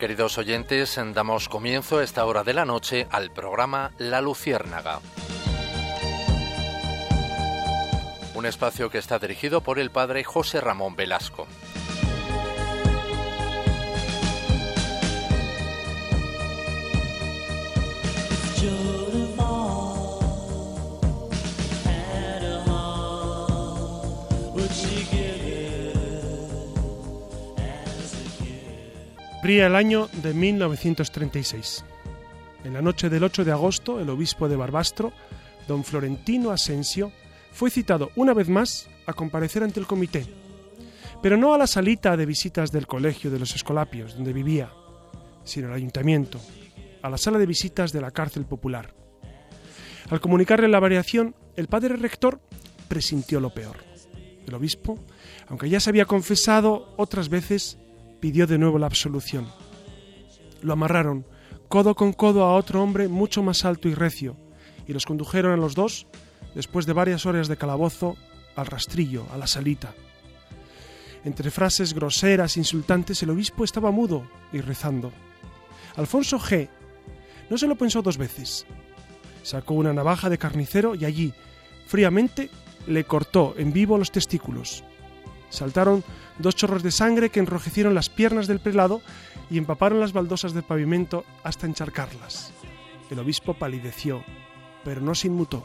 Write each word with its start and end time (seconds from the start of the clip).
Queridos 0.00 0.38
oyentes, 0.38 0.98
damos 1.12 1.50
comienzo 1.50 1.98
a 1.98 2.02
esta 2.02 2.24
hora 2.24 2.42
de 2.42 2.54
la 2.54 2.64
noche 2.64 3.06
al 3.10 3.30
programa 3.30 3.92
La 3.98 4.22
Luciérnaga. 4.22 5.00
Un 8.34 8.46
espacio 8.46 8.88
que 8.88 8.96
está 8.96 9.18
dirigido 9.18 9.60
por 9.60 9.78
el 9.78 9.90
padre 9.90 10.24
José 10.24 10.62
Ramón 10.62 10.96
Velasco. 10.96 11.46
Ría 29.50 29.66
el 29.66 29.74
año 29.74 30.08
de 30.22 30.32
1936. 30.32 31.84
En 32.62 32.72
la 32.72 32.82
noche 32.82 33.08
del 33.08 33.24
8 33.24 33.44
de 33.44 33.50
agosto, 33.50 33.98
el 33.98 34.08
obispo 34.08 34.48
de 34.48 34.54
Barbastro, 34.54 35.12
don 35.66 35.82
Florentino 35.82 36.52
Asensio, 36.52 37.10
fue 37.50 37.68
citado 37.68 38.12
una 38.14 38.32
vez 38.32 38.48
más 38.48 38.88
a 39.06 39.12
comparecer 39.12 39.64
ante 39.64 39.80
el 39.80 39.88
comité, 39.88 40.24
pero 41.20 41.36
no 41.36 41.52
a 41.52 41.58
la 41.58 41.66
salita 41.66 42.16
de 42.16 42.26
visitas 42.26 42.70
del 42.70 42.86
colegio 42.86 43.28
de 43.28 43.40
los 43.40 43.56
Escolapios, 43.56 44.14
donde 44.14 44.32
vivía, 44.32 44.70
sino 45.42 45.66
al 45.66 45.74
ayuntamiento, 45.74 46.38
a 47.02 47.10
la 47.10 47.18
sala 47.18 47.40
de 47.40 47.46
visitas 47.46 47.90
de 47.90 48.02
la 48.02 48.12
cárcel 48.12 48.44
popular. 48.44 48.94
Al 50.10 50.20
comunicarle 50.20 50.68
la 50.68 50.78
variación, 50.78 51.34
el 51.56 51.66
padre 51.66 51.96
rector 51.96 52.40
presintió 52.86 53.40
lo 53.40 53.52
peor. 53.52 53.78
El 54.46 54.54
obispo, 54.54 54.96
aunque 55.48 55.68
ya 55.68 55.80
se 55.80 55.90
había 55.90 56.04
confesado 56.04 56.94
otras 56.96 57.28
veces, 57.28 57.80
pidió 58.20 58.46
de 58.46 58.58
nuevo 58.58 58.78
la 58.78 58.86
absolución. 58.86 59.46
Lo 60.62 60.72
amarraron 60.72 61.24
codo 61.70 61.94
con 61.94 62.12
codo 62.12 62.42
a 62.44 62.56
otro 62.56 62.82
hombre 62.82 63.06
mucho 63.06 63.44
más 63.44 63.64
alto 63.64 63.88
y 63.88 63.94
recio, 63.94 64.36
y 64.88 64.92
los 64.92 65.06
condujeron 65.06 65.52
a 65.52 65.56
los 65.56 65.76
dos, 65.76 66.08
después 66.52 66.84
de 66.84 66.92
varias 66.92 67.26
horas 67.26 67.46
de 67.46 67.56
calabozo, 67.56 68.16
al 68.56 68.66
rastrillo, 68.66 69.24
a 69.32 69.38
la 69.38 69.46
salita. 69.46 69.94
Entre 71.24 71.52
frases 71.52 71.94
groseras, 71.94 72.56
insultantes, 72.56 73.22
el 73.22 73.30
obispo 73.30 73.62
estaba 73.62 73.92
mudo 73.92 74.28
y 74.52 74.60
rezando. 74.60 75.12
Alfonso 75.94 76.40
G. 76.40 76.68
no 77.50 77.56
se 77.56 77.68
lo 77.68 77.76
pensó 77.76 78.02
dos 78.02 78.18
veces. 78.18 78.66
Sacó 79.44 79.74
una 79.74 79.92
navaja 79.92 80.28
de 80.28 80.38
carnicero 80.38 80.96
y 80.96 81.04
allí, 81.04 81.32
fríamente, 81.86 82.50
le 82.88 83.04
cortó 83.04 83.54
en 83.56 83.72
vivo 83.72 83.96
los 83.96 84.10
testículos. 84.10 84.82
Saltaron 85.50 86.04
dos 86.38 86.56
chorros 86.56 86.82
de 86.82 86.90
sangre 86.90 87.30
que 87.30 87.40
enrojecieron 87.40 87.94
las 87.94 88.08
piernas 88.08 88.46
del 88.46 88.60
prelado 88.60 89.02
y 89.50 89.58
empaparon 89.58 90.00
las 90.00 90.12
baldosas 90.12 90.54
del 90.54 90.62
pavimento 90.62 91.24
hasta 91.44 91.66
encharcarlas. 91.66 92.52
El 93.10 93.18
obispo 93.18 93.54
palideció, 93.54 94.24
pero 94.84 95.00
no 95.00 95.14
se 95.14 95.26
inmutó. 95.26 95.62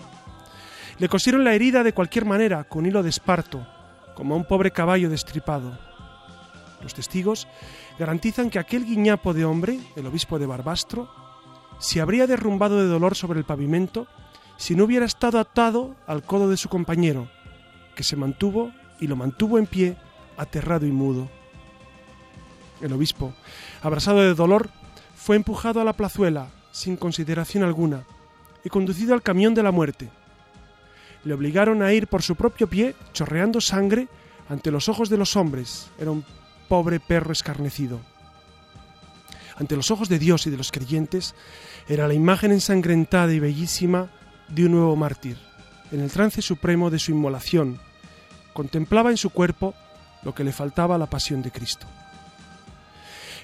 Le 0.98 1.08
cosieron 1.08 1.44
la 1.44 1.54
herida 1.54 1.84
de 1.84 1.94
cualquier 1.94 2.26
manera, 2.26 2.64
con 2.64 2.86
hilo 2.86 3.04
de 3.04 3.10
esparto, 3.10 3.66
como 4.16 4.34
a 4.34 4.38
un 4.38 4.46
pobre 4.46 4.72
caballo 4.72 5.10
destripado. 5.10 5.78
Los 6.82 6.94
testigos 6.94 7.48
garantizan 8.00 8.50
que 8.50 8.60
aquel 8.60 8.86
guiñapo 8.86 9.34
de 9.34 9.46
hombre, 9.46 9.80
el 9.96 10.08
obispo 10.08 10.40
de 10.40 10.46
Barbastro, 10.46 11.10
se 11.80 12.02
habría 12.02 12.28
derrumbado 12.28 12.82
de 12.82 12.88
dolor 12.88 13.16
sobre 13.16 13.40
el 13.40 13.46
pavimento 13.46 14.08
si 14.58 14.76
no 14.76 14.86
hubiera 14.86 15.06
estado 15.06 15.40
atado 15.40 15.96
al 16.08 16.24
codo 16.24 16.50
de 16.50 16.58
su 16.58 16.70
compañero, 16.70 17.30
que 17.96 18.04
se 18.04 18.16
mantuvo 18.16 18.72
y 19.00 19.08
lo 19.08 19.16
mantuvo 19.16 19.58
en 19.58 19.66
pie, 19.66 19.98
aterrado 20.38 20.86
y 20.86 20.92
mudo. 20.92 21.30
El 22.82 22.94
obispo, 22.94 23.34
abrasado 23.82 24.20
de 24.22 24.34
dolor, 24.34 24.70
fue 25.16 25.36
empujado 25.36 25.82
a 25.82 25.84
la 25.84 25.94
plazuela, 25.94 26.50
sin 26.72 26.98
consideración 26.98 27.64
alguna, 27.64 28.04
y 28.64 28.70
conducido 28.70 29.14
al 29.14 29.22
camión 29.22 29.54
de 29.54 29.64
la 29.64 29.72
muerte. 29.72 30.10
Le 31.24 31.34
obligaron 31.34 31.82
a 31.82 31.94
ir 31.94 32.08
por 32.08 32.22
su 32.22 32.36
propio 32.36 32.68
pie, 32.68 32.96
chorreando 33.14 33.62
sangre, 33.62 34.08
ante 34.50 34.72
los 34.72 34.90
ojos 34.90 35.10
de 35.10 35.18
los 35.18 35.36
hombres. 35.36 35.90
Era 35.98 36.12
un 36.12 36.24
pobre 36.68 37.00
perro 37.00 37.32
escarnecido. 37.32 38.00
Ante 39.58 39.76
los 39.76 39.90
ojos 39.90 40.10
de 40.10 40.20
Dios 40.20 40.46
y 40.48 40.50
de 40.50 40.58
los 40.58 40.72
creyentes, 40.72 41.34
era 41.88 42.08
la 42.08 42.14
imagen 42.14 42.52
ensangrentada 42.52 43.34
y 43.34 43.40
bellísima 43.40 44.12
de 44.50 44.66
un 44.66 44.74
nuevo 44.74 44.96
mártir, 44.96 45.38
en 45.92 46.02
el 46.02 46.12
trance 46.12 46.42
supremo 46.42 46.90
de 46.90 47.00
su 47.00 47.12
inmolación, 47.12 47.80
contemplaba 48.56 49.12
en 49.12 49.18
su 49.18 49.32
cuerpo 49.32 49.76
lo 50.24 50.34
que 50.34 50.46
le 50.46 50.54
faltaba 50.54 50.96
a 50.96 50.98
la 50.98 51.10
pasión 51.10 51.42
de 51.42 51.52
Cristo. 51.52 51.86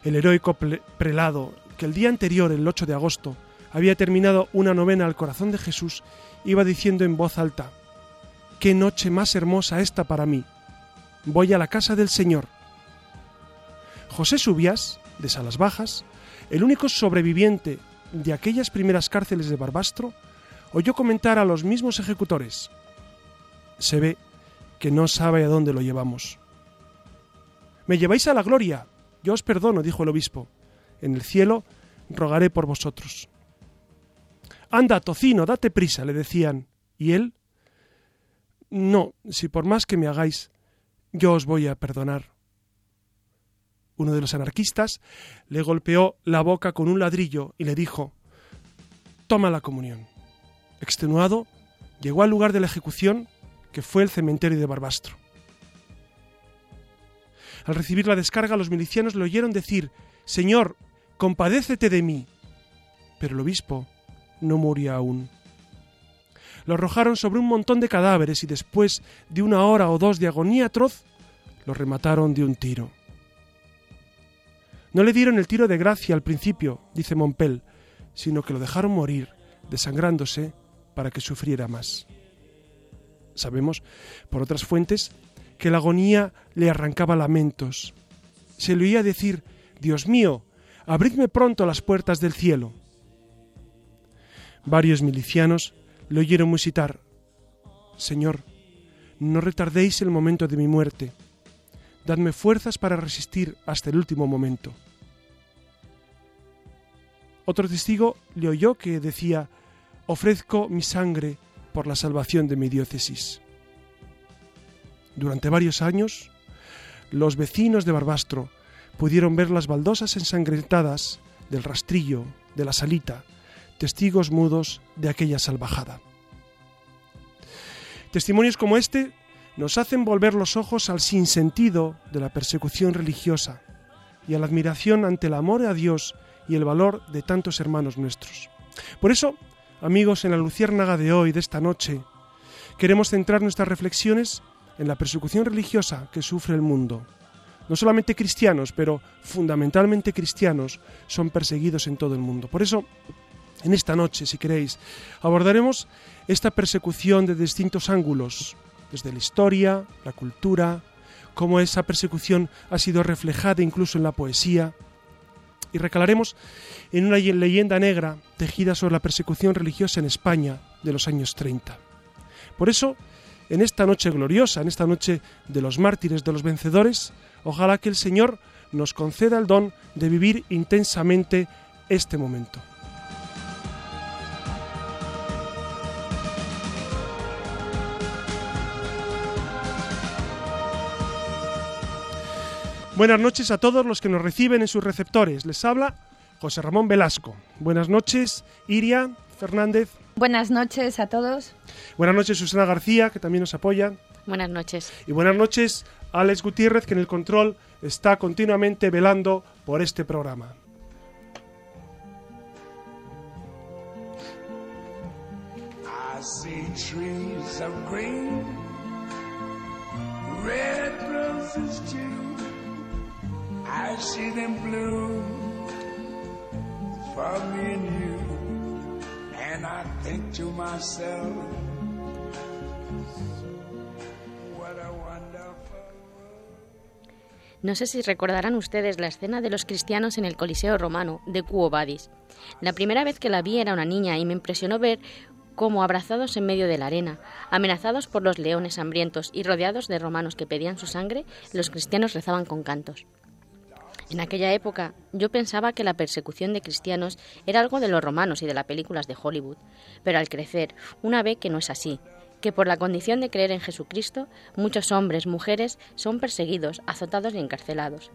El 0.05 0.15
heroico 0.15 0.53
prelado, 0.53 1.53
que 1.77 1.85
el 1.85 1.93
día 1.93 2.07
anterior, 2.07 2.49
el 2.51 2.65
8 2.65 2.85
de 2.85 2.93
agosto, 2.93 3.35
había 3.73 3.95
terminado 3.95 4.47
una 4.53 4.73
novena 4.73 5.05
al 5.05 5.17
corazón 5.17 5.51
de 5.51 5.57
Jesús, 5.57 6.01
iba 6.45 6.63
diciendo 6.63 7.03
en 7.03 7.17
voz 7.17 7.37
alta, 7.37 7.69
Qué 8.59 8.73
noche 8.73 9.09
más 9.09 9.35
hermosa 9.35 9.81
esta 9.81 10.05
para 10.05 10.25
mí. 10.25 10.45
Voy 11.25 11.51
a 11.51 11.57
la 11.57 11.67
casa 11.67 11.95
del 11.95 12.07
Señor. 12.07 12.45
José 14.07 14.37
Subias, 14.37 14.99
de 15.19 15.27
Salas 15.27 15.57
Bajas, 15.57 16.05
el 16.49 16.63
único 16.63 16.87
sobreviviente 16.87 17.79
de 18.13 18.31
aquellas 18.31 18.69
primeras 18.69 19.09
cárceles 19.09 19.49
de 19.49 19.57
Barbastro, 19.57 20.13
oyó 20.71 20.93
comentar 20.93 21.37
a 21.37 21.43
los 21.43 21.65
mismos 21.65 21.99
ejecutores. 21.99 22.71
Se 23.77 23.99
ve 23.99 24.17
que 24.81 24.89
no 24.89 25.07
sabe 25.07 25.43
a 25.43 25.47
dónde 25.47 25.73
lo 25.73 25.81
llevamos. 25.81 26.39
Me 27.85 27.99
lleváis 27.99 28.27
a 28.27 28.33
la 28.33 28.41
gloria. 28.41 28.87
Yo 29.21 29.33
os 29.33 29.43
perdono, 29.43 29.83
dijo 29.83 30.01
el 30.01 30.09
obispo. 30.09 30.47
En 31.03 31.13
el 31.13 31.21
cielo 31.21 31.63
rogaré 32.09 32.49
por 32.49 32.65
vosotros. 32.65 33.29
Anda, 34.71 34.99
tocino, 34.99 35.45
date 35.45 35.69
prisa, 35.69 36.03
le 36.03 36.13
decían. 36.13 36.67
¿Y 36.97 37.11
él? 37.11 37.35
No, 38.71 39.13
si 39.29 39.49
por 39.49 39.65
más 39.65 39.85
que 39.85 39.97
me 39.97 40.07
hagáis, 40.07 40.49
yo 41.13 41.33
os 41.33 41.45
voy 41.45 41.67
a 41.67 41.75
perdonar. 41.75 42.31
Uno 43.97 44.13
de 44.13 44.21
los 44.21 44.33
anarquistas 44.33 44.99
le 45.47 45.61
golpeó 45.61 46.15
la 46.23 46.41
boca 46.41 46.71
con 46.71 46.87
un 46.87 46.99
ladrillo 46.99 47.53
y 47.59 47.65
le 47.65 47.75
dijo 47.75 48.13
Toma 49.27 49.51
la 49.51 49.61
comunión. 49.61 50.07
Extenuado, 50.79 51.45
llegó 52.01 52.23
al 52.23 52.31
lugar 52.31 52.51
de 52.51 52.61
la 52.61 52.65
ejecución 52.65 53.27
que 53.71 53.81
fue 53.81 54.03
el 54.03 54.09
cementerio 54.09 54.59
de 54.59 54.65
Barbastro. 54.65 55.17
Al 57.65 57.75
recibir 57.75 58.07
la 58.07 58.15
descarga, 58.15 58.57
los 58.57 58.69
milicianos 58.69 59.15
le 59.15 59.23
oyeron 59.23 59.51
decir 59.51 59.91
Señor, 60.25 60.75
compadécete 61.17 61.89
de 61.89 62.01
mí. 62.01 62.27
Pero 63.19 63.35
el 63.35 63.41
obispo 63.41 63.87
no 64.39 64.57
moría 64.57 64.95
aún. 64.95 65.29
Lo 66.65 66.75
arrojaron 66.75 67.15
sobre 67.15 67.39
un 67.39 67.47
montón 67.47 67.79
de 67.79 67.89
cadáveres 67.89 68.43
y 68.43 68.47
después 68.47 69.01
de 69.29 69.41
una 69.41 69.63
hora 69.65 69.89
o 69.89 69.97
dos 69.97 70.19
de 70.19 70.27
agonía 70.27 70.65
atroz, 70.65 71.03
lo 71.65 71.73
remataron 71.73 72.33
de 72.33 72.43
un 72.43 72.55
tiro. 72.55 72.91
No 74.93 75.03
le 75.03 75.13
dieron 75.13 75.37
el 75.37 75.47
tiro 75.47 75.67
de 75.67 75.77
gracia 75.77 76.15
al 76.15 76.21
principio, 76.21 76.81
dice 76.93 77.15
Montpel, 77.15 77.61
sino 78.13 78.43
que 78.43 78.53
lo 78.53 78.59
dejaron 78.59 78.91
morir, 78.91 79.29
desangrándose, 79.69 80.53
para 80.95 81.11
que 81.11 81.21
sufriera 81.21 81.67
más. 81.67 82.07
Sabemos, 83.41 83.83
por 84.29 84.41
otras 84.41 84.63
fuentes, 84.63 85.11
que 85.57 85.69
la 85.69 85.77
agonía 85.77 86.33
le 86.55 86.69
arrancaba 86.69 87.15
lamentos. 87.15 87.93
Se 88.57 88.75
le 88.75 88.85
oía 88.85 89.03
decir, 89.03 89.43
Dios 89.79 90.07
mío, 90.07 90.43
abridme 90.85 91.27
pronto 91.27 91.65
las 91.65 91.81
puertas 91.81 92.19
del 92.19 92.33
cielo. 92.33 92.71
Varios 94.65 95.01
milicianos 95.01 95.73
le 96.09 96.19
oyeron 96.19 96.49
musitar, 96.49 96.99
Señor, 97.97 98.39
no 99.19 99.41
retardéis 99.41 100.01
el 100.01 100.09
momento 100.09 100.47
de 100.47 100.57
mi 100.57 100.67
muerte, 100.67 101.11
dadme 102.05 102.33
fuerzas 102.33 102.77
para 102.77 102.95
resistir 102.95 103.55
hasta 103.65 103.89
el 103.91 103.97
último 103.97 104.25
momento. 104.25 104.73
Otro 107.45 107.67
testigo 107.69 108.17
le 108.35 108.49
oyó 108.49 108.75
que 108.75 108.99
decía, 108.99 109.49
ofrezco 110.07 110.69
mi 110.69 110.81
sangre 110.81 111.37
por 111.73 111.87
la 111.87 111.95
salvación 111.95 112.47
de 112.47 112.55
mi 112.55 112.69
diócesis. 112.69 113.41
Durante 115.15 115.49
varios 115.49 115.81
años, 115.81 116.31
los 117.11 117.35
vecinos 117.35 117.85
de 117.85 117.91
Barbastro 117.91 118.49
pudieron 118.97 119.35
ver 119.35 119.49
las 119.49 119.67
baldosas 119.67 120.15
ensangrentadas 120.15 121.19
del 121.49 121.63
rastrillo, 121.63 122.23
de 122.55 122.65
la 122.65 122.73
salita, 122.73 123.23
testigos 123.77 124.31
mudos 124.31 124.81
de 124.95 125.09
aquella 125.09 125.39
salvajada. 125.39 125.99
Testimonios 128.11 128.57
como 128.57 128.77
este 128.77 129.11
nos 129.57 129.77
hacen 129.77 130.05
volver 130.05 130.33
los 130.33 130.55
ojos 130.55 130.89
al 130.89 130.99
sinsentido 130.99 131.95
de 132.11 132.19
la 132.19 132.29
persecución 132.29 132.93
religiosa 132.93 133.61
y 134.27 134.33
a 134.35 134.39
la 134.39 134.45
admiración 134.45 135.05
ante 135.05 135.27
el 135.27 135.33
amor 135.33 135.65
a 135.65 135.73
Dios 135.73 136.15
y 136.47 136.55
el 136.55 136.65
valor 136.65 137.05
de 137.07 137.21
tantos 137.21 137.59
hermanos 137.59 137.97
nuestros. 137.97 138.49
Por 138.99 139.11
eso, 139.11 139.35
Amigos, 139.81 140.25
en 140.25 140.31
la 140.31 140.37
luciérnaga 140.37 140.95
de 140.95 141.11
hoy, 141.11 141.31
de 141.31 141.39
esta 141.39 141.59
noche, 141.59 142.01
queremos 142.77 143.09
centrar 143.09 143.41
nuestras 143.41 143.67
reflexiones 143.67 144.43
en 144.77 144.87
la 144.87 144.93
persecución 144.93 145.43
religiosa 145.43 146.07
que 146.11 146.21
sufre 146.21 146.53
el 146.53 146.61
mundo, 146.61 147.01
no 147.67 147.75
solamente 147.75 148.13
cristianos, 148.13 148.73
pero 148.73 149.01
fundamentalmente 149.23 150.13
cristianos, 150.13 150.79
son 151.07 151.31
perseguidos 151.31 151.87
en 151.87 151.97
todo 151.97 152.13
el 152.13 152.19
mundo. 152.19 152.47
Por 152.47 152.61
eso, 152.61 152.85
en 153.63 153.73
esta 153.73 153.95
noche, 153.95 154.27
si 154.27 154.37
queréis, 154.37 154.77
abordaremos 155.23 155.87
esta 156.27 156.51
persecución 156.51 157.25
de 157.25 157.33
distintos 157.33 157.89
ángulos, 157.89 158.55
desde 158.91 159.11
la 159.11 159.17
historia, 159.17 159.83
la 160.05 160.11
cultura, 160.13 160.83
cómo 161.33 161.59
esa 161.59 161.81
persecución 161.81 162.51
ha 162.69 162.77
sido 162.77 163.01
reflejada 163.01 163.63
incluso 163.63 163.97
en 163.97 164.03
la 164.03 164.11
poesía, 164.11 164.75
y 165.73 165.77
recalaremos 165.77 166.35
en 166.91 167.05
una 167.05 167.17
leyenda 167.17 167.79
negra 167.79 168.17
tejida 168.37 168.75
sobre 168.75 168.93
la 168.93 168.99
persecución 168.99 169.55
religiosa 169.55 169.99
en 169.99 170.05
España 170.05 170.59
de 170.83 170.93
los 170.93 171.07
años 171.07 171.35
30. 171.35 171.77
Por 172.57 172.69
eso, 172.69 172.95
en 173.49 173.61
esta 173.61 173.85
noche 173.85 174.11
gloriosa, 174.11 174.61
en 174.61 174.67
esta 174.67 174.87
noche 174.87 175.21
de 175.47 175.61
los 175.61 175.79
mártires, 175.79 176.23
de 176.23 176.31
los 176.31 176.43
vencedores, 176.43 177.13
ojalá 177.43 177.77
que 177.77 177.89
el 177.89 177.95
Señor 177.95 178.39
nos 178.71 178.93
conceda 178.93 179.37
el 179.37 179.47
don 179.47 179.73
de 179.95 180.09
vivir 180.09 180.45
intensamente 180.49 181.47
este 181.89 182.17
momento. 182.17 182.61
Buenas 193.01 193.19
noches 193.19 193.49
a 193.49 193.57
todos 193.57 193.83
los 193.83 193.99
que 193.99 194.09
nos 194.09 194.21
reciben 194.21 194.61
en 194.61 194.67
sus 194.67 194.83
receptores. 194.83 195.43
Les 195.47 195.65
habla 195.65 195.95
José 196.39 196.61
Ramón 196.61 196.87
Velasco. 196.87 197.35
Buenas 197.59 197.89
noches, 197.89 198.45
Iria 198.67 199.09
Fernández. 199.39 199.89
Buenas 200.15 200.51
noches 200.51 200.99
a 200.99 201.07
todos. 201.07 201.55
Buenas 201.97 202.15
noches, 202.15 202.37
Susana 202.37 202.65
García, 202.65 203.09
que 203.09 203.19
también 203.19 203.39
nos 203.39 203.55
apoya. 203.55 203.93
Buenas 204.27 204.51
noches. 204.51 204.93
Y 205.07 205.13
buenas 205.13 205.35
noches, 205.35 205.83
Alex 206.11 206.43
Gutiérrez, 206.43 206.85
que 206.85 206.93
en 206.93 206.99
el 206.99 207.07
control 207.07 207.57
está 207.81 208.17
continuamente 208.17 208.91
velando 208.91 209.43
por 209.65 209.81
este 209.81 210.05
programa. 210.05 210.53
I 215.83 216.21
see 216.21 216.67
them 224.35 224.55
blue 224.63 225.21
for 227.13 227.39
me 227.51 227.73
and 227.73 227.85
you. 227.99 228.17
And 229.37 229.65
I 229.65 229.83
think 230.03 230.33
to 230.35 230.51
myself, 230.51 231.35
what 234.57 234.77
a 234.79 234.91
wonderful 234.91 235.71
No 237.63 237.75
sé 237.75 237.85
si 237.85 238.01
recordarán 238.01 238.55
ustedes 238.55 238.99
la 238.99 239.07
escena 239.07 239.41
de 239.41 239.49
los 239.49 239.65
cristianos 239.65 240.17
en 240.17 240.25
el 240.25 240.35
Coliseo 240.35 240.77
romano 240.77 241.21
de 241.27 241.43
Quo 241.43 241.69
Vadis. 241.69 242.09
La 242.59 242.73
primera 242.73 243.03
vez 243.03 243.19
que 243.19 243.29
la 243.29 243.41
vi 243.41 243.59
era 243.59 243.73
una 243.73 243.85
niña 243.85 244.17
y 244.17 244.25
me 244.25 244.33
impresionó 244.33 244.79
ver 244.79 244.99
cómo 245.55 245.83
abrazados 245.83 246.37
en 246.37 246.45
medio 246.45 246.67
de 246.67 246.77
la 246.77 246.87
arena, 246.87 247.19
amenazados 247.51 248.07
por 248.07 248.23
los 248.23 248.39
leones 248.39 248.79
hambrientos 248.79 249.29
y 249.33 249.43
rodeados 249.43 249.87
de 249.87 249.99
romanos 249.99 250.35
que 250.35 250.47
pedían 250.47 250.77
su 250.77 250.87
sangre, 250.87 251.25
los 251.53 251.69
cristianos 251.69 252.13
rezaban 252.13 252.45
con 252.45 252.63
cantos. 252.63 253.05
En 254.11 254.19
aquella 254.19 254.51
época 254.51 254.93
yo 255.13 255.31
pensaba 255.31 255.71
que 255.71 255.85
la 255.85 255.93
persecución 255.93 256.51
de 256.51 256.59
cristianos 256.59 257.17
era 257.45 257.61
algo 257.61 257.79
de 257.79 257.87
los 257.87 258.03
romanos 258.03 258.41
y 258.41 258.45
de 258.45 258.53
las 258.53 258.65
películas 258.65 259.07
de 259.07 259.15
Hollywood, 259.21 259.55
pero 260.03 260.19
al 260.19 260.27
crecer 260.27 260.75
una 261.01 261.23
ve 261.23 261.37
que 261.37 261.49
no 261.49 261.59
es 261.59 261.69
así, 261.69 262.01
que 262.41 262.51
por 262.51 262.67
la 262.67 262.75
condición 262.75 263.21
de 263.21 263.29
creer 263.29 263.51
en 263.51 263.61
Jesucristo 263.61 264.27
muchos 264.57 264.91
hombres, 264.91 265.27
mujeres 265.27 265.79
son 265.95 266.19
perseguidos, 266.19 266.81
azotados 266.87 267.33
y 267.33 267.37
encarcelados. 267.37 268.11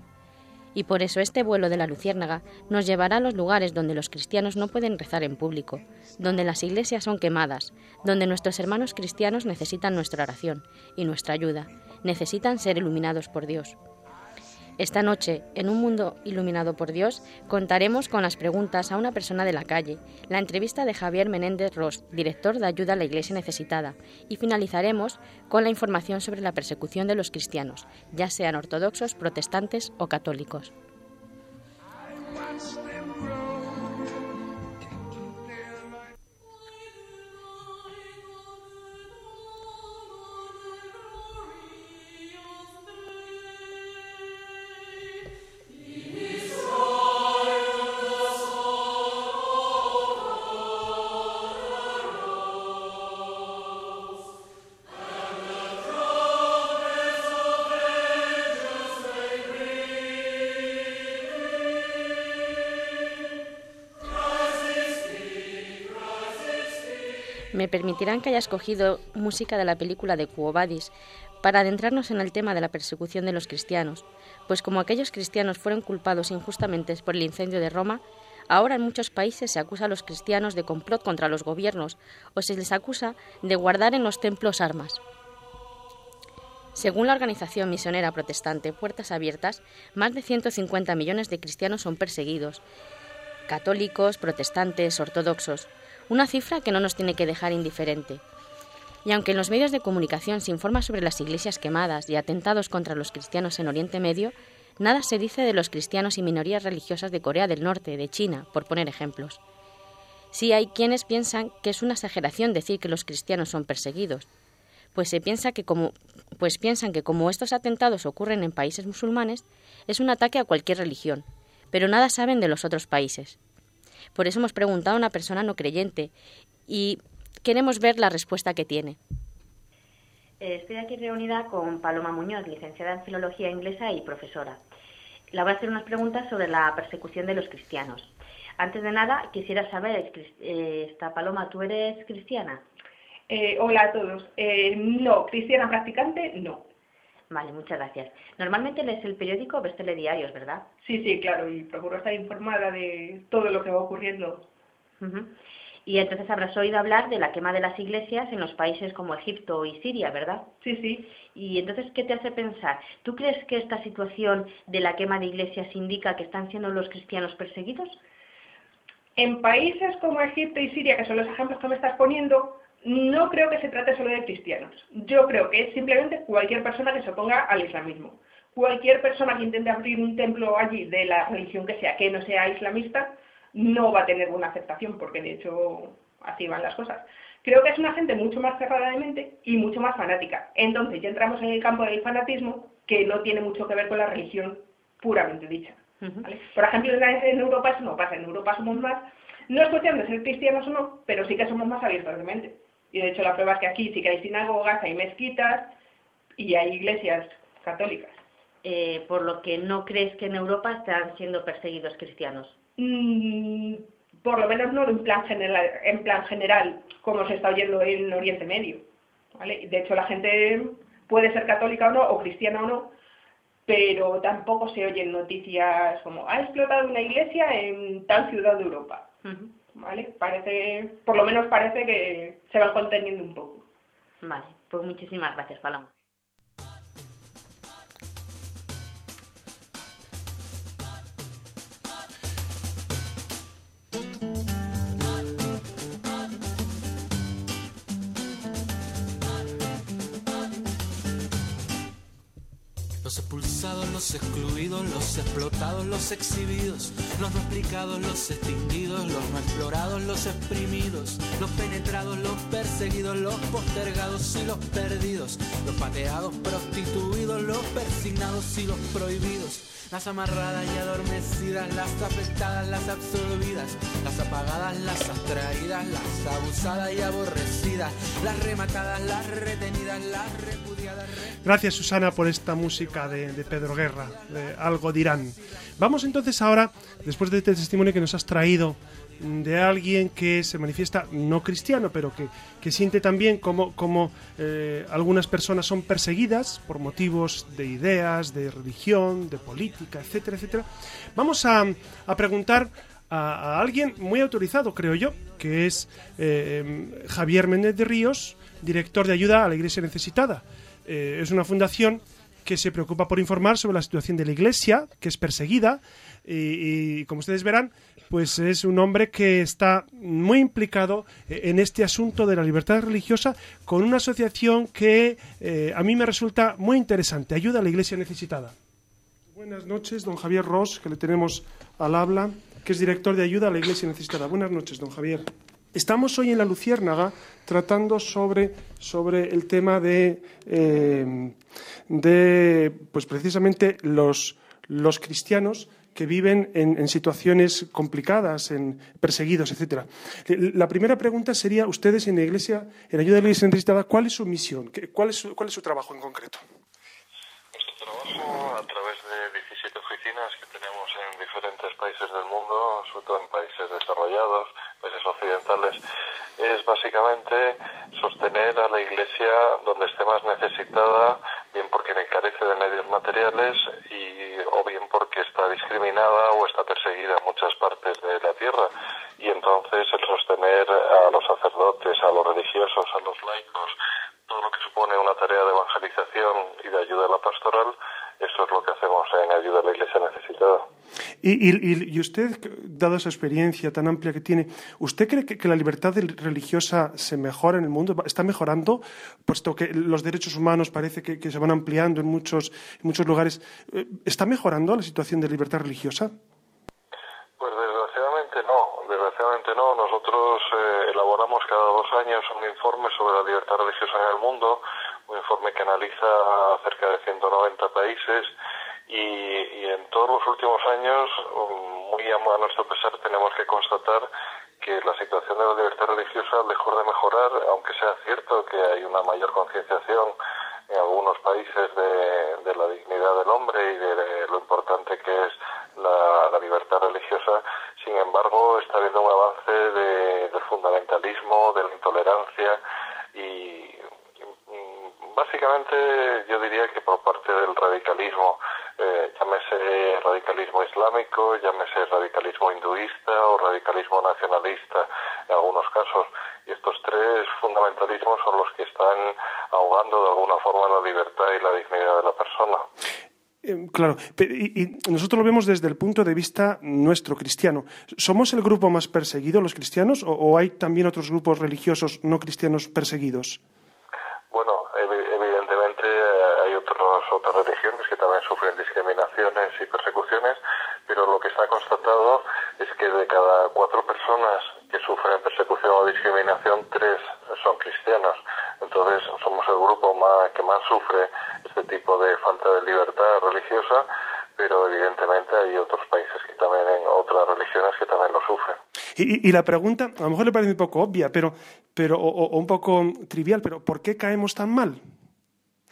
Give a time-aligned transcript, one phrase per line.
[0.75, 4.11] Y por eso este vuelo de la Luciérnaga nos llevará a los lugares donde los
[4.11, 5.81] cristianos no pueden rezar en público,
[6.19, 7.73] donde las iglesias son quemadas,
[8.05, 10.63] donde nuestros hermanos cristianos necesitan nuestra oración
[10.95, 11.67] y nuestra ayuda,
[12.05, 13.79] necesitan ser iluminados por Dios.
[14.79, 19.47] Esta noche, en un mundo iluminado por Dios, contaremos con las preguntas a una persona
[19.47, 23.35] de la calle, la entrevista de Javier Menéndez Ross, director de ayuda a la Iglesia
[23.35, 23.95] necesitada,
[24.29, 25.19] y finalizaremos
[25.49, 30.75] con la información sobre la persecución de los cristianos, ya sean ortodoxos, protestantes o católicos.
[67.69, 70.93] Permitirán que haya escogido música de la película de Quo Vadis
[71.43, 74.05] para adentrarnos en el tema de la persecución de los cristianos,
[74.49, 78.01] pues como aquellos cristianos fueron culpados injustamente por el incendio de Roma,
[78.49, 81.99] ahora en muchos países se acusa a los cristianos de complot contra los gobiernos
[82.35, 85.01] o se les acusa de guardar en los templos armas.
[86.73, 89.63] Según la organización misionera protestante Puertas Abiertas,
[89.95, 92.61] más de 150 millones de cristianos son perseguidos,
[93.49, 95.69] católicos, protestantes, ortodoxos,
[96.09, 98.21] una cifra que no nos tiene que dejar indiferente.
[99.05, 102.69] Y aunque en los medios de comunicación se informa sobre las iglesias quemadas y atentados
[102.69, 104.33] contra los cristianos en Oriente Medio,
[104.79, 108.47] nada se dice de los cristianos y minorías religiosas de Corea del Norte, de China,
[108.53, 109.41] por poner ejemplos.
[110.33, 114.27] Sí hay quienes piensan que es una exageración decir que los cristianos son perseguidos,
[114.93, 115.93] pues se piensa que como
[116.39, 119.45] pues piensan que como estos atentados ocurren en países musulmanes,
[119.87, 121.25] es un ataque a cualquier religión,
[121.71, 123.39] pero nada saben de los otros países.
[124.17, 126.11] Por eso hemos preguntado a una persona no creyente
[126.67, 126.99] y
[127.43, 128.97] queremos ver la respuesta que tiene.
[130.41, 134.59] Eh, estoy aquí reunida con Paloma Muñoz, licenciada en Filología Inglesa y profesora.
[135.33, 138.11] La voy a hacer unas preguntas sobre la persecución de los cristianos.
[138.57, 142.61] Antes de nada, quisiera saber, eh, esta Paloma, ¿tú eres cristiana?
[143.29, 144.25] Eh, hola a todos.
[144.77, 146.66] no, cristiana practicante, no.
[147.29, 148.13] Vale, muchas gracias.
[148.39, 150.63] Normalmente lees el periódico o ves telediarios, ¿verdad?
[150.87, 154.49] Sí, sí, claro, y procuro estar informada de todo lo que va ocurriendo.
[155.85, 159.15] Y entonces habrás oído hablar de la quema de las iglesias en los países como
[159.15, 160.43] Egipto y Siria, ¿verdad?
[160.63, 161.09] Sí, sí.
[161.35, 162.81] Y entonces, ¿qué te hace pensar?
[163.03, 166.89] ¿Tú crees que esta situación de la quema de iglesias indica que están siendo los
[166.89, 167.89] cristianos perseguidos?
[169.17, 173.29] En países como Egipto y Siria, que son los ejemplos que me estás poniendo, no
[173.31, 174.73] creo que se trate solo de cristianos.
[174.93, 178.21] Yo creo que es simplemente cualquier persona que se oponga al islamismo.
[178.55, 182.23] cualquier persona que intente abrir un templo allí de la religión que sea, que no
[182.23, 183.13] sea islamista,
[183.53, 187.05] no va a tener buena aceptación, porque de hecho así van las cosas.
[187.43, 190.51] Creo que es una gente mucho más cerrada de mente y mucho más fanática.
[190.55, 193.99] Entonces ya entramos en el campo del fanatismo, que no tiene mucho que ver con
[193.99, 194.59] la religión
[195.03, 195.75] puramente dicha.
[196.55, 198.17] Por ejemplo, en Europa eso no pasa.
[198.17, 199.03] En Europa somos más,
[199.49, 202.25] no es cuestión de ser cristianos o no, pero sí que somos más abiertos de
[202.25, 202.57] mente.
[202.97, 205.71] Y de hecho la prueba es que aquí sí que hay sinagogas, hay mezquitas
[206.39, 207.29] y hay iglesias
[207.63, 208.11] católicas.
[208.65, 212.49] Eh, por lo que no crees que en Europa están siendo perseguidos cristianos.
[212.79, 213.75] Mm,
[214.23, 218.11] por lo menos no en plan general, en plan general como se está oyendo en
[218.15, 218.79] Oriente Medio.
[219.39, 219.69] ¿vale?
[219.69, 220.71] De hecho, la gente
[221.07, 222.91] puede ser católica o no, o cristiana o no,
[223.67, 229.11] pero tampoco se oyen noticias como ha explotado una iglesia en tal ciudad de Europa.
[229.77, 230.15] ¿Vale?
[230.19, 233.67] Parece, por lo menos parece que se van conteniendo un poco.
[234.23, 235.91] Vale, pues muchísimas gracias, Paloma.
[254.07, 260.27] Los excluidos, los explotados, los exhibidos, los no explicados, los extinguidos, los no explorados, los
[260.27, 268.59] exprimidos, los penetrados, los perseguidos, los postergados y los perdidos, los pateados, prostituidos, los persignados
[268.59, 275.87] y los prohibidos las amarradas y adormecidas, las afectadas, las absorbidas, las apagadas, las abstraídas,
[275.87, 277.93] las abusadas y aborrecidas,
[278.25, 281.07] las rematadas, las retenidas, las repudiadas.
[281.45, 285.33] Gracias Susana por esta música de, Pedro Guerra, de Algo dirán.
[285.79, 286.73] Vamos entonces ahora,
[287.05, 288.77] después de este testimonio que nos has traído
[289.21, 292.29] de alguien que se manifiesta no cristiano, pero que,
[292.61, 298.51] que siente también como, como eh, algunas personas son perseguidas por motivos de ideas, de
[298.51, 300.65] religión, de política, etcétera, etcétera.
[301.15, 301.65] Vamos a,
[302.07, 302.71] a preguntar
[303.11, 309.13] a, alguien muy autorizado, creo yo, que es eh, Javier Méndez de Ríos, director de
[309.13, 310.43] ayuda a la Iglesia Necesitada.
[310.87, 312.01] Eh, es una fundación
[312.45, 315.81] que se preocupa por informar sobre la situación de la Iglesia, que es perseguida,
[316.25, 317.73] y como ustedes verán,
[318.11, 322.83] pues es un hombre que está muy implicado eh, en este asunto de la libertad
[322.83, 327.69] religiosa con una asociación que eh, a mí me resulta muy interesante, ayuda a la
[327.69, 328.53] iglesia necesitada.
[329.35, 331.45] Buenas noches, don Javier Ross, que le tenemos
[331.79, 332.31] al habla,
[332.65, 334.27] que es director de ayuda a la iglesia necesitada.
[334.27, 335.21] Buenas noches, don Javier.
[335.75, 337.13] Estamos hoy en la Luciérnaga
[337.45, 341.33] tratando sobre, sobre el tema de, eh,
[341.89, 344.37] de pues precisamente los,
[344.69, 349.87] los cristianos que viven en, situaciones complicadas, en perseguidos, etcétera.
[350.29, 354.07] La primera pregunta sería, ustedes en la Iglesia, en ayuda de la Iglesia necesitada, ¿cuál
[354.07, 354.71] es su misión?
[354.93, 356.39] ¿Cuál es su, cuál es su trabajo en concreto?
[357.51, 363.07] Nuestro trabajo, a través de 17 oficinas que tenemos en diferentes países del mundo, sobre
[363.07, 364.47] todo en países desarrollados,
[364.81, 365.75] países occidentales,
[366.39, 367.57] es básicamente
[368.01, 369.33] sostener a la Iglesia
[369.65, 371.19] donde esté más necesitada,
[371.55, 373.57] bien porque carece de medios materiales
[373.91, 378.69] y o bien porque está discriminada o está perseguida en muchas partes de la tierra.
[379.19, 383.71] Y entonces el sostener a los sacerdotes, a los religiosos, a los laicos,
[384.27, 387.75] todo lo que supone una tarea de evangelización y de ayuda a la pastoral,
[388.21, 390.61] eso es lo que hacemos en ayuda a la iglesia necesitada.
[391.23, 394.47] Y, usted, dada esa experiencia tan amplia que tiene,
[394.79, 397.95] ¿usted cree que, la libertad religiosa se mejora en el mundo?
[398.05, 398.81] ¿Está mejorando?
[399.25, 403.41] Puesto que los derechos humanos parece que, se van ampliando en muchos, en muchos lugares.
[403.73, 406.11] Eh, ¿Está mejorando la situación de libertad religiosa?
[407.39, 409.75] Pues desgraciadamente no, desgraciadamente no.
[409.75, 414.61] Nosotros eh, elaboramos cada dos años un informe sobre la libertad religiosa en el mundo,
[414.61, 414.86] un
[415.27, 418.27] informe que analiza cerca de 190 países
[418.87, 421.11] y, en todos los últimos años,
[421.91, 424.09] muy a, nuestro pesar, tenemos que constatar
[424.61, 428.85] que la situación de la libertad religiosa, lejos de mejorar, aunque sea cierto que hay
[428.85, 430.15] una mayor concienciación
[430.69, 435.33] en algunos países de, la dignidad del hombre y de, lo importante que es
[435.77, 437.43] la, libertad religiosa,
[437.85, 442.61] sin embargo está habiendo un avance del fundamentalismo, de la intolerancia
[443.15, 443.76] y
[445.17, 448.39] básicamente yo diría que por parte del radicalismo
[448.79, 454.87] eh, llámese radicalismo islámico, llámese radicalismo hinduista o radicalismo nacionalista
[455.29, 456.07] en algunos casos.
[456.47, 459.17] Y estos tres fundamentalismos son los que están
[459.51, 462.59] ahogando de alguna forma la libertad y la dignidad de la persona.
[463.43, 467.65] Eh, claro, y, nosotros lo vemos desde el punto de vista nuestro, cristiano.
[467.97, 472.69] ¿Somos el grupo más perseguido, los cristianos, o hay también otros grupos religiosos no cristianos
[472.69, 473.41] perseguidos?
[474.31, 480.37] Bueno, evidentemente eh, hay otros otras, religiones que también sufren discriminaciones y persecuciones,
[480.87, 482.23] pero lo que está constatado
[482.59, 487.01] es que de cada cuatro personas que sufren persecución o discriminación, tres
[487.43, 488.17] son cristianos.
[488.61, 489.95] Entonces somos el grupo
[490.35, 491.09] que más sufre
[491.45, 493.87] este tipo de falta de libertad religiosa,
[494.37, 498.57] pero evidentemente hay otros países que también, en otras religiones que también lo sufren.
[498.99, 501.33] Y, la pregunta, a lo mejor le parece un poco obvia, pero,
[501.75, 504.81] pero o, un poco trivial, pero ¿por qué caemos tan mal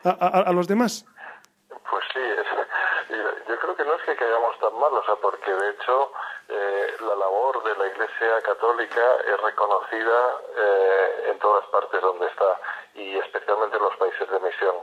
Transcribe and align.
a, 0.04 0.52
los 0.52 0.68
demás? 0.68 1.06
Pues 1.90 2.04
sí, 2.12 2.20
yo 3.48 3.58
creo 3.58 3.76
que 3.76 3.84
no 3.84 3.94
es 3.94 4.02
que 4.02 4.16
caigamos 4.16 4.58
tan 4.58 4.78
mal, 4.78 4.92
o 4.92 5.04
sea, 5.04 5.16
porque 5.16 5.52
de 5.52 5.70
hecho 5.70 6.12
eh, 6.48 6.96
la 7.00 7.14
labor 7.16 7.62
de 7.62 7.76
la 7.76 7.86
Iglesia 7.86 8.40
Católica 8.42 9.16
es 9.26 9.40
reconocida 9.40 10.40
eh, 10.56 11.30
en 11.30 11.38
todas 11.38 11.64
partes 11.66 12.00
donde 12.00 12.26
está 12.26 12.60
y 12.94 13.18
especialmente 13.18 13.76
en 13.76 13.82
los 13.82 13.96
países 13.96 14.30
de 14.30 14.40
misión. 14.40 14.76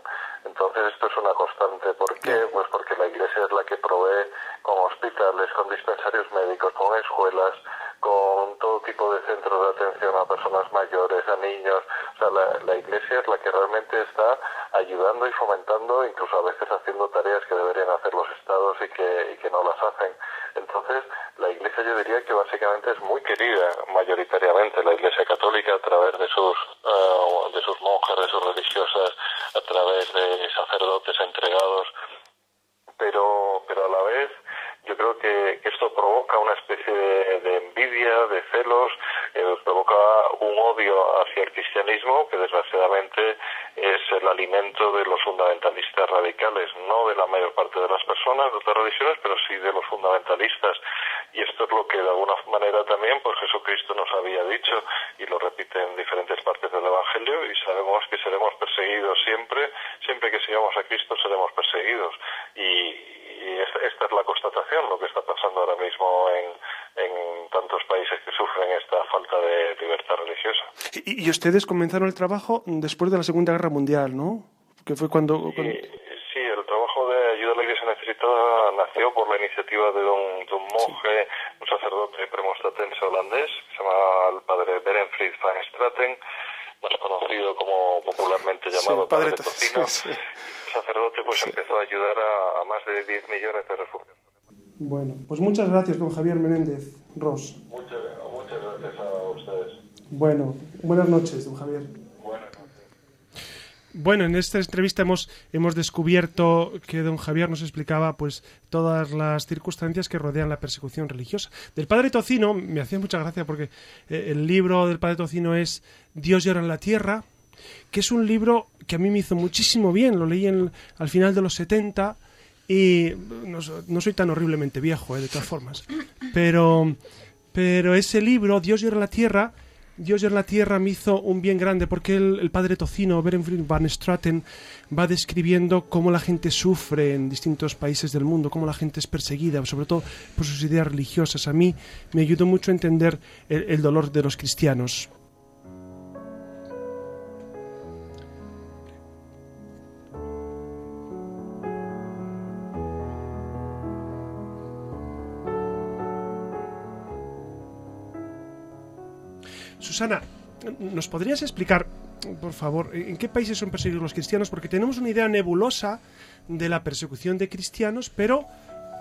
Entonces 0.43 0.93
esto 0.93 1.08
es 1.08 1.17
una 1.17 1.34
constante. 1.34 1.93
¿Por 1.93 2.20
qué? 2.20 2.48
Pues 2.51 2.67
porque 2.72 2.96
la 2.98 3.08
Iglesia 3.08 3.46
es 3.46 3.51
la 3.51 3.63
que 3.63 3.77
provee 3.77 4.29
con 4.62 4.77
hospitales, 4.79 5.51
con 5.53 5.70
dispensarios 5.70 6.31
médicos, 6.31 6.74
con 6.74 6.98
escuelas, 6.98 7.53
con 8.01 8.58
todo 8.58 8.81
tipo 8.81 9.13
de 9.13 9.22
centros 9.22 9.62
de 9.62 9.86
atención 9.86 10.15
a 10.15 10.25
personas 10.25 10.72
mayores, 10.74 11.27
a 11.27 11.36
niños. 11.38 11.84
O 12.15 12.17
sea, 12.17 12.29
la, 12.65 12.75
Iglesia 12.75 13.20
es 13.20 13.27
la 13.27 13.38
que 13.38 13.51
realmente 13.51 14.01
está 14.01 14.39
ayudando 14.74 15.27
y 15.27 15.31
fomentando, 15.34 16.05
incluso 16.05 16.38
a 16.39 16.41
veces 16.41 16.67
haciendo 16.70 17.08
tareas 17.10 17.46
que 17.46 17.55
deberían 17.55 17.89
hacer 17.91 18.13
los 18.13 18.27
estados 18.31 18.77
y 18.81 18.89
que, 18.89 19.31
y 19.34 19.38
que 19.38 19.50
no 19.51 19.63
las 19.63 19.77
hacen. 19.84 20.15
Entonces, 20.55 21.03
la 21.38 21.50
Iglesia 21.50 21.84
yo 21.84 21.98
diría 21.98 22.25
que 22.25 22.34
básicamente 22.34 22.91
es 22.91 23.00
muy 23.01 23.22
querida 23.22 23.70
mayoritariamente, 23.93 24.84
la 24.84 24.93
Iglesia 24.93 25.25
Católica 25.25 25.75
a 25.75 25.79
través 25.79 26.17
de 26.17 26.27
sus, 26.27 26.58
uh, 26.84 27.51
de 27.53 27.62
sus 27.62 27.79
monjas, 27.81 28.17
de 28.17 28.27
sus 28.27 28.46
religiosas, 28.46 29.12
a 29.55 29.62
través 29.62 30.12
de 30.13 30.50
sacerdotes 30.50 31.20
entregados, 31.20 31.88
pero, 32.98 33.63
pero 33.67 33.86
a 33.86 33.89
la 33.89 34.01
vez 34.03 34.31
yo 34.86 34.98
creo 34.98 35.17
que, 35.20 35.60
esto 35.63 35.93
provoca 35.93 36.38
una 36.39 36.53
especie 36.53 36.91
de, 36.93 37.58
envidia, 37.58 38.27
de 38.27 38.41
celos, 38.51 38.91
eh, 39.34 39.55
provoca 39.63 39.96
un 40.39 40.58
odio 40.58 41.22
hacia 41.22 41.43
el 41.43 41.51
cristianismo 41.51 42.27
que 42.29 42.38
desgraciadamente 42.38 43.38
es 43.75 44.01
el 44.12 44.27
alimento 44.27 44.91
de 44.93 45.05
los 45.05 45.22
fundamentalistas 45.22 46.10
radicales, 46.10 46.70
no 46.88 47.08
de 47.10 47.15
la 47.15 47.27
mayor 47.27 47.53
parte 47.53 47.79
de 47.79 47.88
las 47.88 48.03
personas 48.03 48.51
de 48.51 48.58
otras 48.58 48.77
religiones, 48.77 49.20
pero 49.22 49.36
sí 49.48 49.55
de 49.55 49.72
los 49.72 49.86
fundamentalistas. 49.86 50.77
Y 51.34 51.41
esto 51.41 51.65
es 51.65 51.72
lo 51.72 51.88
que 51.88 51.98
de 51.98 52.10
alguna 52.10 52.36
manera 52.51 52.84
también 52.86 53.20
pues 53.22 53.38
Jesucristo 53.39 53.94
nos 53.94 54.12
había 54.12 54.44
dicho 54.46 54.84
y 55.20 55.25
lo 55.27 55.38
repite 55.39 55.81
en 55.81 55.96
diferentes 55.96 56.41
partes 56.44 56.72
del 56.72 56.86
Evangelio 56.86 57.46
y 57.46 57.55
sabemos 57.57 58.03
que 58.10 58.17
seremos 58.17 58.53
perseguidos 58.55 59.17
siempre, 59.24 59.72
siempre 60.05 60.31
que 60.31 60.39
sigamos 60.39 60.75
a 60.75 60.84
Cristo 60.84 61.15
seremos 61.22 61.51
perseguidos. 61.53 62.15
Y, 62.55 63.22
esta, 63.41 64.05
es 64.05 64.12
la 64.12 64.24
constatación, 64.24 64.89
lo 64.89 65.00
que 65.00 65.05
está 65.05 65.22
pasando 65.22 65.62
ahora 65.62 65.75
mismo 65.75 66.29
en, 66.29 67.03
en 67.03 67.50
tantos 67.50 67.84
países 67.86 68.20
que 68.24 68.31
sufren 68.31 68.70
esta 68.72 69.03
falta 69.05 69.39
de 69.39 69.75
libertad 69.79 70.15
religiosa. 70.17 70.63
Y, 71.05 71.29
ustedes 71.41 71.65
comenzaron 71.65 72.07
el 72.07 72.13
trabajo 72.13 72.62
después 72.67 73.10
de 73.10 73.17
la 73.17 73.24
Segunda 73.24 73.53
Guerra 73.53 73.74
Mundial, 73.74 74.15
¿no? 74.15 74.45
Que 74.86 74.93
fue 74.95 75.10
cuando... 75.10 75.50
Sí, 75.57 76.38
el 76.38 76.65
trabajo 76.69 77.09
de 77.09 77.18
ayuda 77.33 77.53
a 77.53 77.55
la 77.57 77.63
Iglesia 77.63 77.85
necesitada 77.89 78.72
nació 78.77 79.11
por 79.11 79.25
la 79.27 79.42
iniciativa 79.42 79.89
de 79.89 80.05
un, 80.05 80.46
monje, 80.70 81.15
un 81.59 81.65
sacerdote 81.65 82.29
premostatense 82.29 83.01
holandés, 83.01 83.50
que 83.50 83.74
se 83.74 83.81
llama 83.81 84.37
el 84.37 84.42
padre 84.46 84.79
Berenfried 84.85 85.33
van 85.42 85.57
Straten, 85.65 86.13
más 86.83 86.94
conocido 87.01 87.55
como 87.55 88.05
popularmente 88.05 88.70
llamado 88.70 89.07
Padre, 89.09 89.31
Tocino. 89.31 89.81
El 89.81 90.74
sacerdote 90.77 91.25
pues 91.25 91.42
empezó 91.48 91.74
a 91.75 91.81
ayudar 91.81 92.15
a, 92.22 92.63
más 92.70 92.85
de 92.85 93.03
10 93.03 93.29
millones 93.29 93.68
de 93.68 93.75
refugiados. 93.75 94.22
Bueno, 94.77 95.15
pues 95.27 95.42
muchas 95.42 95.68
gracias, 95.70 95.98
don 95.98 96.13
Javier 96.13 96.35
Menéndez 96.37 97.01
Ross. 97.18 97.57
Muchas, 97.65 97.98
muchas 98.29 98.61
gracias 98.61 99.00
a 99.01 99.29
ustedes. 99.35 99.90
Bueno, 100.11 100.55
buenas 100.83 101.07
noches, 101.07 101.45
don 101.45 101.55
Javier. 101.55 101.83
Bueno, 103.93 104.25
en 104.25 104.35
esta 104.35 104.57
entrevista 104.57 105.01
hemos, 105.01 105.29
hemos 105.51 105.74
descubierto 105.74 106.74
que 106.85 107.00
don 107.00 107.17
Javier 107.17 107.50
nos 107.50 107.61
explicaba 107.61 108.15
pues 108.17 108.43
todas 108.69 109.11
las 109.11 109.47
circunstancias 109.47 110.07
que 110.09 110.19
rodean 110.19 110.50
la 110.50 110.59
persecución 110.59 111.09
religiosa. 111.09 111.50
Del 111.75 111.87
padre 111.87 112.09
Tocino 112.09 112.53
me 112.53 112.81
hacía 112.81 113.00
mucha 113.00 113.19
gracia 113.19 113.45
porque 113.45 113.69
eh, 114.09 114.27
el 114.29 114.47
libro 114.47 114.87
del 114.87 115.00
padre 115.00 115.15
Tocino 115.15 115.55
es 115.55 115.81
Dios 116.13 116.43
llora 116.43 116.59
en 116.59 116.67
la 116.67 116.77
tierra, 116.77 117.24
que 117.89 118.01
es 118.01 118.11
un 118.11 118.25
libro 118.25 118.67
que 118.87 118.95
a 118.95 119.00
mí 119.00 119.09
me 119.09 119.19
hizo 119.19 119.35
muchísimo 119.35 119.93
bien, 119.93 120.19
lo 120.19 120.25
leí 120.25 120.47
al 120.47 121.09
final 121.09 121.33
de 121.35 121.41
los 121.41 121.53
70 121.55 122.15
y 122.67 123.11
no, 123.45 123.61
soy 124.01 124.13
tan 124.13 124.29
horriblemente 124.29 124.79
viejo, 124.79 125.17
eh, 125.17 125.21
de 125.21 125.27
todas 125.27 125.47
formas, 125.47 125.83
pero, 126.33 126.95
pero 127.51 127.95
ese 127.95 128.21
libro, 128.21 128.61
Dios 128.61 128.79
llora 128.79 128.95
en 128.95 129.00
la 129.01 129.07
tierra, 129.07 129.53
Dios 130.01 130.24
en 130.24 130.33
la 130.33 130.42
tierra 130.42 130.79
me 130.79 130.90
hizo 130.90 131.22
un 131.22 131.44
bien 131.44 131.59
grande 131.59 131.85
porque 131.85 132.16
el, 132.16 132.50
padre 132.50 132.75
Tocino, 132.75 133.22
Berenfried 133.22 133.61
van 133.68 133.87
Straten, 133.87 134.44
va 134.98 135.05
describiendo 135.05 135.85
cómo 135.90 136.09
la 136.09 136.20
gente 136.20 136.50
sufre 136.50 137.14
en 137.14 137.29
distintos 137.29 137.75
países 137.75 138.11
del 138.11 138.25
mundo, 138.25 138.50
cómo 138.50 138.66
la 138.66 138.74
gente 138.74 139.00
es 139.00 139.05
perseguida, 139.05 139.64
sobre 139.64 139.85
todo 139.85 140.01
por 140.35 140.44
sus 140.44 140.64
ideas 140.64 140.87
religiosas. 140.87 141.48
A 141.48 141.53
mí 141.53 141.75
me 142.14 142.24
ayudó 142.24 142.48
mucho 142.48 142.72
a 142.72 142.74
entender 142.74 143.20
el 143.48 143.81
dolor 143.83 144.11
de 144.11 144.24
los 144.24 144.37
cristianos. 144.37 145.07
Susana, 159.81 160.22
¿nos 160.79 161.07
podrías 161.07 161.41
explicar, 161.41 161.87
por 162.39 162.53
favor, 162.53 162.91
en 162.96 163.17
qué 163.17 163.27
países 163.27 163.57
son 163.57 163.72
perseguidos 163.72 164.01
los 164.01 164.13
cristianos? 164.13 164.50
Porque 164.50 164.67
tenemos 164.67 164.98
una 164.98 165.09
idea 165.09 165.27
nebulosa 165.27 166.00
de 166.48 166.70
la 166.70 166.83
persecución 166.83 167.37
de 167.37 167.50
cristianos, 167.50 168.09
pero, 168.09 168.46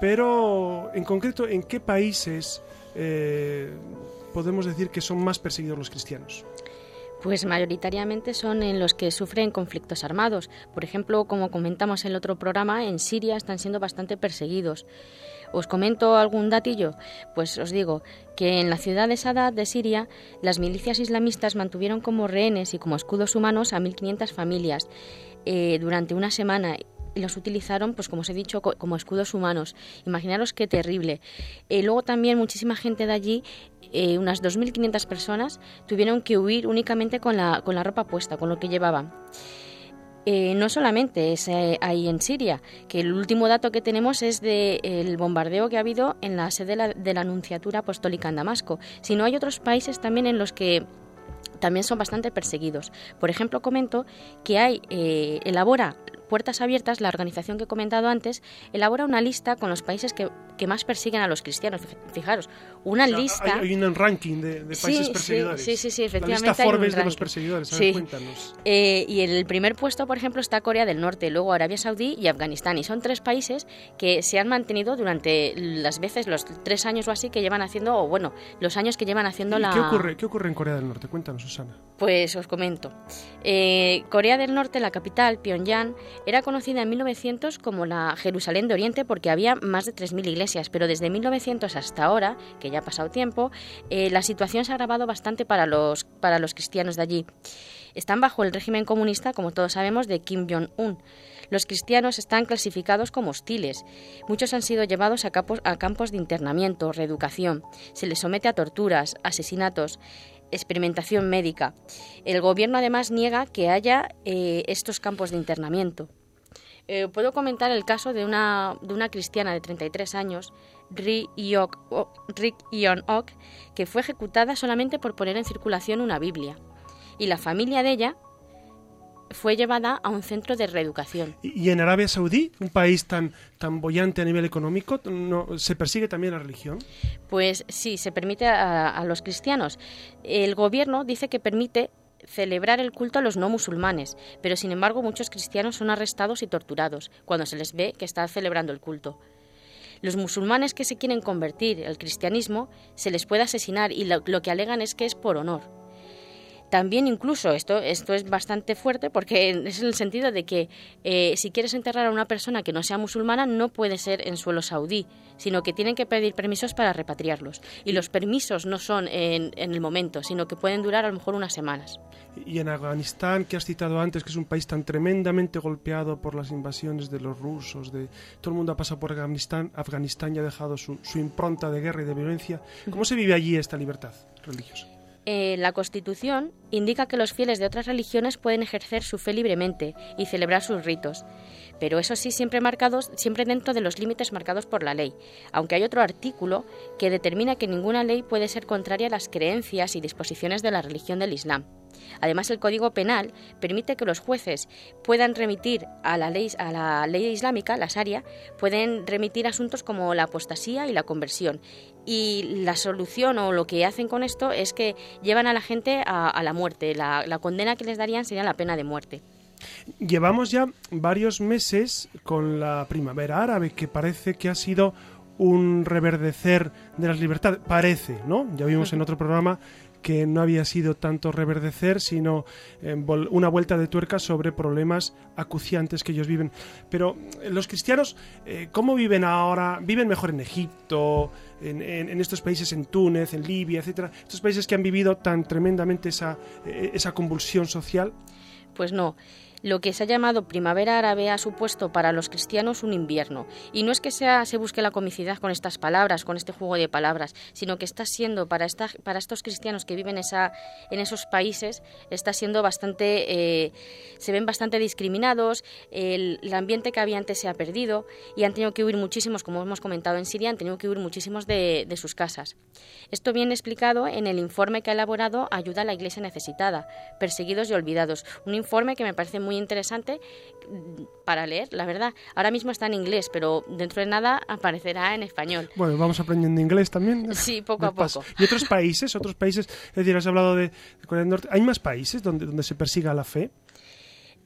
pero 0.01 0.91
en 0.95 1.05
concreto, 1.05 1.47
¿en 1.47 1.63
qué 1.63 1.81
países 1.81 2.63
eh, 2.95 3.71
podemos 4.33 4.67
decir 4.67 4.89
que 4.89 5.01
son 5.01 5.23
más 5.23 5.39
perseguidos 5.39 5.79
los 5.79 5.91
cristianos? 5.91 6.45
Pues 7.23 7.45
mayoritariamente 7.45 8.33
son 8.33 8.63
en 8.63 8.81
los 8.81 8.95
que 8.95 9.11
sufren 9.11 9.51
conflictos 9.51 10.05
armados. 10.05 10.49
Por 10.73 10.85
ejemplo, 10.85 11.27
como 11.27 11.51
comentamos 11.51 12.05
en 12.05 12.13
el 12.13 12.17
otro 12.17 12.39
programa, 12.39 12.87
en 12.87 12.99
Siria 12.99 13.37
están 13.37 13.59
siendo 13.59 13.79
bastante 13.79 14.17
perseguidos. 14.17 14.87
Os 15.53 15.67
comento 15.67 16.17
algún 16.17 16.51
datillo, 16.51 16.95
pues 17.35 17.59
os 17.59 17.71
digo 17.71 18.03
que 18.37 18.61
en 18.61 18.71
la 18.71 18.77
ciudad 18.77 19.09
de 19.09 19.17
Sadat 19.17 19.55
de 19.55 19.67
Siria 19.67 20.09
las 20.43 20.59
milicias 20.59 20.99
islamistas 20.99 21.57
mantuvieron 21.57 22.01
como 22.01 22.29
rehenes 22.29 22.75
y 22.75 22.79
como 22.79 22.97
escudos 22.97 23.35
humanos 23.37 23.73
a 23.73 23.79
1.500 23.79 24.33
familias 24.33 24.89
eh, 25.47 25.79
durante 25.81 26.15
una 26.15 26.31
semana 26.31 26.77
y 27.15 27.21
los 27.21 27.37
utilizaron, 27.37 27.95
pues 27.95 28.09
como 28.09 28.23
os 28.23 28.31
he 28.31 28.35
dicho, 28.35 28.61
como 28.61 28.97
escudos 28.97 29.35
humanos. 29.35 29.75
Imaginaros 30.07 30.53
qué 30.53 30.67
terrible. 30.67 31.21
Eh, 31.69 31.83
luego 31.83 32.03
también 32.03 32.39
muchísima 32.39 32.77
gente 32.77 33.07
de 33.07 33.13
allí, 33.13 33.43
eh, 33.93 34.19
unas 34.19 34.43
2.500 34.43 35.07
personas, 35.07 35.61
tuvieron 35.87 36.23
que 36.23 36.39
huir 36.39 36.67
únicamente 36.67 37.21
con 37.21 37.37
la, 37.37 37.63
con 37.65 37.75
la 37.75 37.83
ropa 37.83 38.05
puesta, 38.05 38.37
con 38.37 38.49
lo 38.49 38.59
que 38.59 38.69
llevaban. 38.69 39.13
Eh, 40.33 40.55
no 40.55 40.69
solamente 40.69 41.33
es 41.33 41.49
eh, 41.49 41.77
ahí 41.81 42.07
en 42.07 42.21
Siria, 42.21 42.63
que 42.87 43.01
el 43.01 43.13
último 43.13 43.49
dato 43.49 43.73
que 43.73 43.81
tenemos 43.81 44.23
es 44.23 44.41
del 44.41 45.17
bombardeo 45.17 45.69
que 45.69 45.77
ha 45.77 45.81
habido 45.81 46.17
en 46.21 46.37
la 46.37 46.53
sede 46.53 46.95
de 46.95 47.15
la, 47.15 47.21
Anunciatura 47.23 47.81
Apostólica 47.81 48.29
en 48.29 48.37
Damasco, 48.37 48.79
sino 49.01 49.25
hay 49.25 49.35
otros 49.35 49.59
países 49.59 49.99
también 49.99 50.29
en 50.29 50.39
los 50.39 50.53
que 50.53 50.87
también 51.59 51.83
son 51.83 51.99
bastante 51.99 52.31
perseguidos. 52.31 52.93
Por 53.19 53.29
ejemplo, 53.29 53.61
comento 53.61 54.07
que 54.45 54.61
hay, 54.61 54.83
eh, 54.89 55.41
elabora 55.43 55.97
Puertas 56.29 56.61
Abiertas, 56.61 57.01
la 57.01 57.09
organización 57.09 57.59
que 57.59 57.65
he 57.65 57.67
comentado 57.67 58.07
antes, 58.07 58.41
elabora 58.73 59.07
una 59.07 59.21
lista 59.21 59.57
con 59.57 59.69
los 59.69 59.83
países 59.83 60.13
que, 60.13 60.29
que 60.61 60.67
más 60.67 60.85
persiguen 60.85 61.23
a 61.23 61.27
los 61.27 61.41
cristianos. 61.41 61.81
Fijaros, 62.13 62.51
una 62.85 63.07
lista... 63.07 63.61
Hay, 63.61 63.75
un 63.75 63.95
ranking 63.95 64.43
de, 64.43 64.61
países 64.61 65.09
perseguidores. 65.09 65.65
Sí, 65.65 65.79
sí, 65.79 65.91
sí, 65.91 66.03
efectivamente. 66.03 66.49
La 66.49 66.53
lista 66.53 66.65
Forbes 66.65 66.95
de 66.95 67.03
los 67.03 67.17
perseguidores, 67.17 67.69
sí. 67.69 67.93
cuéntanos. 67.93 68.55
Eh, 68.67 69.07
y 69.09 69.23
en 69.23 69.31
el 69.31 69.47
primer 69.47 69.75
puesto, 69.75 70.07
por 70.07 70.19
ejemplo, 70.19 70.39
está 70.39 70.61
Corea 70.61 70.85
del 70.85 71.01
Norte, 71.01 71.31
luego 71.31 71.55
Arabia 71.55 71.79
Saudí 71.79 72.15
y 72.21 72.29
Afganistán. 72.29 72.77
Y 72.77 72.85
son 72.85 73.01
tres 73.01 73.23
países 73.23 73.67
que 73.97 74.23
se 74.23 74.39
han 74.39 74.49
mantenido 74.49 74.97
durante 74.97 75.55
las 75.57 75.99
veces, 75.99 76.27
los 76.27 76.45
tres 76.63 76.85
años 76.85 77.09
o 77.09 77.11
así 77.11 77.31
que 77.31 77.41
llevan 77.41 77.63
haciendo, 77.63 77.97
o 77.97 78.07
bueno, 78.07 78.35
los 78.61 78.77
años 78.77 78.99
que 78.99 79.07
llevan 79.07 79.25
haciendo 79.25 79.59
la... 79.59 79.71
¿Qué 79.71 79.81
ocurre, 79.81 80.17
¿Qué 80.19 80.27
ocurre 80.27 80.49
en 80.49 80.55
Corea 80.55 80.75
del 80.75 80.87
Norte? 80.87 81.09
Cuéntanos, 81.09 81.41
Susana. 81.41 81.75
Pues 81.97 82.35
os 82.37 82.47
comento. 82.47 82.93
Eh, 83.45 84.05
Corea 84.09 84.39
del 84.39 84.55
Norte, 84.55 84.81
la 84.81 84.91
capital, 84.91 85.39
Pyongyang, 85.39 85.95
era 86.27 86.43
conocida 86.43 86.83
en 86.83 86.89
1900 86.89 87.59
como 87.59 87.85
la 87.85 88.15
Jerusalén 88.17 88.69
de 88.69 88.75
Oriente 88.75 89.05
porque 89.05 89.29
había 89.29 89.55
más 89.55 89.85
de 89.85 89.95
3.000 89.95 90.27
iglesias, 90.27 90.50
pero 90.71 90.87
desde 90.87 91.11
1900 91.11 91.77
hasta 91.77 92.05
ahora, 92.05 92.37
que 92.59 92.71
ya 92.71 92.81
ha 92.81 92.83
pasado 92.83 93.11
tiempo, 93.11 93.51
eh, 93.89 94.11
la 94.11 94.23
situación 94.23 94.65
se 94.65 94.73
ha 94.73 94.75
agravado 94.75 95.07
bastante 95.07 95.45
para 95.45 95.67
los, 95.67 96.05
para 96.05 96.39
los 96.39 96.55
cristianos 96.55 96.97
de 96.97 97.03
allí. 97.03 97.27
Están 97.95 98.21
bajo 98.21 98.45
el 98.45 98.53
régimen 98.53 98.85
comunista, 98.85 99.33
como 99.33 99.51
todos 99.51 99.73
sabemos, 99.73 100.07
de 100.07 100.21
Kim 100.21 100.47
Jong-un. 100.49 101.03
Los 101.51 101.67
cristianos 101.67 102.19
están 102.19 102.45
clasificados 102.45 103.11
como 103.11 103.31
hostiles. 103.31 103.85
Muchos 104.29 104.55
han 104.55 104.63
sido 104.63 104.85
llevados 104.85 105.25
a 105.25 105.31
campos, 105.31 105.61
a 105.65 105.77
de 105.77 106.17
internamiento, 106.17 106.93
reeducación. 106.93 107.65
Se 107.93 108.07
les 108.07 108.21
somete 108.21 108.49
a 108.49 108.53
torturas, 108.53 109.17
asesinatos 109.25 109.99
experimentación 110.53 111.31
médica. 111.31 111.75
El 112.25 112.41
gobierno 112.41 112.79
además 112.79 113.13
niega 113.13 113.47
que 113.47 113.71
haya 113.71 114.09
eh, 114.25 114.65
estos 114.67 114.99
campos 114.99 115.31
de 115.31 115.37
internamiento. 115.37 116.09
Eh, 116.93 117.07
puedo 117.07 117.33
comentar 117.33 117.71
el 117.71 117.85
caso 117.85 118.13
de 118.13 118.25
una, 118.25 118.77
de 118.83 118.93
una 118.93 119.11
cristiana 119.11 119.53
de 119.53 119.61
33 119.61 120.17
años, 120.17 120.53
Ri 120.91 121.29
Yeon-ok, 121.37 123.31
que 123.77 123.87
fue 123.87 124.01
ejecutada 124.01 124.57
solamente 124.57 124.99
por 124.99 125.15
poner 125.15 125.37
en 125.37 125.45
circulación 125.45 126.01
una 126.01 126.19
Biblia. 126.19 126.57
Y 127.17 127.29
la 127.29 127.37
familia 127.39 127.85
de 127.85 127.93
ella 127.93 128.17
fue 129.31 129.57
llevada 129.57 130.01
a 130.03 130.09
un 130.09 130.25
centro 130.25 130.57
de 130.57 130.67
reeducación. 130.67 131.37
¿Y 131.43 131.71
en 131.71 131.81
Arabia 131.81 132.09
Saudí, 132.09 132.51
un 132.59 132.71
país 132.71 133.05
tan, 133.07 133.35
tan 133.59 133.81
bollante 133.81 134.23
a 134.23 134.25
nivel 134.25 134.45
económico, 134.45 135.01
no, 135.05 135.59
se 135.59 135.77
persigue 135.77 136.09
también 136.09 136.33
la 136.33 136.41
religión? 136.41 136.81
Pues 137.29 137.65
sí, 137.69 137.99
se 137.99 138.11
permite 138.11 138.49
a, 138.49 139.05
los 139.05 139.23
cristianos. 139.23 139.79
El 140.25 140.57
gobierno 140.57 141.05
dice 141.05 141.29
que 141.29 141.39
permite 141.39 141.91
celebrar 142.31 142.81
el 142.81 142.93
culto 142.93 143.19
a 143.19 143.23
los 143.23 143.37
no 143.37 143.49
musulmanes, 143.49 144.17
pero 144.41 144.57
sin 144.57 144.73
embargo 144.73 145.03
muchos 145.03 145.31
cristianos 145.31 145.77
son 145.77 145.91
arrestados 145.91 146.43
y 146.43 146.47
torturados 146.47 147.11
cuando 147.25 147.45
se 147.45 147.57
les 147.57 147.73
ve 147.73 147.93
que 147.99 148.05
están 148.05 148.29
celebrando 148.29 148.73
el 148.73 148.81
culto. 148.81 149.19
Los 150.01 150.17
musulmanes 150.17 150.73
que 150.73 150.85
se 150.85 150.97
quieren 150.97 151.21
convertir 151.21 151.87
al 151.87 151.99
cristianismo 151.99 152.71
se 152.95 153.11
les 153.11 153.27
puede 153.27 153.43
asesinar 153.43 153.93
y 153.93 154.05
lo 154.05 154.43
que 154.43 154.51
alegan 154.51 154.81
es 154.81 154.95
que 154.95 155.05
es 155.05 155.15
por 155.15 155.37
honor. 155.37 155.80
También 156.71 157.07
incluso, 157.09 157.51
esto, 157.51 157.79
esto 157.79 158.15
es 158.15 158.29
bastante 158.29 158.75
fuerte 158.77 159.11
porque 159.11 159.51
es 159.51 159.81
en 159.81 159.87
el 159.87 159.95
sentido 159.95 160.31
de 160.31 160.45
que 160.45 160.69
eh, 161.03 161.35
si 161.37 161.51
quieres 161.51 161.75
enterrar 161.75 162.07
a 162.07 162.11
una 162.11 162.27
persona 162.27 162.63
que 162.63 162.73
no 162.73 162.83
sea 162.83 162.97
musulmana 162.97 163.45
no 163.45 163.69
puede 163.69 163.99
ser 163.99 164.27
en 164.27 164.37
suelo 164.37 164.63
saudí, 164.63 165.07
sino 165.37 165.63
que 165.63 165.73
tienen 165.73 165.97
que 165.97 166.07
pedir 166.07 166.35
permisos 166.35 166.75
para 166.75 166.93
repatriarlos. 166.93 167.61
Y 167.85 167.93
los 167.93 168.09
permisos 168.09 168.67
no 168.67 168.79
son 168.79 169.09
en, 169.09 169.51
en 169.57 169.73
el 169.73 169.81
momento, 169.81 170.23
sino 170.23 170.47
que 170.47 170.57
pueden 170.57 170.83
durar 170.83 171.05
a 171.05 171.09
lo 171.09 171.15
mejor 171.15 171.35
unas 171.35 171.53
semanas. 171.53 171.99
Y 172.47 172.61
en 172.61 172.69
Afganistán, 172.69 173.45
que 173.45 173.57
has 173.57 173.65
citado 173.65 174.01
antes, 174.01 174.23
que 174.23 174.31
es 174.31 174.37
un 174.37 174.45
país 174.45 174.67
tan 174.67 174.85
tremendamente 174.85 175.59
golpeado 175.59 176.21
por 176.21 176.37
las 176.37 176.53
invasiones 176.53 177.11
de 177.11 177.19
los 177.21 177.39
rusos, 177.39 177.91
de 177.91 178.07
todo 178.41 178.53
el 178.53 178.57
mundo 178.59 178.73
ha 178.73 178.77
pasado 178.77 179.01
por 179.01 179.11
Afganistán, 179.11 179.73
Afganistán 179.75 180.35
ya 180.35 180.43
ha 180.43 180.45
dejado 180.45 180.77
su, 180.77 180.99
su 181.03 181.19
impronta 181.19 181.71
de 181.71 181.81
guerra 181.81 182.03
y 182.03 182.05
de 182.05 182.15
violencia. 182.15 182.63
¿Cómo 182.89 183.05
se 183.05 183.17
vive 183.17 183.35
allí 183.35 183.57
esta 183.57 183.77
libertad 183.77 184.13
religiosa? 184.45 185.00
Eh, 185.27 185.57
la 185.59 185.73
Constitución 185.73 186.53
indica 186.71 187.07
que 187.07 187.19
los 187.19 187.35
fieles 187.35 187.59
de 187.59 187.67
otras 187.67 187.87
religiones 187.87 188.39
pueden 188.39 188.63
ejercer 188.63 189.03
su 189.03 189.19
fe 189.19 189.35
libremente 189.35 189.95
y 190.17 190.27
celebrar 190.27 190.63
sus 190.63 190.85
ritos, 190.85 191.25
pero 191.79 191.99
eso 191.99 192.17
sí 192.17 192.31
siempre 192.31 192.61
marcados, 192.61 193.11
siempre 193.17 193.45
dentro 193.45 193.75
de 193.75 193.83
los 193.83 193.99
límites 193.99 194.33
marcados 194.33 194.67
por 194.67 194.83
la 194.83 194.95
ley, 194.95 195.13
aunque 195.53 195.75
hay 195.75 195.83
otro 195.83 196.01
artículo 196.01 196.65
que 196.99 197.11
determina 197.11 197.57
que 197.57 197.69
ninguna 197.69 198.03
ley 198.03 198.23
puede 198.23 198.49
ser 198.49 198.65
contraria 198.65 199.09
a 199.09 199.11
las 199.11 199.29
creencias 199.29 199.95
y 199.95 200.01
disposiciones 200.01 200.63
de 200.63 200.71
la 200.71 200.83
religión 200.83 201.19
del 201.19 201.35
Islam. 201.35 201.80
Además, 202.21 202.51
el 202.51 202.59
Código 202.59 202.93
Penal 202.93 203.33
permite 203.61 203.97
que 203.97 204.05
los 204.05 204.21
jueces 204.21 204.69
puedan 205.05 205.35
remitir 205.35 205.87
a 206.03 206.17
la 206.17 206.31
ley, 206.31 206.49
a 206.59 206.73
la 206.73 207.07
ley 207.07 207.27
islámica, 207.27 207.77
la 207.77 207.87
Sharia, 207.87 208.25
pueden 208.59 209.07
remitir 209.07 209.47
asuntos 209.47 209.83
como 209.83 210.15
la 210.15 210.25
apostasía 210.25 210.87
y 210.87 210.93
la 210.93 211.03
conversión. 211.03 211.61
Y 212.07 212.63
la 212.65 212.77
solución 212.77 213.39
o 213.39 213.53
lo 213.53 213.67
que 213.67 213.85
hacen 213.85 214.09
con 214.09 214.23
esto 214.23 214.53
es 214.53 214.73
que 214.73 214.97
llevan 215.23 215.47
a 215.47 215.53
la 215.53 215.61
gente 215.61 216.03
a, 216.07 216.43
la 216.43 216.53
muerte. 216.53 216.95
La, 216.95 217.27
la 217.27 217.39
condena 217.39 217.77
que 217.77 217.85
les 217.85 217.99
darían 217.99 218.25
sería 218.25 218.43
la 218.43 218.55
pena 218.55 218.77
de 218.77 218.85
muerte. 218.85 219.23
Llevamos 219.99 220.51
ya 220.51 220.67
varios 220.91 221.41
meses 221.41 222.09
con 222.23 222.61
la 222.61 222.87
primavera 222.89 223.43
árabe, 223.43 223.71
que 223.71 223.89
parece 223.89 224.35
que 224.35 224.49
ha 224.49 224.55
sido 224.55 224.95
un 225.41 225.85
reverdecer 225.87 226.71
de 226.97 227.09
las 227.09 227.19
libertades. 227.19 227.61
Parece, 227.67 228.19
¿no? 228.27 228.47
Ya 228.57 228.67
vimos 228.67 228.93
en 228.93 229.01
otro 229.01 229.17
programa 229.17 229.59
que 230.03 230.27
no 230.27 230.41
había 230.41 230.65
sido 230.65 230.97
tanto 230.97 231.33
reverdecer, 231.33 232.01
sino 232.01 232.45
eh, 232.83 232.95
una 232.95 233.49
vuelta 233.49 233.77
de 233.77 233.87
tuerca 233.87 234.19
sobre 234.19 234.53
problemas 234.53 235.15
acuciantes 235.37 236.03
que 236.03 236.13
ellos 236.13 236.27
viven. 236.27 236.51
Pero 236.89 237.17
eh, 237.43 237.51
los 237.51 237.69
cristianos, 237.69 238.17
eh, 238.47 238.69
¿cómo 238.73 238.95
viven 238.95 239.25
ahora? 239.25 239.79
¿Viven 239.83 240.09
mejor 240.09 240.31
en 240.31 240.41
Egipto, 240.41 241.31
en, 241.63 242.21
estos 242.21 242.41
países, 242.41 242.73
en 242.73 242.87
Túnez, 242.87 243.35
en 243.35 243.43
Libia, 243.43 243.81
etcétera? 243.81 244.11
Estos 244.23 244.41
países 244.41 244.67
que 244.67 244.75
han 244.75 244.83
vivido 244.83 245.17
tan 245.17 245.45
tremendamente 245.45 246.09
esa, 246.09 246.39
esa 246.65 247.13
convulsión 247.13 247.67
social. 247.67 248.13
Pues 248.75 248.93
no. 248.93 249.15
Lo 249.63 249.81
que 249.81 249.93
se 249.93 250.05
ha 250.05 250.07
llamado 250.07 250.49
primavera 250.49 250.99
árabe 250.99 251.29
ha 251.31 251.39
supuesto 251.39 251.93
para 251.93 252.13
los 252.13 252.29
cristianos 252.29 252.83
un 252.83 252.93
invierno. 252.93 253.47
Y 253.73 253.83
no 253.83 253.93
es 253.93 254.01
que 254.01 254.11
sea, 254.11 254.45
se 254.47 254.57
busque 254.57 254.81
la 254.81 254.91
comicidad 254.91 255.39
con 255.39 255.51
estas 255.51 255.79
palabras, 255.79 256.25
con 256.25 256.37
este 256.37 256.53
juego 256.53 256.77
de 256.77 256.89
palabras, 256.89 257.35
sino 257.53 257.77
que 257.77 257.85
está 257.85 258.07
siendo 258.07 258.49
para, 258.49 258.65
estos 258.65 259.43
cristianos 259.43 259.85
que 259.85 259.97
viven 259.97 260.17
esa, 260.17 260.53
en 260.91 261.01
esos 261.01 261.27
países, 261.27 261.83
está 262.11 262.33
siendo 262.33 262.63
bastante, 262.63 263.65
eh, 263.65 263.73
se 264.19 264.33
ven 264.33 264.47
bastante 264.47 264.79
discriminados, 264.79 265.65
el, 265.91 266.39
ambiente 266.55 266.91
que 266.93 267.01
había 267.01 267.19
antes 267.19 267.39
se 267.41 267.49
ha 267.49 267.55
perdido 267.55 268.07
y 268.37 268.45
han 268.45 268.55
tenido 268.55 268.75
que 268.75 268.85
huir 268.85 268.97
muchísimos, 268.97 269.43
como 269.43 269.63
hemos 269.63 269.81
comentado 269.81 270.17
en 270.17 270.27
Siria, 270.27 270.51
han 270.51 270.57
tenido 270.57 270.79
que 270.79 270.89
huir 270.89 270.99
muchísimos 270.99 271.47
de, 271.47 271.85
de 271.87 271.97
sus 271.97 272.15
casas. 272.15 272.57
Esto 273.11 273.33
viene 273.33 273.55
explicado 273.55 274.07
en 274.07 274.27
el 274.27 274.39
informe 274.39 274.83
que 274.83 274.91
ha 274.91 274.95
elaborado 274.95 275.49
Ayuda 275.51 275.83
a 275.83 275.85
la 275.85 275.95
Iglesia 275.95 276.23
Necesitada, 276.23 276.89
Perseguidos 277.19 277.71
y 277.71 277.75
Olvidados, 277.75 278.25
un 278.47 278.55
informe 278.55 278.97
que 278.97 279.05
me 279.05 279.15
parece 279.15 279.41
muy 279.41 279.50
muy 279.51 279.57
interesante 279.57 280.21
mm, 280.69 281.03
para 281.25 281.45
leer, 281.45 281.69
la 281.73 281.85
verdad. 281.85 282.15
Ahora 282.37 282.53
mismo 282.53 282.71
está 282.71 282.87
en 282.87 282.95
inglés, 282.95 283.29
pero 283.33 283.65
dentro 283.69 284.01
de 284.01 284.07
nada 284.07 284.41
aparecerá 284.47 285.13
en 285.17 285.25
español. 285.25 285.69
Bueno, 285.75 285.99
vamos 285.99 286.21
aprendiendo 286.21 286.61
inglés 286.61 286.89
también. 286.91 287.35
Sí, 287.41 287.63
poco 287.63 287.87
a 287.87 287.93
poco. 287.93 288.23
¿Y 288.39 288.45
otros 288.45 288.65
países? 288.65 289.17
¿Otros 289.17 289.35
países? 289.35 289.67
Es 289.67 289.95
decir, 289.95 290.15
has 290.15 290.27
hablado 290.27 290.55
de 290.55 290.71
Corea 291.07 291.23
del 291.23 291.31
Norte. 291.31 291.49
¿Hay 291.51 291.63
más 291.63 291.81
países 291.81 292.23
donde, 292.23 292.47
donde 292.47 292.63
se 292.63 292.77
persiga 292.77 293.13
la 293.13 293.25
fe? 293.25 293.51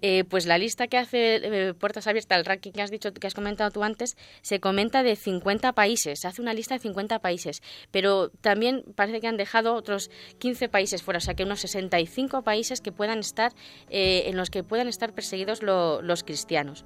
Eh, 0.06 0.22
pues 0.24 0.44
la 0.44 0.58
lista 0.58 0.86
que 0.86 0.98
hace 0.98 1.36
eh, 1.36 1.72
Puertas 1.72 2.06
Abiertas, 2.06 2.36
el 2.36 2.44
ranking 2.44 2.72
que 2.72 2.82
has 2.82 2.90
dicho, 2.90 3.14
que 3.14 3.26
has 3.26 3.32
comentado 3.32 3.70
tú 3.70 3.82
antes, 3.82 4.18
se 4.42 4.60
comenta 4.60 5.02
de 5.02 5.16
50 5.16 5.72
países, 5.72 6.20
se 6.20 6.28
hace 6.28 6.42
una 6.42 6.52
lista 6.52 6.74
de 6.74 6.80
50 6.80 7.20
países, 7.20 7.62
pero 7.90 8.28
también 8.28 8.84
parece 8.96 9.22
que 9.22 9.28
han 9.28 9.38
dejado 9.38 9.72
otros 9.74 10.10
15 10.40 10.68
países 10.68 11.02
fuera, 11.02 11.16
o 11.16 11.20
sea 11.22 11.32
que 11.32 11.44
unos 11.44 11.60
65 11.60 12.42
países 12.42 12.82
que 12.82 12.92
puedan 12.92 13.20
estar, 13.20 13.54
eh, 13.88 14.24
en 14.26 14.36
los 14.36 14.50
que 14.50 14.62
puedan 14.62 14.88
estar 14.88 15.14
perseguidos 15.14 15.62
los 15.62 16.22
cristianos. 16.22 16.84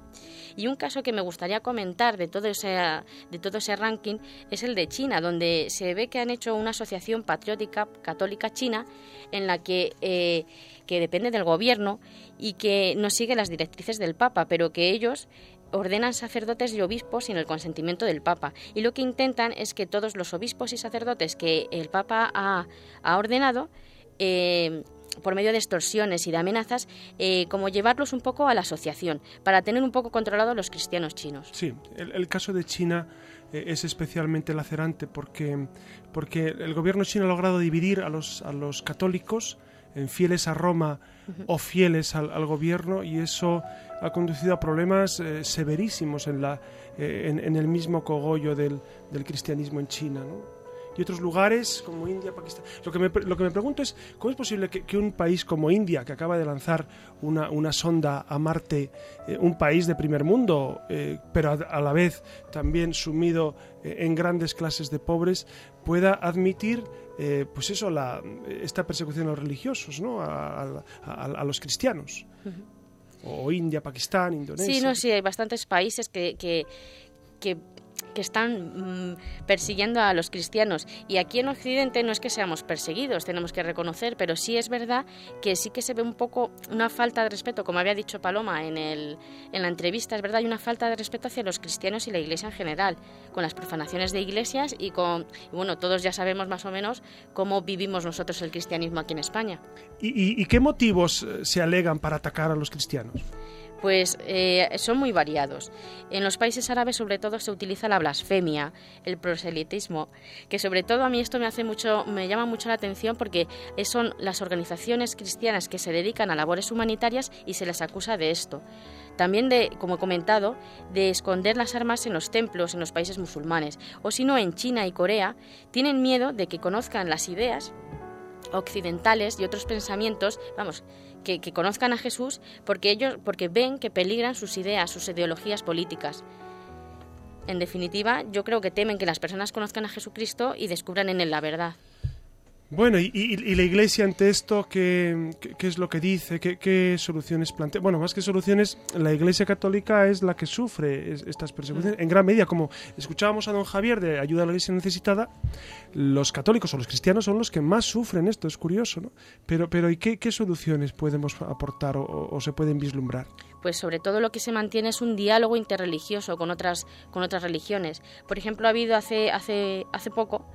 Y 0.55 0.67
un 0.67 0.77
caso 0.77 1.03
que 1.03 1.11
me 1.11 1.19
gustaría 1.21 1.59
comentar 1.59 2.15
de 2.15 2.29
todo, 2.29 2.47
ese, 2.47 2.69
de 2.69 3.39
todo 3.39 3.57
ese 3.57 3.75
ranking 3.75 4.19
es 4.49 4.63
el 4.63 4.75
de 4.75 4.87
China, 4.87 5.19
donde 5.19 5.65
se 5.67 5.93
ve 5.93 6.07
que 6.07 6.19
han 6.19 6.29
hecho 6.29 6.55
una 6.55 6.69
asociación 6.69 7.23
patriótica 7.23 7.89
católica 8.01 8.49
china 8.49 8.85
en 9.33 9.45
la 9.45 9.61
que 9.61 10.45
que 10.89 10.99
depende 10.99 11.29
del 11.29 11.43
gobierno 11.43 11.99
y 12.39 12.53
que 12.53 12.95
no 12.97 13.11
sigue 13.11 13.35
las 13.35 13.51
directrices 13.51 13.99
del 13.99 14.15
Papa, 14.15 14.47
pero 14.47 14.73
que 14.73 14.89
ellos 14.89 15.27
ordenan 15.71 16.15
sacerdotes 16.15 16.73
y 16.73 16.81
obispos 16.81 17.25
sin 17.25 17.37
el 17.37 17.45
consentimiento 17.45 18.05
del 18.05 18.23
Papa. 18.23 18.55
Y 18.73 18.81
lo 18.81 18.91
que 18.91 19.03
intentan 19.03 19.53
es 19.55 19.75
que 19.75 19.85
todos 19.85 20.17
los 20.17 20.33
obispos 20.33 20.73
y 20.73 20.77
sacerdotes 20.77 21.35
que 21.35 21.67
el 21.69 21.89
Papa 21.89 22.31
ha, 22.33 22.65
ordenado, 23.19 23.69
eh, 24.17 24.83
por 25.21 25.35
medio 25.35 25.51
de 25.51 25.59
extorsiones 25.59 26.25
y 26.25 26.31
de 26.31 26.37
amenazas, 26.37 26.87
eh, 27.19 27.45
como 27.49 27.69
llevarlos 27.69 28.11
un 28.11 28.21
poco 28.21 28.47
a 28.47 28.55
la 28.55 28.61
asociación, 28.61 29.21
para 29.43 29.61
tener 29.61 29.83
un 29.83 29.91
poco 29.91 30.09
controlado 30.09 30.51
a 30.51 30.55
los 30.55 30.71
cristianos 30.71 31.13
chinos. 31.13 31.49
Sí, 31.51 31.75
el, 31.97 32.27
caso 32.27 32.51
de 32.51 32.63
China 32.63 33.07
eh, 33.53 33.65
es 33.67 33.83
especialmente 33.83 34.55
lacerante 34.55 35.05
porque, 35.05 35.67
porque 36.13 36.47
el 36.47 36.73
gobierno 36.73 37.03
chino 37.03 37.25
ha 37.25 37.27
logrado 37.27 37.59
dividir 37.59 38.01
a 38.01 38.09
los, 38.09 38.41
a 38.41 38.53
los 38.53 38.81
católicos 38.81 39.59
fieles 40.07 40.47
a 40.47 40.53
Roma 40.53 40.99
o 41.47 41.57
fieles 41.57 42.15
al, 42.15 42.45
gobierno 42.45 43.03
y 43.03 43.17
eso 43.17 43.63
ha 44.01 44.11
conducido 44.11 44.53
a 44.53 44.59
problemas 44.59 45.19
eh, 45.19 45.43
severísimos 45.43 46.27
en, 46.27 46.41
la, 46.41 46.59
eh, 46.97 47.39
en, 47.43 47.55
el 47.55 47.67
mismo 47.67 48.03
cogollo 48.03 48.55
del, 48.55 48.79
del 49.11 49.23
cristianismo 49.23 49.79
en 49.79 49.87
China. 49.87 50.21
¿no? 50.21 50.59
y 50.97 51.01
otros 51.01 51.21
lugares 51.21 51.81
como 51.85 52.09
India, 52.09 52.33
Pakistán. 52.35 52.65
Lo 52.83 52.91
que 52.91 52.99
me, 52.99 53.09
lo 53.09 53.37
que 53.37 53.43
me 53.43 53.51
pregunto 53.51 53.81
es, 53.81 53.95
¿cómo 54.17 54.31
es 54.31 54.35
posible 54.35 54.69
que, 54.69 54.97
un 54.97 55.13
país 55.13 55.45
como 55.45 55.71
India, 55.71 56.03
que 56.03 56.11
acaba 56.11 56.37
de 56.37 56.43
lanzar 56.43 56.87
una, 57.21 57.49
una 57.51 57.71
sonda 57.71 58.25
a 58.27 58.37
Marte, 58.37 58.91
eh, 59.25 59.37
un 59.39 59.57
país 59.57 59.87
de 59.87 59.95
primer 59.95 60.25
mundo, 60.25 60.81
pero 61.31 61.51
a, 61.51 61.79
la 61.79 61.93
vez 61.93 62.21
también 62.51 62.93
sumido 62.93 63.55
en 63.83 64.13
grandes 64.13 64.53
clases 64.53 64.89
de 64.89 64.99
pobres, 64.99 65.47
pueda 65.85 66.13
admitir 66.15 66.83
pues 67.53 67.69
eso, 67.69 67.89
la, 67.89 68.21
esta 68.47 68.87
persecución 68.87 69.27
a 69.27 69.29
los 69.31 69.39
religiosos, 69.39 69.99
¿no? 69.99 70.21
a, 70.21 71.43
los 71.43 71.59
cristianos? 71.59 72.25
O 73.23 73.51
India, 73.51 73.81
Pakistán, 73.81 74.33
Indonesia. 74.33 74.73
Sí, 74.73 74.81
no, 74.81 74.95
sí, 74.95 75.11
hay 75.11 75.21
bastantes 75.21 75.65
países 75.65 76.07
que, 76.07 76.35
que, 76.35 76.65
que 77.39 77.57
que 78.13 78.21
están 78.21 79.11
mm, 79.11 79.45
persiguiendo 79.45 80.01
a 80.01 80.13
los 80.13 80.29
cristianos. 80.29 80.87
Y 81.07 81.17
aquí 81.17 81.39
en 81.39 81.47
Occidente 81.47 82.03
no 82.03 82.11
es 82.11 82.19
que 82.19 82.29
seamos 82.29 82.63
perseguidos, 82.63 83.25
tenemos 83.25 83.53
que 83.53 83.63
reconocer, 83.63 84.17
pero 84.17 84.35
sí 84.35 84.57
es 84.57 84.69
verdad 84.69 85.05
que 85.41 85.55
sí 85.55 85.69
que 85.69 85.81
se 85.81 85.93
ve 85.93 86.01
un 86.01 86.13
poco 86.13 86.51
una 86.71 86.89
falta 86.89 87.23
de 87.23 87.29
respeto, 87.29 87.63
como 87.63 87.79
había 87.79 87.95
dicho 87.95 88.21
Paloma 88.21 88.65
en, 88.65 88.77
el, 88.77 89.17
en 89.51 89.61
la 89.61 89.67
entrevista, 89.67 90.15
es 90.15 90.21
verdad, 90.21 90.39
hay 90.39 90.45
una 90.45 90.59
falta 90.59 90.89
de 90.89 90.95
respeto 90.95 91.27
hacia 91.27 91.43
los 91.43 91.59
cristianos 91.59 92.07
y 92.07 92.11
la 92.11 92.19
Iglesia 92.19 92.47
en 92.47 92.53
general, 92.53 92.97
con 93.33 93.43
las 93.43 93.53
profanaciones 93.53 94.11
de 94.11 94.21
iglesias 94.21 94.75
y 94.77 94.91
con, 94.91 95.27
bueno, 95.51 95.77
todos 95.77 96.03
ya 96.03 96.11
sabemos 96.11 96.47
más 96.47 96.65
o 96.65 96.71
menos 96.71 97.03
cómo 97.33 97.61
vivimos 97.61 98.05
nosotros 98.05 98.41
el 98.41 98.51
cristianismo 98.51 98.99
aquí 98.99 99.13
en 99.13 99.19
España. 99.19 99.61
y 100.01 100.45
qué 100.45 100.59
motivos 100.59 101.23
eh, 101.23 101.45
se 101.45 101.61
alegan 101.61 101.99
para 101.99 102.17
atacar 102.17 102.51
a 102.51 102.55
los 102.55 102.69
cristianos? 102.69 103.21
Pues 103.81 104.17
eh, 104.21 104.69
son 104.77 104.97
muy 104.97 105.11
variados. 105.11 105.71
En 106.09 106.23
los 106.23 106.37
países 106.37 106.69
árabes 106.69 106.97
sobre 106.97 107.19
todo 107.19 107.39
se 107.39 107.51
utiliza 107.51 107.87
la 107.87 107.99
blasfemia, 107.99 108.73
el 109.05 109.17
proselitismo, 109.17 110.09
que 110.49 110.59
sobre 110.59 110.83
todo 110.83 111.03
a 111.03 111.09
mí 111.09 111.19
esto 111.19 111.39
me 111.39 111.45
hace 111.45 111.63
mucho, 111.63 112.05
me 112.05 112.27
llama 112.27 112.45
mucho 112.45 112.69
la 112.69 112.75
atención 112.75 113.15
porque 113.15 113.47
son 113.83 114.13
las 114.19 114.41
organizaciones 114.41 115.15
cristianas 115.15 115.69
que 115.69 115.79
se 115.79 115.91
dedican 115.91 116.31
a 116.31 116.35
labores 116.35 116.71
humanitarias 116.71 117.31
y 117.45 117.53
se 117.53 117.65
les 117.65 117.81
acusa 117.81 118.17
de 118.17 118.31
esto. 118.31 118.61
También 119.15 119.49
de, 119.49 119.69
como 119.79 119.95
he 119.95 119.97
comentado, 119.97 120.55
de 120.93 121.09
esconder 121.09 121.57
las 121.57 121.75
armas 121.75 122.05
en 122.05 122.13
los 122.13 122.31
templos 122.31 122.73
en 122.73 122.79
los 122.79 122.93
países 122.93 123.17
musulmanes, 123.17 123.77
o 124.01 124.11
si 124.11 124.23
no 124.23 124.37
en 124.37 124.53
China 124.53 124.87
y 124.87 124.93
Corea, 124.93 125.35
tienen 125.71 126.01
miedo 126.01 126.31
de 126.31 126.47
que 126.47 126.59
conozcan 126.59 127.09
las 127.09 127.27
ideas 127.27 127.73
occidentales 128.53 129.39
y 129.39 129.43
otros 129.43 129.65
pensamientos, 129.65 130.39
vamos, 130.57 130.83
que, 131.23 131.39
conozcan 131.53 131.93
a 131.93 131.97
Jesús 131.97 132.41
porque 132.65 132.91
ellos 132.91 133.17
porque 133.23 133.47
ven 133.47 133.79
que 133.79 133.89
peligran 133.89 134.35
sus 134.35 134.57
ideas, 134.57 134.91
sus 134.91 135.07
ideologías 135.09 135.63
políticas. 135.63 136.23
En 137.47 137.59
definitiva, 137.59 138.23
yo 138.31 138.43
creo 138.43 138.61
que 138.61 138.71
temen 138.71 138.97
que 138.97 139.05
las 139.05 139.19
personas 139.19 139.51
conozcan 139.51 139.85
a 139.85 139.89
Jesucristo 139.89 140.53
y 140.55 140.67
descubran 140.67 141.09
en 141.09 141.21
él 141.21 141.31
la 141.31 141.41
verdad. 141.41 141.75
Bueno, 142.71 142.99
y, 142.99 143.55
la 143.55 143.63
Iglesia 143.63 144.05
ante 144.05 144.29
esto, 144.29 144.67
¿qué, 144.69 145.31
es 145.59 145.79
lo 145.79 145.89
que 145.89 145.99
dice? 145.99 146.39
¿Qué, 146.39 146.95
soluciones 146.99 147.51
plantea? 147.51 147.81
Bueno, 147.81 147.97
más 147.97 148.13
que 148.13 148.21
soluciones, 148.21 148.77
la 148.95 149.11
Iglesia 149.11 149.43
Católica 149.43 150.07
es 150.07 150.21
la 150.21 150.35
que 150.35 150.45
sufre 150.45 151.13
estas 151.13 151.51
persecuciones. 151.51 151.97
Mm. 151.97 152.01
En 152.03 152.07
gran 152.07 152.27
medida, 152.27 152.45
como 152.45 152.69
escuchábamos 152.95 153.47
a 153.47 153.53
don 153.53 153.63
Javier 153.63 153.99
de 153.99 154.19
Ayuda 154.19 154.43
a 154.43 154.45
la 154.45 154.51
Iglesia 154.51 154.75
Necesitada, 154.75 155.29
los 155.93 156.31
católicos 156.31 156.71
o 156.75 156.77
los 156.77 156.85
cristianos 156.85 157.25
son 157.25 157.39
los 157.39 157.49
que 157.49 157.59
más 157.59 157.85
sufren 157.85 158.27
esto, 158.27 158.47
es 158.47 158.57
curioso, 158.57 159.01
¿no? 159.01 159.11
Pero, 159.47 159.67
pero 159.67 159.89
¿y 159.89 159.97
qué, 159.97 160.31
soluciones 160.31 160.93
podemos 160.93 161.41
aportar 161.41 161.95
o, 161.97 162.39
se 162.39 162.53
pueden 162.53 162.77
vislumbrar? 162.77 163.25
pues 163.61 163.75
sobre 163.75 163.99
todo 163.99 164.21
lo 164.21 164.31
que 164.31 164.39
se 164.39 164.53
mantiene 164.53 164.87
es 164.87 165.01
un 165.01 165.17
diálogo 165.17 165.57
interreligioso 165.57 166.37
con 166.37 166.49
otras, 166.49 166.87
con 167.11 167.23
otras 167.23 167.43
religiones. 167.43 168.01
Por 168.25 168.37
ejemplo, 168.37 168.67
ha 168.67 168.69
habido 168.69 168.95
hace, 168.95 169.31
hace, 169.31 169.85
hace 169.91 170.09
poco 170.11 170.45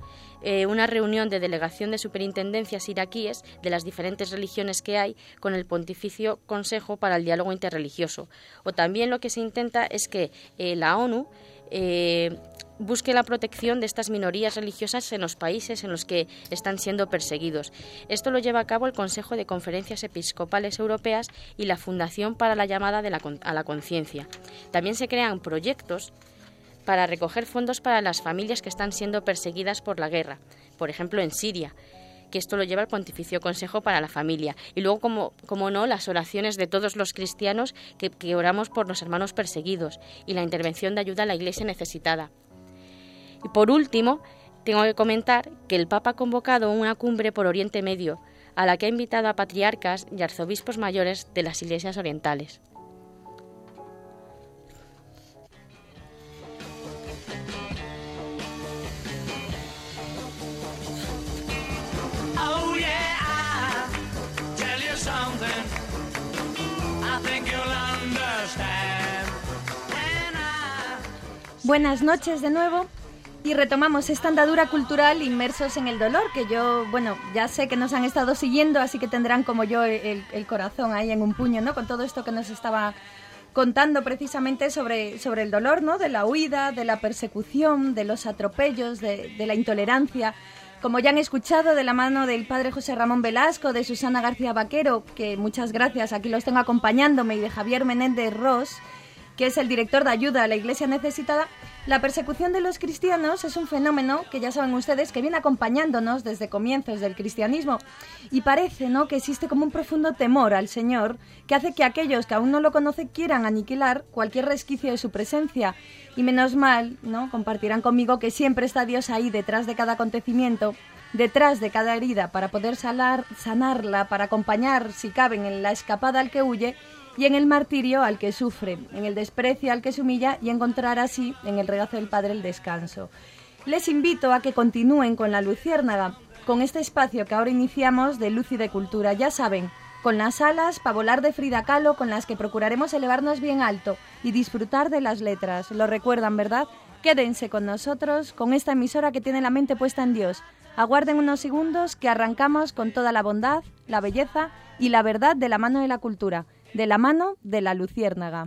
eh, 0.45 0.67
una 0.67 0.85
reunión 0.85 1.27
de 1.29 1.39
delegación 1.39 1.89
de 1.89 1.97
superintendencias 1.97 2.87
iraquíes 2.87 3.43
de 3.63 3.71
las 3.71 3.83
diferentes 3.83 4.29
religiones 4.29 4.83
que 4.83 4.99
hay 4.99 5.15
con 5.39 5.55
el 5.55 5.65
Pontificio 5.65 6.39
Consejo 6.45 6.97
para 6.97 7.15
el 7.15 7.25
Diálogo 7.25 7.51
Interreligioso. 7.51 8.29
O 8.63 8.71
también 8.71 9.09
lo 9.09 9.19
que 9.19 9.31
se 9.31 9.39
intenta 9.39 9.87
es 9.87 10.07
que 10.07 10.31
eh, 10.59 10.75
la 10.75 10.97
ONU 10.97 11.27
eh, 11.71 12.37
busque 12.77 13.15
la 13.15 13.23
protección 13.23 13.79
de 13.79 13.87
estas 13.87 14.11
minorías 14.11 14.55
religiosas 14.55 15.11
en 15.13 15.21
los 15.21 15.35
países 15.35 15.83
en 15.83 15.89
los 15.89 16.05
que 16.05 16.27
están 16.51 16.77
siendo 16.77 17.09
perseguidos. 17.09 17.73
Esto 18.07 18.29
lo 18.29 18.37
lleva 18.37 18.59
a 18.59 18.67
cabo 18.67 18.85
el 18.85 18.93
Consejo 18.93 19.35
de 19.35 19.47
Conferencias 19.47 20.03
Episcopales 20.03 20.77
Europeas 20.77 21.27
y 21.57 21.65
la 21.65 21.77
Fundación 21.77 22.35
para 22.35 22.53
la 22.53 22.67
llamada 22.67 22.99
a 22.99 23.53
la 23.53 23.63
conciencia. 23.63 24.27
También 24.69 24.93
se 24.93 25.07
crean 25.07 25.39
proyectos 25.39 26.13
para 26.85 27.07
recoger 27.07 27.45
fondos 27.45 27.81
para 27.81 28.01
las 28.01 28.21
familias 28.21 28.61
que 28.61 28.69
están 28.69 28.91
siendo 28.91 29.23
perseguidas 29.23 29.81
por 29.81 29.99
la 29.99 30.09
guerra, 30.09 30.39
por 30.77 30.89
ejemplo 30.89 31.21
en 31.21 31.31
Siria, 31.31 31.75
que 32.31 32.37
esto 32.37 32.57
lo 32.57 32.63
lleva 32.63 32.81
el 32.81 32.87
Pontificio 32.87 33.39
Consejo 33.39 33.81
para 33.81 34.01
la 34.01 34.07
Familia. 34.07 34.55
Y 34.73 34.81
luego, 34.81 34.99
como, 34.99 35.33
como 35.45 35.71
no, 35.71 35.87
las 35.87 36.07
oraciones 36.07 36.57
de 36.57 36.67
todos 36.67 36.95
los 36.95 37.13
cristianos 37.13 37.75
que, 37.97 38.09
que 38.09 38.35
oramos 38.35 38.69
por 38.69 38.87
los 38.87 39.01
hermanos 39.01 39.33
perseguidos 39.33 39.99
y 40.25 40.33
la 40.33 40.43
intervención 40.43 40.95
de 40.95 41.01
ayuda 41.01 41.23
a 41.23 41.27
la 41.27 41.35
Iglesia 41.35 41.65
necesitada. 41.65 42.31
Y 43.43 43.49
por 43.49 43.71
último, 43.71 44.21
tengo 44.63 44.83
que 44.83 44.95
comentar 44.95 45.49
que 45.67 45.75
el 45.75 45.87
Papa 45.87 46.11
ha 46.11 46.15
convocado 46.15 46.71
una 46.71 46.95
cumbre 46.95 47.31
por 47.31 47.45
Oriente 47.45 47.81
Medio, 47.81 48.19
a 48.55 48.65
la 48.65 48.77
que 48.77 48.87
ha 48.87 48.89
invitado 48.89 49.27
a 49.27 49.35
patriarcas 49.35 50.07
y 50.15 50.21
arzobispos 50.23 50.77
mayores 50.77 51.27
de 51.33 51.43
las 51.43 51.61
iglesias 51.61 51.97
orientales. 51.97 52.61
Buenas 71.65 72.03
noches 72.03 72.43
de 72.43 72.51
nuevo 72.51 72.85
y 73.43 73.55
retomamos 73.55 74.11
esta 74.11 74.27
andadura 74.27 74.67
cultural 74.67 75.23
inmersos 75.23 75.77
en 75.77 75.87
el 75.87 75.97
dolor, 75.97 76.21
que 76.31 76.45
yo, 76.45 76.85
bueno, 76.91 77.17
ya 77.33 77.47
sé 77.47 77.67
que 77.67 77.75
nos 77.75 77.91
han 77.91 78.03
estado 78.03 78.35
siguiendo, 78.35 78.79
así 78.79 78.99
que 78.99 79.07
tendrán 79.07 79.41
como 79.41 79.63
yo 79.63 79.81
el, 79.81 80.45
corazón 80.47 80.93
ahí 80.93 81.09
en 81.09 81.23
un 81.23 81.33
puño, 81.33 81.61
¿no? 81.61 81.73
Con 81.73 81.87
todo 81.87 82.03
esto 82.03 82.23
que 82.23 82.31
nos 82.31 82.51
estaba 82.51 82.93
contando 83.53 84.03
precisamente 84.03 84.69
sobre, 84.69 85.17
sobre 85.17 85.41
el 85.41 85.49
dolor, 85.49 85.81
¿no? 85.81 85.97
De 85.97 86.07
la 86.07 86.27
huida, 86.27 86.71
de 86.71 86.85
la 86.85 86.99
persecución, 86.99 87.95
de 87.95 88.03
los 88.03 88.27
atropellos, 88.27 88.99
de, 88.99 89.33
de 89.35 89.45
la 89.47 89.55
intolerancia. 89.55 90.35
Como 90.83 90.99
ya 90.99 91.09
han 91.09 91.17
escuchado 91.17 91.73
de 91.73 91.83
la 91.83 91.93
mano 91.93 92.27
del 92.27 92.45
padre 92.45 92.71
José 92.71 92.93
Ramón 92.93 93.23
Velasco, 93.23 93.73
de 93.73 93.83
Susana 93.83 94.21
García 94.21 94.53
Vaquero, 94.53 95.03
que 95.15 95.35
muchas 95.35 95.71
gracias, 95.71 96.13
aquí 96.13 96.29
los 96.29 96.43
tengo 96.43 96.59
acompañándome, 96.59 97.37
y 97.37 97.39
de 97.39 97.49
Javier 97.49 97.85
Menéndez 97.85 98.35
Ross, 98.35 98.77
que 99.37 99.47
es 99.47 99.57
el 99.57 99.67
director 99.67 100.03
de 100.03 100.11
ayuda 100.11 100.43
a 100.43 100.47
la 100.47 100.55
Iglesia 100.55 100.87
necesitada, 100.87 101.47
la 101.87 102.01
persecución 102.01 102.51
de 102.51 102.61
los 102.61 102.79
cristianos 102.79 103.43
es 103.43 103.57
un 103.57 103.67
fenómeno 103.67 104.23
que 104.31 104.39
ya 104.39 104.51
saben 104.51 104.73
ustedes 104.73 105.11
que 105.11 105.21
viene 105.21 105.37
acompañándonos 105.37 106.23
desde 106.23 106.49
comienzos 106.49 106.99
del 106.99 107.15
cristianismo 107.15 107.77
y 108.31 108.41
parece, 108.41 108.89
¿no?, 108.89 109.07
que 109.07 109.17
existe 109.17 109.47
como 109.47 109.65
un 109.65 109.71
profundo 109.71 110.13
temor 110.13 110.55
al 110.55 110.67
Señor 110.67 111.17
que 111.45 111.53
hace 111.53 111.75
que 111.75 111.83
aquellos 111.83 112.25
que 112.25 112.33
aún 112.33 112.49
no 112.49 112.59
lo 112.59 112.71
conocen 112.71 113.07
quieran 113.07 113.45
aniquilar 113.45 114.03
cualquier 114.09 114.45
resquicio 114.45 114.89
de 114.89 114.97
su 114.97 115.11
presencia 115.11 115.75
y 116.15 116.23
menos 116.23 116.55
mal, 116.55 116.97
¿no?, 117.03 117.29
compartirán 117.29 117.81
conmigo 117.81 118.17
que 118.17 118.31
siempre 118.31 118.65
está 118.65 118.85
Dios 118.85 119.11
ahí 119.11 119.29
detrás 119.29 119.67
de 119.67 119.75
cada 119.75 119.93
acontecimiento 119.93 120.73
detrás 121.13 121.59
de 121.59 121.69
cada 121.69 121.95
herida 121.95 122.31
para 122.31 122.49
poder 122.49 122.75
sanar, 122.75 123.25
sanarla, 123.37 124.07
para 124.07 124.25
acompañar, 124.25 124.91
si 124.91 125.09
caben, 125.09 125.45
en 125.45 125.63
la 125.63 125.71
escapada 125.71 126.19
al 126.19 126.29
que 126.29 126.43
huye 126.43 126.75
y 127.17 127.25
en 127.25 127.35
el 127.35 127.45
martirio 127.45 128.03
al 128.03 128.17
que 128.17 128.31
sufre, 128.31 128.77
en 128.93 129.05
el 129.05 129.15
desprecio 129.15 129.71
al 129.71 129.81
que 129.81 129.91
se 129.91 130.01
humilla 130.01 130.37
y 130.41 130.49
encontrar 130.49 130.99
así 130.99 131.33
en 131.43 131.59
el 131.59 131.67
regazo 131.67 131.97
del 131.97 132.09
Padre 132.09 132.31
el 132.31 132.41
descanso. 132.41 133.09
Les 133.65 133.87
invito 133.87 134.31
a 134.31 134.41
que 134.41 134.53
continúen 134.53 135.15
con 135.15 135.31
la 135.31 135.41
Luciérnaga, 135.41 136.17
con 136.45 136.61
este 136.61 136.79
espacio 136.79 137.25
que 137.25 137.33
ahora 137.33 137.49
iniciamos 137.49 138.19
de 138.19 138.29
luz 138.29 138.51
y 138.51 138.57
de 138.57 138.69
cultura. 138.69 139.13
Ya 139.13 139.31
saben, 139.31 139.71
con 140.03 140.17
las 140.17 140.41
alas 140.41 140.79
para 140.79 140.93
volar 140.93 141.21
de 141.21 141.33
Frida 141.33 141.63
Kahlo, 141.63 141.95
con 141.95 142.09
las 142.09 142.25
que 142.25 142.37
procuraremos 142.37 142.93
elevarnos 142.93 143.39
bien 143.39 143.61
alto 143.61 143.97
y 144.23 144.31
disfrutar 144.31 144.89
de 144.91 145.01
las 145.01 145.21
letras. 145.21 145.71
Lo 145.71 145.87
recuerdan, 145.87 146.37
¿verdad? 146.37 146.67
Quédense 147.01 147.49
con 147.49 147.65
nosotros, 147.65 148.33
con 148.33 148.53
esta 148.53 148.73
emisora 148.73 149.11
que 149.11 149.21
tiene 149.21 149.41
la 149.41 149.49
mente 149.49 149.75
puesta 149.75 150.03
en 150.03 150.13
Dios. 150.13 150.43
Aguarden 150.75 151.17
unos 151.17 151.39
segundos 151.39 151.95
que 151.95 152.09
arrancamos 152.09 152.73
con 152.73 152.91
toda 152.91 153.11
la 153.11 153.23
bondad, 153.23 153.63
la 153.87 154.01
belleza 154.01 154.51
y 154.77 154.89
la 154.89 155.01
verdad 155.01 155.35
de 155.35 155.49
la 155.49 155.57
mano 155.57 155.79
de 155.79 155.87
la 155.87 155.97
cultura 155.97 156.45
de 156.75 156.87
la 156.87 156.97
mano 156.97 157.37
de 157.41 157.61
la 157.61 157.73
luciérnaga. 157.73 158.43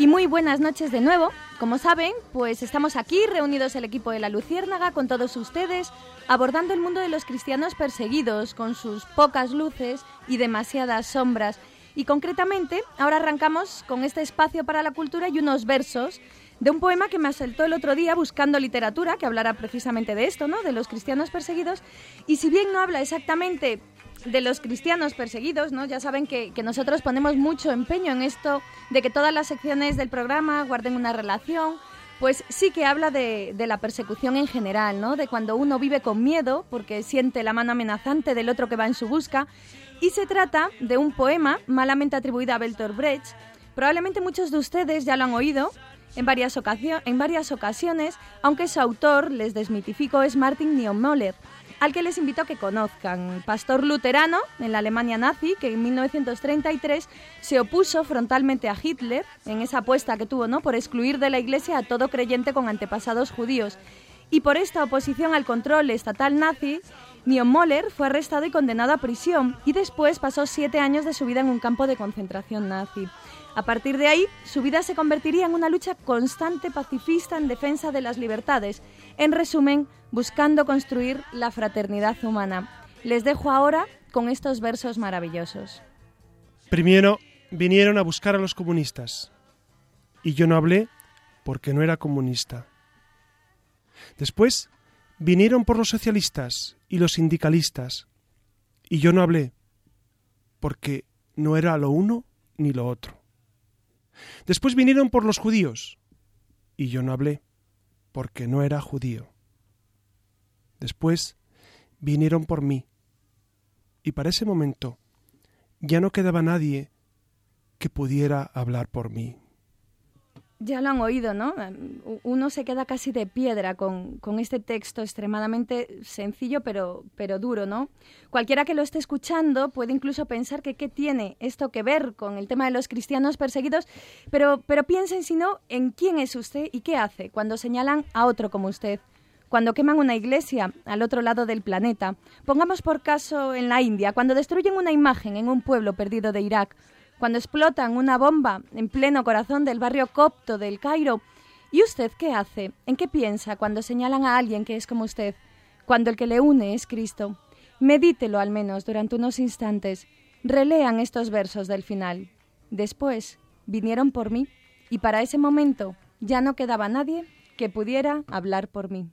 Y 0.00 0.06
muy 0.06 0.26
buenas 0.26 0.60
noches 0.60 0.90
de 0.92 1.00
nuevo. 1.00 1.30
Como 1.58 1.78
saben, 1.78 2.12
pues 2.32 2.62
estamos 2.62 2.94
aquí 2.96 3.18
reunidos 3.26 3.74
el 3.74 3.84
equipo 3.84 4.12
de 4.12 4.20
la 4.20 4.28
Luciérnaga 4.28 4.92
con 4.92 5.08
todos 5.08 5.36
ustedes, 5.36 5.90
abordando 6.28 6.72
el 6.72 6.78
mundo 6.80 7.00
de 7.00 7.08
los 7.08 7.24
cristianos 7.24 7.74
perseguidos, 7.74 8.54
con 8.54 8.76
sus 8.76 9.04
pocas 9.06 9.50
luces 9.50 10.04
y 10.28 10.36
demasiadas 10.36 11.06
sombras, 11.06 11.58
y 11.98 12.04
concretamente, 12.04 12.80
ahora 12.96 13.16
arrancamos 13.16 13.84
con 13.88 14.04
este 14.04 14.22
espacio 14.22 14.62
para 14.62 14.84
la 14.84 14.92
cultura 14.92 15.28
y 15.28 15.40
unos 15.40 15.64
versos 15.64 16.20
de 16.60 16.70
un 16.70 16.78
poema 16.78 17.08
que 17.08 17.18
me 17.18 17.26
asaltó 17.26 17.64
el 17.64 17.72
otro 17.72 17.96
día 17.96 18.14
buscando 18.14 18.60
literatura 18.60 19.16
que 19.16 19.26
hablara 19.26 19.54
precisamente 19.54 20.14
de 20.14 20.26
esto, 20.26 20.46
¿no? 20.46 20.62
De 20.62 20.70
los 20.70 20.86
cristianos 20.86 21.32
perseguidos. 21.32 21.82
Y 22.28 22.36
si 22.36 22.50
bien 22.50 22.72
no 22.72 22.78
habla 22.78 23.00
exactamente 23.00 23.80
de 24.24 24.40
los 24.40 24.60
cristianos 24.60 25.14
perseguidos, 25.14 25.72
¿no? 25.72 25.86
Ya 25.86 25.98
saben 25.98 26.28
que, 26.28 26.52
nosotros 26.62 27.02
ponemos 27.02 27.34
mucho 27.34 27.72
empeño 27.72 28.12
en 28.12 28.22
esto 28.22 28.62
de 28.90 29.02
que 29.02 29.10
todas 29.10 29.34
las 29.34 29.48
secciones 29.48 29.96
del 29.96 30.08
programa 30.08 30.62
guarden 30.62 30.94
una 30.94 31.12
relación, 31.12 31.78
pues 32.20 32.44
sí 32.48 32.70
que 32.70 32.84
habla 32.84 33.10
de, 33.10 33.54
de, 33.56 33.66
la 33.66 33.78
persecución 33.78 34.36
en 34.36 34.46
general, 34.46 35.00
¿no? 35.00 35.16
De 35.16 35.26
cuando 35.26 35.56
uno 35.56 35.80
vive 35.80 36.00
con 36.00 36.22
miedo 36.22 36.64
porque 36.70 37.02
siente 37.02 37.42
la 37.42 37.52
mano 37.52 37.72
amenazante 37.72 38.36
del 38.36 38.50
otro 38.50 38.68
que 38.68 38.76
va 38.76 38.86
en 38.86 38.94
su 38.94 39.08
busca. 39.08 39.48
Y 40.00 40.10
se 40.10 40.26
trata 40.26 40.70
de 40.80 40.96
un 40.96 41.12
poema 41.12 41.58
malamente 41.66 42.16
atribuido 42.16 42.54
a 42.54 42.58
Bertolt 42.58 42.96
Brecht. 42.96 43.26
Probablemente 43.74 44.20
muchos 44.20 44.50
de 44.50 44.58
ustedes 44.58 45.04
ya 45.04 45.16
lo 45.16 45.24
han 45.24 45.34
oído 45.34 45.70
en 46.16 46.24
varias, 46.24 46.58
en 47.04 47.18
varias 47.18 47.52
ocasiones, 47.52 48.16
aunque 48.42 48.68
su 48.68 48.80
autor, 48.80 49.30
les 49.30 49.54
desmitifico, 49.54 50.22
es 50.22 50.36
Martin 50.36 50.76
Niemöller 50.76 51.34
al 51.80 51.92
que 51.92 52.02
les 52.02 52.18
invito 52.18 52.42
a 52.42 52.44
que 52.44 52.56
conozcan. 52.56 53.42
Pastor 53.46 53.84
luterano 53.84 54.38
en 54.58 54.72
la 54.72 54.78
Alemania 54.78 55.18
nazi, 55.18 55.54
que 55.60 55.72
en 55.72 55.82
1933 55.82 57.08
se 57.40 57.60
opuso 57.60 58.04
frontalmente 58.04 58.68
a 58.68 58.76
Hitler 58.80 59.24
en 59.46 59.62
esa 59.62 59.78
apuesta 59.78 60.16
que 60.16 60.26
tuvo 60.26 60.48
¿no? 60.48 60.60
por 60.60 60.74
excluir 60.74 61.18
de 61.18 61.30
la 61.30 61.38
Iglesia 61.38 61.78
a 61.78 61.82
todo 61.82 62.08
creyente 62.08 62.52
con 62.52 62.68
antepasados 62.68 63.30
judíos. 63.30 63.78
Y 64.30 64.40
por 64.40 64.56
esta 64.58 64.84
oposición 64.84 65.34
al 65.34 65.44
control 65.44 65.88
estatal 65.90 66.36
nazi, 66.38 66.80
Niemöller 67.24 67.90
fue 67.90 68.06
arrestado 68.06 68.44
y 68.46 68.50
condenado 68.50 68.92
a 68.92 68.98
prisión 68.98 69.56
y 69.64 69.72
después 69.72 70.18
pasó 70.18 70.46
siete 70.46 70.78
años 70.78 71.04
de 71.04 71.14
su 71.14 71.26
vida 71.26 71.40
en 71.40 71.48
un 71.48 71.58
campo 71.58 71.86
de 71.86 71.96
concentración 71.96 72.68
nazi. 72.68 73.06
A 73.54 73.62
partir 73.62 73.98
de 73.98 74.06
ahí, 74.06 74.26
su 74.44 74.62
vida 74.62 74.82
se 74.82 74.94
convertiría 74.94 75.46
en 75.46 75.54
una 75.54 75.68
lucha 75.68 75.94
constante 75.94 76.70
pacifista 76.70 77.36
en 77.36 77.48
defensa 77.48 77.90
de 77.90 78.00
las 78.00 78.16
libertades. 78.16 78.82
En 79.16 79.32
resumen, 79.32 79.88
buscando 80.12 80.64
construir 80.64 81.22
la 81.32 81.50
fraternidad 81.50 82.16
humana. 82.22 82.68
Les 83.02 83.24
dejo 83.24 83.50
ahora 83.50 83.86
con 84.12 84.28
estos 84.28 84.60
versos 84.60 84.96
maravillosos. 84.96 85.82
Primero 86.70 87.18
vinieron 87.50 87.98
a 87.98 88.02
buscar 88.02 88.34
a 88.34 88.38
los 88.38 88.54
comunistas 88.54 89.32
y 90.22 90.34
yo 90.34 90.46
no 90.46 90.56
hablé 90.56 90.88
porque 91.44 91.72
no 91.72 91.82
era 91.82 91.96
comunista. 91.96 92.66
Después 94.18 94.70
vinieron 95.18 95.64
por 95.64 95.76
los 95.76 95.88
socialistas 95.88 96.76
y 96.88 96.98
los 96.98 97.12
sindicalistas 97.12 98.08
y 98.88 98.98
yo 98.98 99.12
no 99.12 99.22
hablé 99.22 99.52
porque 100.60 101.04
no 101.36 101.56
era 101.56 101.76
lo 101.78 101.90
uno 101.90 102.24
ni 102.56 102.72
lo 102.72 102.86
otro. 102.86 103.20
Después 104.46 104.74
vinieron 104.74 105.10
por 105.10 105.24
los 105.24 105.38
judíos, 105.38 105.98
y 106.76 106.88
yo 106.88 107.02
no 107.02 107.12
hablé, 107.12 107.42
porque 108.12 108.48
no 108.48 108.62
era 108.62 108.80
judío. 108.80 109.28
Después 110.80 111.36
vinieron 112.00 112.44
por 112.44 112.62
mí, 112.62 112.86
y 114.02 114.12
para 114.12 114.30
ese 114.30 114.44
momento 114.44 114.98
ya 115.80 116.00
no 116.00 116.10
quedaba 116.10 116.42
nadie 116.42 116.90
que 117.78 117.90
pudiera 117.90 118.42
hablar 118.42 118.88
por 118.88 119.10
mí. 119.10 119.36
Ya 120.60 120.80
lo 120.80 120.90
han 120.90 121.00
oído, 121.00 121.34
¿no? 121.34 121.54
Uno 122.24 122.50
se 122.50 122.64
queda 122.64 122.84
casi 122.84 123.12
de 123.12 123.26
piedra 123.26 123.74
con, 123.74 124.18
este 124.40 124.58
texto 124.58 125.02
extremadamente 125.02 126.00
sencillo 126.02 126.62
pero, 126.62 127.04
pero 127.14 127.38
duro, 127.38 127.64
¿no? 127.64 127.88
Cualquiera 128.30 128.64
que 128.64 128.74
lo 128.74 128.82
esté 128.82 128.98
escuchando 128.98 129.68
puede 129.68 129.92
incluso 129.92 130.26
pensar 130.26 130.60
que 130.60 130.74
qué 130.74 130.88
tiene 130.88 131.36
esto 131.38 131.68
que 131.68 131.84
ver 131.84 132.14
con 132.14 132.38
el 132.38 132.48
tema 132.48 132.64
de 132.64 132.72
los 132.72 132.88
cristianos 132.88 133.36
perseguidos, 133.36 133.86
pero, 134.30 134.60
pero 134.66 134.82
piensen, 134.82 135.22
si 135.22 135.36
no, 135.36 135.60
en 135.68 135.92
quién 135.92 136.18
es 136.18 136.34
usted 136.34 136.66
y 136.72 136.80
qué 136.80 136.96
hace 136.96 137.30
cuando 137.30 137.56
señalan 137.56 138.04
a 138.12 138.26
otro 138.26 138.50
como 138.50 138.66
usted 138.66 138.98
cuando 139.48 139.74
queman 139.74 139.98
una 139.98 140.14
iglesia 140.14 140.72
al 140.84 141.02
otro 141.02 141.22
lado 141.22 141.46
del 141.46 141.62
planeta. 141.62 142.16
Pongamos 142.44 142.82
por 142.82 143.00
caso 143.00 143.54
en 143.54 143.68
la 143.68 143.80
India, 143.80 144.12
cuando 144.12 144.34
destruyen 144.34 144.74
una 144.74 144.92
imagen 144.92 145.36
en 145.36 145.48
un 145.48 145.62
pueblo 145.62 145.94
perdido 145.94 146.32
de 146.32 146.42
Irak, 146.42 146.76
cuando 147.18 147.38
explotan 147.38 147.96
una 147.96 148.18
bomba 148.18 148.62
en 148.74 148.88
pleno 148.88 149.24
corazón 149.24 149.64
del 149.64 149.78
barrio 149.78 150.06
copto 150.06 150.58
del 150.58 150.78
Cairo. 150.78 151.20
¿Y 151.70 151.82
usted 151.82 152.10
qué 152.18 152.32
hace? 152.32 152.72
¿En 152.86 152.96
qué 152.96 153.08
piensa 153.08 153.56
cuando 153.56 153.82
señalan 153.82 154.24
a 154.24 154.38
alguien 154.38 154.64
que 154.64 154.76
es 154.76 154.86
como 154.86 155.04
usted? 155.04 155.34
Cuando 155.84 156.10
el 156.10 156.16
que 156.16 156.26
le 156.26 156.40
une 156.40 156.74
es 156.74 156.86
Cristo. 156.86 157.36
Medítelo 157.80 158.38
al 158.38 158.50
menos 158.50 158.84
durante 158.84 159.16
unos 159.16 159.38
instantes. 159.38 160.06
Relean 160.44 161.00
estos 161.00 161.30
versos 161.30 161.68
del 161.68 161.82
final. 161.82 162.30
Después 162.70 163.38
vinieron 163.66 164.12
por 164.12 164.30
mí 164.30 164.48
y 164.90 164.98
para 164.98 165.22
ese 165.22 165.38
momento 165.38 165.96
ya 166.20 166.40
no 166.40 166.54
quedaba 166.54 166.88
nadie 166.88 167.24
que 167.56 167.68
pudiera 167.68 168.24
hablar 168.28 168.68
por 168.68 168.90
mí. 168.90 169.10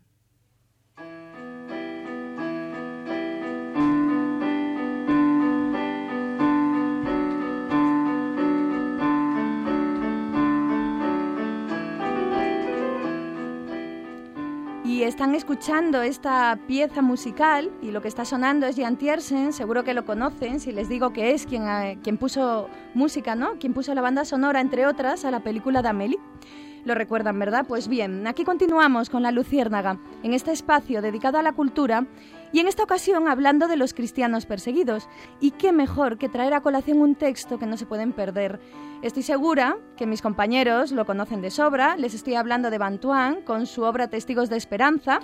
Están 15.04 15.36
escuchando 15.36 16.02
esta 16.02 16.60
pieza 16.68 17.02
musical 17.02 17.72
y 17.82 17.92
lo 17.92 18.02
que 18.02 18.08
está 18.08 18.26
sonando 18.26 18.66
es 18.66 18.76
Jan 18.76 18.98
Tiersen, 18.98 19.52
seguro 19.54 19.84
que 19.84 19.94
lo 19.94 20.06
conocen 20.06 20.60
si 20.60 20.72
les 20.72 20.90
digo 20.90 21.12
que 21.12 21.32
es 21.32 21.46
quien, 21.46 21.68
eh, 21.68 21.98
quien 22.04 22.18
puso 22.18 22.70
música, 22.94 23.36
¿no? 23.36 23.54
Quien 23.60 23.74
puso 23.74 23.94
la 23.94 24.02
banda 24.02 24.26
sonora, 24.26 24.62
entre 24.62 24.86
otras, 24.88 25.26
a 25.26 25.32
la 25.32 25.42
película 25.42 25.82
de 25.82 25.90
Amélie. 25.90 26.20
Lo 26.86 26.94
recuerdan, 26.94 27.40
¿verdad? 27.40 27.66
Pues 27.68 27.88
bien, 27.88 28.28
aquí 28.28 28.44
continuamos 28.44 29.10
con 29.10 29.24
la 29.24 29.32
Luciérnaga, 29.32 29.98
en 30.22 30.34
este 30.34 30.52
espacio 30.52 31.02
dedicado 31.02 31.40
a 31.40 31.42
la 31.42 31.54
cultura 31.54 32.06
y 32.52 32.60
en 32.60 32.68
esta 32.68 32.84
ocasión 32.84 33.28
hablando 33.28 33.68
de 33.68 33.78
los 33.78 33.94
cristianos 33.94 34.46
perseguidos. 34.46 35.08
Y 35.40 35.52
qué 35.52 35.72
mejor 35.72 36.18
que 36.18 36.30
traer 36.30 36.54
a 36.54 36.62
colación 36.62 37.00
un 37.00 37.16
texto 37.16 37.60
que 37.60 37.66
no 37.66 37.78
se 37.78 37.86
pueden 37.86 38.14
perder. 38.14 38.60
Estoy 39.02 39.24
segura 39.24 39.78
que 39.98 40.06
mis 40.06 40.22
compañeros 40.22 40.92
lo 40.92 41.06
conocen 41.06 41.42
de 41.42 41.52
sobra. 41.52 41.98
Les 41.98 42.14
estoy 42.14 42.36
hablando 42.36 42.70
de 42.70 42.78
Bantuán 42.78 43.42
con 43.42 43.66
su 43.66 43.84
obra 43.84 44.10
Testigos 44.10 44.50
de 44.50 44.58
Esperanza. 44.58 45.20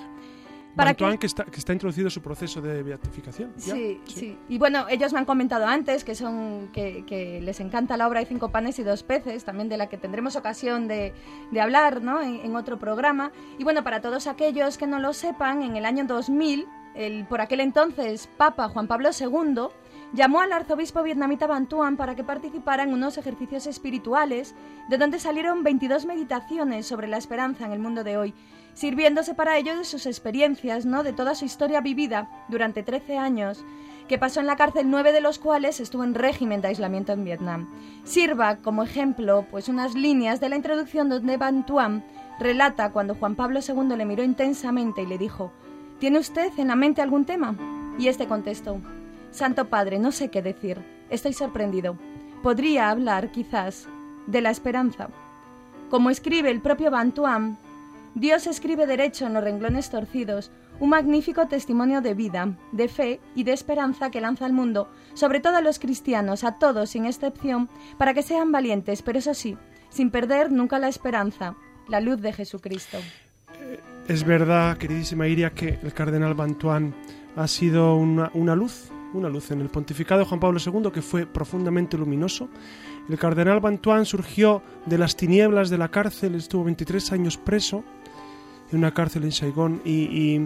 Para 0.75 0.93
que... 0.93 1.17
que, 1.17 1.27
está, 1.27 1.43
que 1.43 1.57
está 1.57 1.73
introducido 1.73 2.10
su 2.10 2.21
proceso 2.21 2.62
de 2.62 2.81
beatificación. 2.81 3.51
Sí, 3.57 3.99
sí, 4.05 4.38
Y 4.47 4.57
bueno, 4.57 4.86
ellos 4.89 5.12
me 5.12 5.19
han 5.19 5.25
comentado 5.25 5.65
antes 5.65 6.03
que 6.03 6.15
son 6.15 6.69
que, 6.71 7.39
les 7.41 7.60
encanta 7.60 7.97
la 7.97 8.07
obra 8.07 8.21
de 8.21 8.25
Cinco 8.25 8.51
panes 8.51 8.79
y 8.79 8.84
dos 8.84 9.03
peces, 9.03 9.43
también 9.43 9.67
de 9.67 9.77
la 9.77 9.89
que 9.89 9.97
tendremos 9.97 10.36
ocasión 10.36 10.88
de, 10.88 11.13
hablar 11.60 12.01
¿no? 12.01 12.21
en, 12.21 12.55
otro 12.55 12.79
programa. 12.79 13.31
Y 13.57 13.63
bueno, 13.63 13.84
para 13.84 14.01
todos 14.01 14.27
aquellos 14.27 14.77
que 14.77 14.88
no 14.88 14.99
lo 14.99 15.13
sepan, 15.13 15.62
en 15.63 15.75
el 15.75 15.86
año 15.86 16.05
2000, 16.05 16.67
el, 16.95 17.25
por 17.25 17.41
aquel 17.41 17.60
entonces 17.60 18.27
Papa 18.38 18.69
Juan 18.69 18.88
Pablo 18.88 19.10
II 19.17 19.67
llamó 20.13 20.41
al 20.41 20.51
arzobispo 20.51 21.04
vietnamita 21.04 21.47
Bantuan 21.47 21.97
para 21.97 22.15
que 22.15 22.23
participara 22.23 22.84
en 22.84 22.93
unos 22.93 23.17
ejercicios 23.17 23.65
espirituales, 23.67 24.56
de 24.89 24.97
donde 24.97 25.19
salieron 25.19 25.63
22 25.63 26.06
meditaciones 26.06 26.86
sobre 26.86 27.08
la 27.08 27.17
esperanza 27.17 27.65
en 27.65 27.71
el 27.71 27.80
mundo 27.80 28.04
de 28.04 28.17
hoy 28.17 28.34
sirviéndose 28.73 29.34
para 29.34 29.58
ello 29.58 29.77
de 29.77 29.84
sus 29.84 30.06
experiencias, 30.06 30.86
¿no? 30.86 31.04
de 31.04 31.13
toda 31.13 31.36
su 31.36 31.45
historia 31.45 31.82
vivida 31.82 32.30
durante 32.47 32.84
13 32.84 33.17
años, 33.17 33.63
que 34.08 34.17
pasó 34.17 34.39
en 34.39 34.47
la 34.47 34.58
cárcel, 34.58 34.89
nueve 34.89 35.13
de 35.13 35.21
los 35.21 35.39
cuales 35.39 35.80
estuvo 35.80 36.04
en 36.04 36.15
régimen 36.15 36.62
de 36.62 36.69
aislamiento 36.69 37.13
en 37.13 37.23
Vietnam. 37.23 37.69
Sirva 38.04 38.58
como 38.58 38.84
ejemplo 38.84 39.45
pues 39.49 39.69
unas 39.69 39.95
líneas 39.95 40.39
de 40.39 40.49
la 40.49 40.58
introducción 40.58 41.10
donde 41.10 41.38
Van 41.38 41.65
Tuan 41.65 42.04
relata 42.39 42.91
cuando 42.91 43.15
Juan 43.15 43.36
Pablo 43.36 43.60
II 43.65 43.95
le 43.95 44.06
miró 44.06 44.23
intensamente 44.23 45.04
y 45.04 45.06
le 45.06 45.17
dijo, 45.17 45.54
¿Tiene 46.01 46.17
usted 46.17 46.51
en 46.57 46.69
la 46.69 46.75
mente 46.75 47.03
algún 47.03 47.25
tema? 47.25 47.55
Y 47.99 48.07
este 48.07 48.25
contestó, 48.25 48.81
Santo 49.29 49.69
Padre, 49.69 49.99
no 49.99 50.11
sé 50.11 50.29
qué 50.31 50.41
decir, 50.41 50.79
estoy 51.11 51.33
sorprendido. 51.33 51.95
Podría 52.41 52.89
hablar, 52.89 53.31
quizás, 53.31 53.87
de 54.25 54.41
la 54.41 54.49
esperanza. 54.49 55.09
Como 55.91 56.09
escribe 56.09 56.49
el 56.49 56.59
propio 56.59 56.89
Van 56.89 57.11
Tuan, 57.11 57.59
Dios 58.15 58.47
escribe 58.47 58.87
derecho 58.87 59.27
en 59.27 59.35
los 59.35 59.43
renglones 59.43 59.91
torcidos, 59.91 60.49
un 60.79 60.89
magnífico 60.89 61.47
testimonio 61.47 62.01
de 62.01 62.15
vida, 62.15 62.57
de 62.71 62.87
fe 62.87 63.19
y 63.35 63.43
de 63.43 63.54
esperanza 63.54 64.10
que 64.10 64.21
lanza 64.21 64.47
al 64.47 64.54
mundo, 64.54 64.89
sobre 65.13 65.39
todo 65.39 65.58
a 65.58 65.62
los 65.62 65.77
cristianos, 65.77 66.43
a 66.43 66.58
todos 66.58 66.89
sin 66.89 67.06
excepción, 67.06 67.69
para 67.99 68.15
que 68.15 68.23
sean 68.23 68.52
valientes, 68.52 69.04
pero 69.04 69.19
eso 69.19 69.35
sí, 69.35 69.56
sin 69.91 70.10
perder 70.10 70.52
nunca 70.52 70.79
la 70.79 70.87
esperanza, 70.87 71.56
la 71.87 72.02
luz 72.02 72.19
de 72.21 72.33
Jesucristo. 72.33 72.97
Es 74.12 74.25
verdad, 74.25 74.77
queridísima 74.77 75.25
Iria, 75.25 75.51
que 75.51 75.79
el 75.81 75.93
cardenal 75.93 76.33
Bantuán 76.33 76.93
ha 77.37 77.47
sido 77.47 77.95
una, 77.95 78.29
luz 78.57 78.91
una 79.13 79.29
luz 79.29 79.51
en 79.51 79.62
el 79.62 79.69
pontificado 79.69 80.19
de 80.19 80.25
Juan 80.25 80.41
Pablo 80.41 80.59
II 80.59 80.91
que 80.91 81.01
fue 81.01 81.25
profundamente 81.25 81.97
luminoso. 81.97 82.49
El 83.07 83.17
cardenal 83.17 83.62
Bantuán 83.62 84.05
surgió 84.05 84.63
de 84.85 84.97
las 84.97 85.15
tinieblas 85.15 85.69
de 85.69 85.77
la 85.77 85.87
cárcel, 85.87 86.35
estuvo 86.35 86.65
23 86.65 87.09
años 87.13 87.37
preso 87.37 87.85
en 88.73 88.79
una 88.79 88.93
cárcel 88.93 89.23
en 89.23 89.31
Saigón 89.31 89.81
y, 89.85 90.41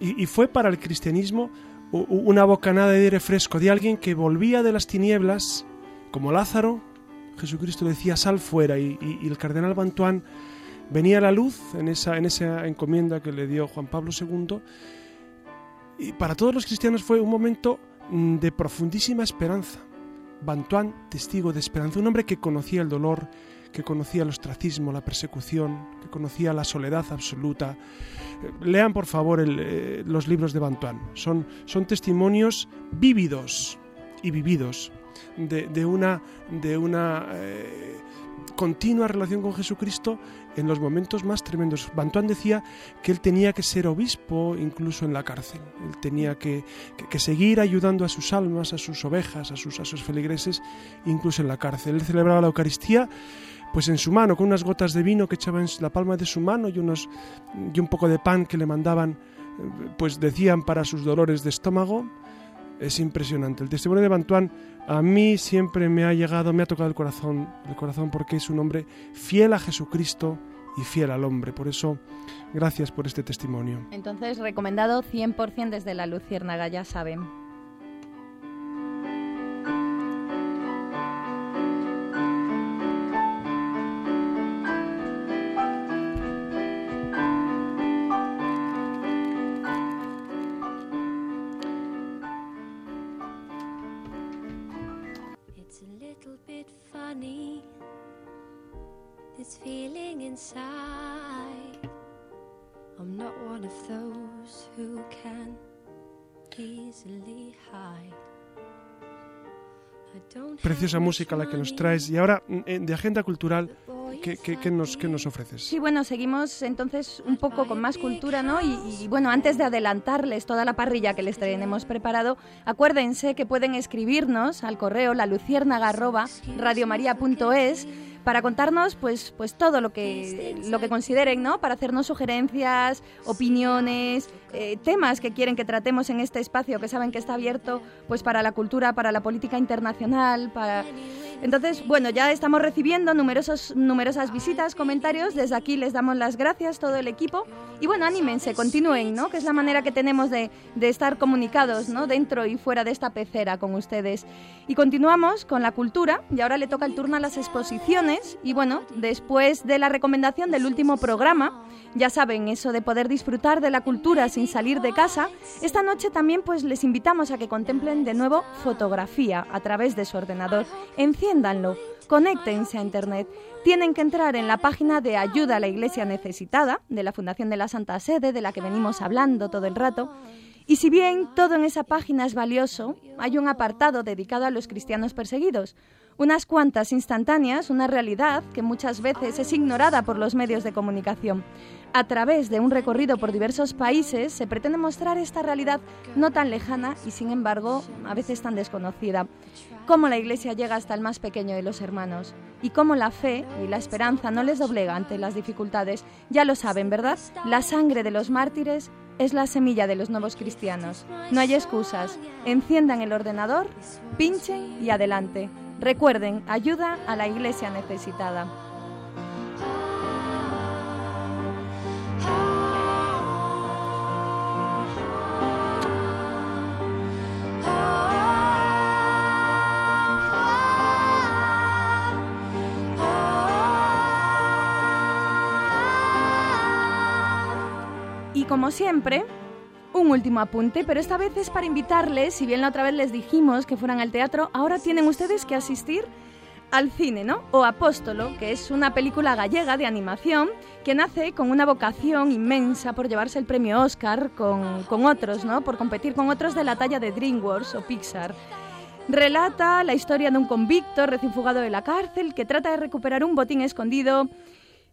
y, 0.00 0.26
fue 0.26 0.48
para 0.48 0.70
el 0.70 0.80
cristianismo 0.80 1.52
una 1.92 2.42
bocanada 2.42 2.90
de 2.90 3.04
aire 3.04 3.20
fresco 3.20 3.60
de 3.60 3.70
alguien 3.70 3.96
que 3.96 4.14
volvía 4.14 4.64
de 4.64 4.72
las 4.72 4.88
tinieblas, 4.88 5.64
como 6.10 6.32
Lázaro, 6.32 6.80
Jesucristo 7.38 7.84
decía 7.84 8.16
sal 8.16 8.40
fuera 8.40 8.76
y, 8.76 8.98
el 9.22 9.38
cardenal 9.38 9.74
Bantuán 9.74 10.24
venía 10.90 11.20
la 11.20 11.32
luz 11.32 11.60
en 11.74 11.88
esa, 11.88 12.16
en 12.16 12.26
esa 12.26 12.66
encomienda 12.66 13.20
que 13.20 13.32
le 13.32 13.46
dio 13.46 13.66
Juan 13.68 13.86
Pablo 13.86 14.10
II 14.18 14.60
y 15.98 16.12
para 16.12 16.34
todos 16.34 16.54
los 16.54 16.64
cristianos 16.64 17.02
fue 17.02 17.20
un 17.20 17.28
momento 17.28 17.80
mm, 18.10 18.36
de 18.36 18.52
profundísima 18.52 19.24
esperanza. 19.24 19.80
Bantuán, 20.40 21.08
testigo 21.10 21.52
de 21.52 21.58
esperanza, 21.58 21.98
un 21.98 22.06
hombre 22.06 22.24
que 22.24 22.36
conocía 22.36 22.82
el 22.82 22.88
dolor, 22.88 23.28
que 23.72 23.82
conocía 23.82 24.22
el 24.22 24.28
ostracismo, 24.28 24.92
la 24.92 25.04
persecución, 25.04 25.88
que 26.00 26.08
conocía 26.08 26.52
la 26.52 26.62
soledad 26.62 27.04
absoluta. 27.10 27.76
Eh, 28.42 28.52
lean 28.60 28.92
por 28.92 29.06
favor 29.06 29.44
eh, 29.44 30.04
los 30.06 30.28
libros 30.28 30.52
de 30.52 30.60
Bantuán. 30.60 31.00
Son, 31.14 31.44
son 31.64 31.86
testimonios 31.86 32.68
vívidos 32.92 33.76
y 34.22 34.30
vividos 34.30 34.92
de, 35.36 35.84
una, 35.84 36.22
de 36.50 36.78
una 36.78 37.26
eh, 37.32 37.96
continua 38.54 39.08
relación 39.08 39.42
con 39.42 39.54
Jesucristo 39.54 40.18
en 40.58 40.66
los 40.66 40.80
momentos 40.80 41.24
más 41.24 41.42
tremendos. 41.42 41.90
Bantuán 41.94 42.26
decía 42.26 42.62
que 43.02 43.12
él 43.12 43.20
tenía 43.20 43.52
que 43.52 43.62
ser 43.62 43.86
obispo 43.86 44.56
incluso 44.56 45.04
en 45.04 45.12
la 45.12 45.22
cárcel. 45.22 45.60
Él 45.86 45.96
tenía 46.00 46.38
que, 46.38 46.64
seguir 47.16 47.60
ayudando 47.60 48.04
a 48.04 48.08
sus 48.08 48.32
almas, 48.32 48.72
a 48.72 48.78
sus 48.78 49.04
ovejas, 49.04 49.52
a 49.52 49.56
sus, 49.56 50.02
feligreses, 50.02 50.62
incluso 51.06 51.42
en 51.42 51.48
la 51.48 51.56
cárcel. 51.56 51.96
Él 51.96 52.02
celebraba 52.02 52.40
la 52.40 52.48
Eucaristía 52.48 53.08
pues 53.72 53.88
en 53.88 53.98
su 53.98 54.10
mano, 54.10 54.34
con 54.34 54.46
unas 54.46 54.64
gotas 54.64 54.94
de 54.94 55.02
vino 55.02 55.28
que 55.28 55.34
echaba 55.34 55.60
en 55.60 55.68
la 55.80 55.90
palma 55.90 56.16
de 56.16 56.24
su 56.24 56.40
mano 56.40 56.68
y, 56.68 56.78
unos, 56.78 57.06
y 57.74 57.78
un 57.78 57.86
poco 57.86 58.08
de 58.08 58.18
pan 58.18 58.46
que 58.46 58.56
le 58.56 58.64
mandaban, 58.64 59.18
pues 59.98 60.18
decían 60.18 60.62
para 60.62 60.84
sus 60.84 61.04
dolores 61.04 61.44
de 61.44 61.50
estómago. 61.50 62.08
Es 62.80 62.98
impresionante. 62.98 63.62
El 63.62 63.68
testimonio 63.68 64.02
de 64.02 64.08
Bantuán 64.08 64.50
a 64.88 65.02
mí 65.02 65.36
siempre 65.36 65.88
me 65.90 66.04
ha 66.04 66.14
llegado, 66.14 66.52
me 66.54 66.62
ha 66.62 66.66
tocado 66.66 66.88
el 66.88 66.94
corazón, 66.94 67.46
el 67.68 67.76
corazón 67.76 68.10
porque 68.10 68.36
es 68.36 68.48
un 68.48 68.58
hombre 68.58 68.86
fiel 69.12 69.52
a 69.52 69.58
Jesucristo 69.58 70.38
y 70.78 70.82
fiel 70.82 71.10
al 71.10 71.24
hombre. 71.24 71.52
Por 71.52 71.68
eso, 71.68 71.98
gracias 72.54 72.90
por 72.90 73.06
este 73.06 73.22
testimonio. 73.22 73.86
Entonces, 73.90 74.38
recomendado 74.38 75.02
100% 75.02 75.68
desde 75.68 75.92
la 75.92 76.06
Luciérnaga, 76.06 76.68
ya 76.68 76.84
saben. 76.84 77.37
Preciosa 110.62 110.98
música 110.98 111.36
la 111.36 111.48
que 111.48 111.56
nos 111.56 111.74
traes. 111.76 112.10
Y 112.10 112.16
ahora, 112.16 112.42
mm, 112.46 112.84
de 112.84 112.94
agenda 112.94 113.22
cultural, 113.22 113.70
¿qué, 114.22 114.70
nos, 114.70 114.96
qué 114.96 115.08
nos 115.08 115.26
ofreces? 115.26 115.62
Sí, 115.62 115.78
bueno, 115.78 116.04
seguimos 116.04 116.62
entonces 116.62 117.22
un 117.26 117.36
poco 117.36 117.66
con 117.66 117.80
más 117.80 117.98
cultura, 117.98 118.42
¿no? 118.42 118.60
Y, 118.60 119.08
bueno, 119.08 119.30
antes 119.30 119.58
de 119.58 119.64
adelantarles 119.64 120.46
toda 120.46 120.64
la 120.64 120.74
parrilla 120.74 121.14
que 121.14 121.22
les 121.22 121.38
tenemos 121.38 121.84
preparado, 121.84 122.36
acuérdense 122.64 123.34
que 123.34 123.46
pueden 123.46 123.74
escribirnos 123.74 124.64
al 124.64 124.78
correo 124.78 125.14
la 125.14 125.26
radiomaria.es 126.56 127.86
para 128.24 128.42
contarnos 128.42 128.94
pues, 128.94 129.32
pues 129.36 129.54
todo 129.54 129.80
lo 129.80 129.92
que, 129.92 130.60
lo 130.66 130.78
que 130.80 130.88
consideren, 130.88 131.42
¿no? 131.42 131.60
Para 131.60 131.74
hacernos 131.74 132.06
sugerencias, 132.06 133.02
opiniones, 133.24 134.28
eh, 134.52 134.76
temas 134.84 135.20
que 135.20 135.32
quieren 135.32 135.56
que 135.56 135.64
tratemos 135.64 136.10
en 136.10 136.20
este 136.20 136.38
espacio 136.40 136.78
que 136.78 136.88
saben 136.88 137.10
que 137.10 137.18
está 137.18 137.34
abierto 137.34 137.80
pues 138.06 138.22
para 138.22 138.42
la 138.42 138.52
cultura, 138.52 138.92
para 138.92 139.12
la 139.12 139.22
política 139.22 139.56
internacional, 139.56 140.50
para... 140.52 140.84
Entonces, 141.40 141.86
bueno, 141.86 142.10
ya 142.10 142.32
estamos 142.32 142.60
recibiendo 142.60 143.14
numerosos, 143.14 143.74
numerosas 143.76 144.32
visitas, 144.32 144.74
comentarios. 144.74 145.34
Desde 145.34 145.54
aquí 145.54 145.76
les 145.76 145.92
damos 145.92 146.16
las 146.16 146.36
gracias, 146.36 146.78
todo 146.78 146.96
el 146.96 147.06
equipo. 147.06 147.44
Y 147.80 147.86
bueno, 147.86 148.06
anímense, 148.06 148.54
continúen, 148.54 149.14
¿no? 149.14 149.28
Que 149.28 149.36
es 149.36 149.44
la 149.44 149.52
manera 149.52 149.82
que 149.82 149.92
tenemos 149.92 150.30
de, 150.30 150.50
de 150.74 150.88
estar 150.88 151.16
comunicados, 151.16 151.88
¿no? 151.88 152.08
Dentro 152.08 152.44
y 152.44 152.56
fuera 152.56 152.82
de 152.82 152.90
esta 152.90 153.10
pecera 153.10 153.58
con 153.58 153.74
ustedes. 153.74 154.26
Y 154.66 154.74
continuamos 154.74 155.44
con 155.44 155.62
la 155.62 155.70
cultura. 155.72 156.22
Y 156.34 156.40
ahora 156.40 156.58
le 156.58 156.66
toca 156.66 156.86
el 156.86 156.94
turno 156.94 157.16
a 157.16 157.20
las 157.20 157.36
exposiciones. 157.36 158.36
Y 158.42 158.52
bueno, 158.52 158.82
después 158.96 159.64
de 159.64 159.78
la 159.78 159.88
recomendación 159.88 160.50
del 160.50 160.66
último 160.66 160.96
programa, 160.96 161.64
ya 161.94 162.10
saben, 162.10 162.48
eso 162.48 162.72
de 162.72 162.82
poder 162.82 163.08
disfrutar 163.08 163.60
de 163.60 163.70
la 163.70 163.80
cultura 163.80 164.28
sin 164.28 164.46
salir 164.46 164.80
de 164.80 164.92
casa, 164.92 165.28
esta 165.62 165.82
noche 165.82 166.10
también 166.10 166.42
pues 166.42 166.62
les 166.62 166.84
invitamos 166.84 167.30
a 167.30 167.38
que 167.38 167.48
contemplen 167.48 168.04
de 168.04 168.14
nuevo 168.14 168.44
fotografía 168.62 169.46
a 169.50 169.60
través 169.60 169.96
de 169.96 170.04
su 170.04 170.16
ordenador. 170.16 170.66
Enciéndanlo, 171.28 171.76
conéctense 172.06 172.78
a 172.78 172.80
internet. 172.80 173.28
Tienen 173.62 173.92
que 173.92 174.00
entrar 174.00 174.34
en 174.34 174.48
la 174.48 174.56
página 174.56 175.02
de 175.02 175.18
Ayuda 175.18 175.56
a 175.56 175.60
la 175.60 175.68
Iglesia 175.68 176.06
Necesitada 176.06 176.80
de 176.88 177.02
la 177.02 177.12
Fundación 177.12 177.50
de 177.50 177.58
la 177.58 177.68
Santa 177.68 178.00
Sede, 178.00 178.32
de 178.32 178.40
la 178.40 178.54
que 178.54 178.62
venimos 178.62 179.02
hablando 179.02 179.50
todo 179.50 179.66
el 179.66 179.74
rato. 179.74 180.10
Y 180.66 180.76
si 180.76 180.88
bien 180.88 181.28
todo 181.34 181.54
en 181.56 181.64
esa 181.64 181.84
página 181.84 182.24
es 182.24 182.32
valioso, 182.32 182.96
hay 183.18 183.36
un 183.36 183.46
apartado 183.46 184.02
dedicado 184.02 184.46
a 184.46 184.50
los 184.50 184.68
cristianos 184.68 185.12
perseguidos, 185.12 185.76
unas 186.18 186.46
cuantas 186.46 186.92
instantáneas, 186.92 187.70
una 187.70 187.86
realidad 187.86 188.42
que 188.52 188.60
muchas 188.60 189.00
veces 189.00 189.38
es 189.38 189.52
ignorada 189.52 190.02
por 190.02 190.18
los 190.18 190.34
medios 190.34 190.64
de 190.64 190.72
comunicación. 190.72 191.44
A 191.94 192.04
través 192.08 192.50
de 192.50 192.60
un 192.60 192.70
recorrido 192.70 193.16
por 193.16 193.32
diversos 193.32 193.72
países 193.72 194.32
se 194.32 194.46
pretende 194.46 194.76
mostrar 194.76 195.16
esta 195.16 195.42
realidad 195.42 195.80
no 196.16 196.32
tan 196.32 196.50
lejana 196.50 196.96
y 197.06 197.12
sin 197.12 197.30
embargo 197.30 197.82
a 198.04 198.14
veces 198.14 198.42
tan 198.42 198.56
desconocida. 198.56 199.26
Cómo 199.86 200.08
la 200.08 200.18
Iglesia 200.18 200.52
llega 200.52 200.76
hasta 200.76 200.92
el 200.92 201.00
más 201.00 201.20
pequeño 201.20 201.54
de 201.54 201.62
los 201.62 201.80
hermanos 201.80 202.34
y 202.62 202.70
cómo 202.70 202.96
la 202.96 203.12
fe 203.12 203.46
y 203.64 203.68
la 203.68 203.78
esperanza 203.78 204.30
no 204.32 204.42
les 204.42 204.58
doblega 204.58 204.96
ante 204.96 205.18
las 205.18 205.36
dificultades. 205.36 206.04
Ya 206.30 206.44
lo 206.44 206.56
saben, 206.56 206.90
¿verdad? 206.90 207.18
La 207.44 207.62
sangre 207.62 208.02
de 208.02 208.10
los 208.10 208.28
mártires 208.28 208.90
es 209.18 209.32
la 209.32 209.46
semilla 209.46 209.86
de 209.86 209.96
los 209.96 210.10
nuevos 210.10 210.36
cristianos. 210.36 211.06
No 211.30 211.40
hay 211.40 211.54
excusas. 211.54 212.18
Enciendan 212.44 213.00
el 213.00 213.12
ordenador, 213.12 213.68
pinchen 214.16 214.82
y 214.82 214.90
adelante. 214.90 215.48
Recuerden, 215.80 216.42
ayuda 216.48 216.98
a 217.06 217.16
la 217.16 217.28
Iglesia 217.28 217.70
necesitada. 217.70 218.46
como 238.48 238.70
siempre, 238.70 239.24
un 239.92 240.10
último 240.10 240.40
apunte, 240.40 240.84
pero 240.84 241.00
esta 241.00 241.16
vez 241.16 241.36
es 241.36 241.50
para 241.50 241.66
invitarles, 241.66 242.34
si 242.34 242.46
bien 242.46 242.60
la 242.60 242.68
otra 242.68 242.82
vez 242.82 242.94
les 242.94 243.12
dijimos 243.12 243.66
que 243.66 243.76
fueran 243.76 244.00
al 244.00 244.12
teatro, 244.12 244.50
ahora 244.52 244.78
tienen 244.78 245.06
ustedes 245.06 245.44
que 245.44 245.54
asistir 245.54 246.04
al 246.70 246.90
cine, 246.90 247.24
¿no? 247.24 247.42
O 247.50 247.64
Apóstolo, 247.64 248.36
que 248.38 248.52
es 248.52 248.70
una 248.70 248.92
película 248.92 249.34
gallega 249.34 249.76
de 249.76 249.86
animación 249.86 250.50
que 250.84 250.94
nace 250.94 251.32
con 251.32 251.50
una 251.50 251.64
vocación 251.64 252.30
inmensa 252.30 252.92
por 252.92 253.08
llevarse 253.08 253.38
el 253.38 253.46
premio 253.46 253.80
Oscar 253.80 254.30
con, 254.32 254.82
con 254.84 255.06
otros, 255.06 255.44
¿no? 255.44 255.62
Por 255.62 255.78
competir 255.78 256.14
con 256.14 256.28
otros 256.28 256.54
de 256.54 256.64
la 256.64 256.76
talla 256.76 257.00
de 257.00 257.12
DreamWorks 257.12 257.74
o 257.74 257.80
Pixar. 257.82 258.34
Relata 259.08 259.82
la 259.84 259.94
historia 259.94 260.30
de 260.30 260.36
un 260.36 260.46
convicto 260.46 261.06
recién 261.06 261.32
fugado 261.32 261.60
de 261.60 261.70
la 261.70 261.82
cárcel 261.82 262.34
que 262.34 262.44
trata 262.44 262.70
de 262.70 262.76
recuperar 262.76 263.24
un 263.24 263.34
botín 263.34 263.62
escondido 263.62 264.28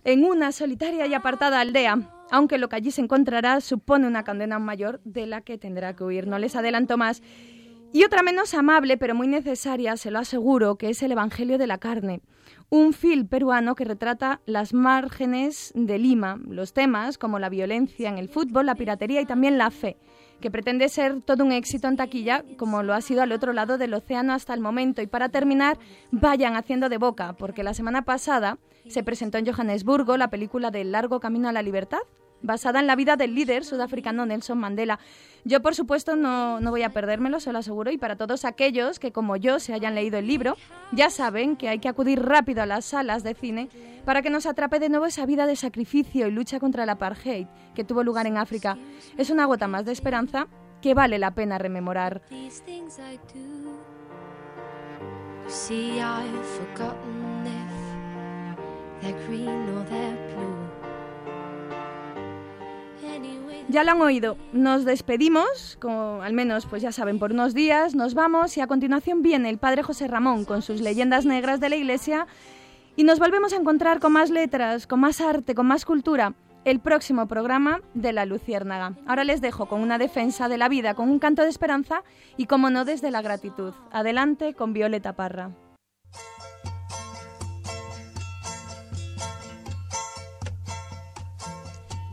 en 0.05 0.23
una 0.23 0.51
solitaria 0.53 1.05
y 1.05 1.13
apartada 1.13 1.59
aldea 1.59 2.11
aunque 2.31 2.57
lo 2.57 2.69
que 2.69 2.75
allí 2.77 2.91
se 2.91 3.01
encontrará 3.01 3.61
supone 3.61 4.07
una 4.07 4.23
condena 4.23 4.59
mayor 4.59 5.01
de 5.03 5.25
la 5.25 5.41
que 5.41 5.57
tendrá 5.57 5.95
que 5.95 6.03
huir. 6.03 6.27
No 6.27 6.39
les 6.39 6.55
adelanto 6.55 6.97
más. 6.97 7.21
Y 7.93 8.03
otra 8.03 8.23
menos 8.23 8.53
amable, 8.53 8.97
pero 8.97 9.15
muy 9.15 9.27
necesaria, 9.27 9.95
se 9.95 10.11
lo 10.11 10.19
aseguro, 10.19 10.75
que 10.75 10.89
es 10.89 11.01
el 11.01 11.13
Evangelio 11.13 11.57
de 11.57 11.67
la 11.67 11.77
Carne, 11.77 12.19
un 12.69 12.91
film 12.91 13.27
peruano 13.27 13.75
que 13.75 13.85
retrata 13.85 14.41
las 14.45 14.73
márgenes 14.73 15.71
de 15.75 15.97
Lima, 15.97 16.37
los 16.45 16.73
temas 16.73 17.17
como 17.17 17.39
la 17.39 17.47
violencia 17.47 18.09
en 18.09 18.17
el 18.17 18.27
fútbol, 18.27 18.65
la 18.65 18.75
piratería 18.75 19.21
y 19.21 19.25
también 19.25 19.57
la 19.57 19.71
fe. 19.71 19.97
que 20.41 20.51
pretende 20.51 20.89
ser 20.89 21.21
todo 21.21 21.45
un 21.45 21.53
éxito 21.53 21.87
en 21.87 21.95
taquilla, 21.95 22.43
como 22.57 22.83
lo 22.83 22.93
ha 22.93 22.99
sido 22.99 23.21
al 23.21 23.31
otro 23.31 23.53
lado 23.53 23.77
del 23.77 23.93
océano 23.93 24.33
hasta 24.33 24.53
el 24.53 24.59
momento. 24.59 25.01
Y 25.01 25.07
para 25.07 25.29
terminar, 25.29 25.79
vayan 26.11 26.57
haciendo 26.57 26.89
de 26.89 26.97
boca, 26.97 27.33
porque 27.37 27.63
la 27.63 27.73
semana 27.73 28.01
pasada 28.01 28.57
se 28.89 29.03
presentó 29.03 29.37
en 29.37 29.45
Johannesburgo 29.45 30.17
la 30.17 30.29
película 30.29 30.71
del 30.71 30.91
largo 30.91 31.19
camino 31.19 31.49
a 31.49 31.51
la 31.51 31.61
libertad, 31.61 31.99
basada 32.41 32.79
en 32.79 32.87
la 32.87 32.95
vida 32.95 33.15
del 33.15 33.35
líder 33.35 33.65
sudafricano 33.65 34.25
Nelson 34.25 34.57
Mandela. 34.57 34.99
Yo, 35.43 35.61
por 35.61 35.75
supuesto, 35.75 36.15
no, 36.15 36.59
no, 36.59 36.71
voy 36.71 36.83
a 36.83 36.89
perdérmelo, 36.89 37.39
se 37.39 37.51
lo 37.51 37.59
aseguro, 37.59 37.91
y 37.91 37.97
para 37.97 38.15
todos 38.15 38.45
aquellos 38.45 38.99
que, 38.99 39.11
como 39.11 39.35
yo, 39.35 39.59
se 39.59 39.73
hayan 39.73 39.95
leído 39.95 40.17
el 40.17 40.27
libro, 40.27 40.55
ya 40.91 41.09
saben 41.09 41.55
que 41.55 41.69
hay 41.69 41.79
que 41.79 41.87
acudir 41.87 42.21
rápido 42.21 42.61
a 42.61 42.65
las 42.65 42.85
salas 42.85 43.23
de 43.23 43.35
cine 43.35 43.69
para 44.05 44.21
que 44.21 44.29
nos 44.29 44.45
atrape 44.45 44.79
de 44.79 44.89
nuevo 44.89 45.05
esa 45.05 45.25
vida 45.25 45.47
de 45.47 45.55
sacrificio 45.55 46.27
y 46.27 46.31
lucha 46.31 46.59
contra 46.59 46.83
el 46.83 46.89
apartheid 46.89 47.47
que 47.73 47.83
tuvo 47.83 48.03
lugar 48.03 48.27
en 48.27 48.37
África. 48.37 48.77
Es 49.17 49.29
una 49.29 49.45
gota 49.45 49.67
más 49.67 49.85
de 49.85 49.91
esperanza 49.91 50.47
que 50.81 50.93
vale 50.93 51.17
la 51.19 51.31
pena 51.31 51.57
rememorar. 51.57 52.21
Ya 63.67 63.83
lo 63.83 63.91
han 63.91 64.01
oído, 64.01 64.37
nos 64.53 64.85
despedimos, 64.85 65.77
como 65.81 66.21
al 66.21 66.33
menos 66.33 66.65
pues 66.65 66.81
ya 66.81 66.91
saben, 66.91 67.19
por 67.19 67.31
unos 67.31 67.53
días, 67.53 67.95
nos 67.95 68.13
vamos 68.13 68.55
y 68.57 68.61
a 68.61 68.67
continuación 68.67 69.21
viene 69.21 69.49
el 69.49 69.57
Padre 69.57 69.83
José 69.83 70.07
Ramón 70.07 70.45
con 70.45 70.61
sus 70.61 70.81
leyendas 70.81 71.25
negras 71.25 71.59
de 71.59 71.69
la 71.69 71.75
Iglesia 71.75 72.27
y 72.95 73.03
nos 73.03 73.19
volvemos 73.19 73.53
a 73.53 73.57
encontrar 73.57 73.99
con 73.99 74.13
más 74.13 74.29
letras, 74.29 74.87
con 74.87 74.99
más 74.99 75.19
arte, 75.19 75.55
con 75.55 75.65
más 75.65 75.83
cultura, 75.83 76.35
el 76.63 76.79
próximo 76.79 77.27
programa 77.27 77.81
de 77.93 78.13
La 78.13 78.25
Luciérnaga. 78.25 78.93
Ahora 79.07 79.23
les 79.23 79.41
dejo 79.41 79.67
con 79.67 79.81
una 79.81 79.97
defensa 79.97 80.47
de 80.47 80.57
la 80.57 80.69
vida, 80.69 80.93
con 80.93 81.09
un 81.09 81.19
canto 81.19 81.41
de 81.41 81.49
esperanza 81.49 82.03
y 82.37 82.45
como 82.45 82.69
no 82.69 82.85
desde 82.85 83.11
la 83.11 83.21
gratitud. 83.21 83.73
Adelante 83.91 84.53
con 84.53 84.73
Violeta 84.73 85.13
Parra. 85.13 85.51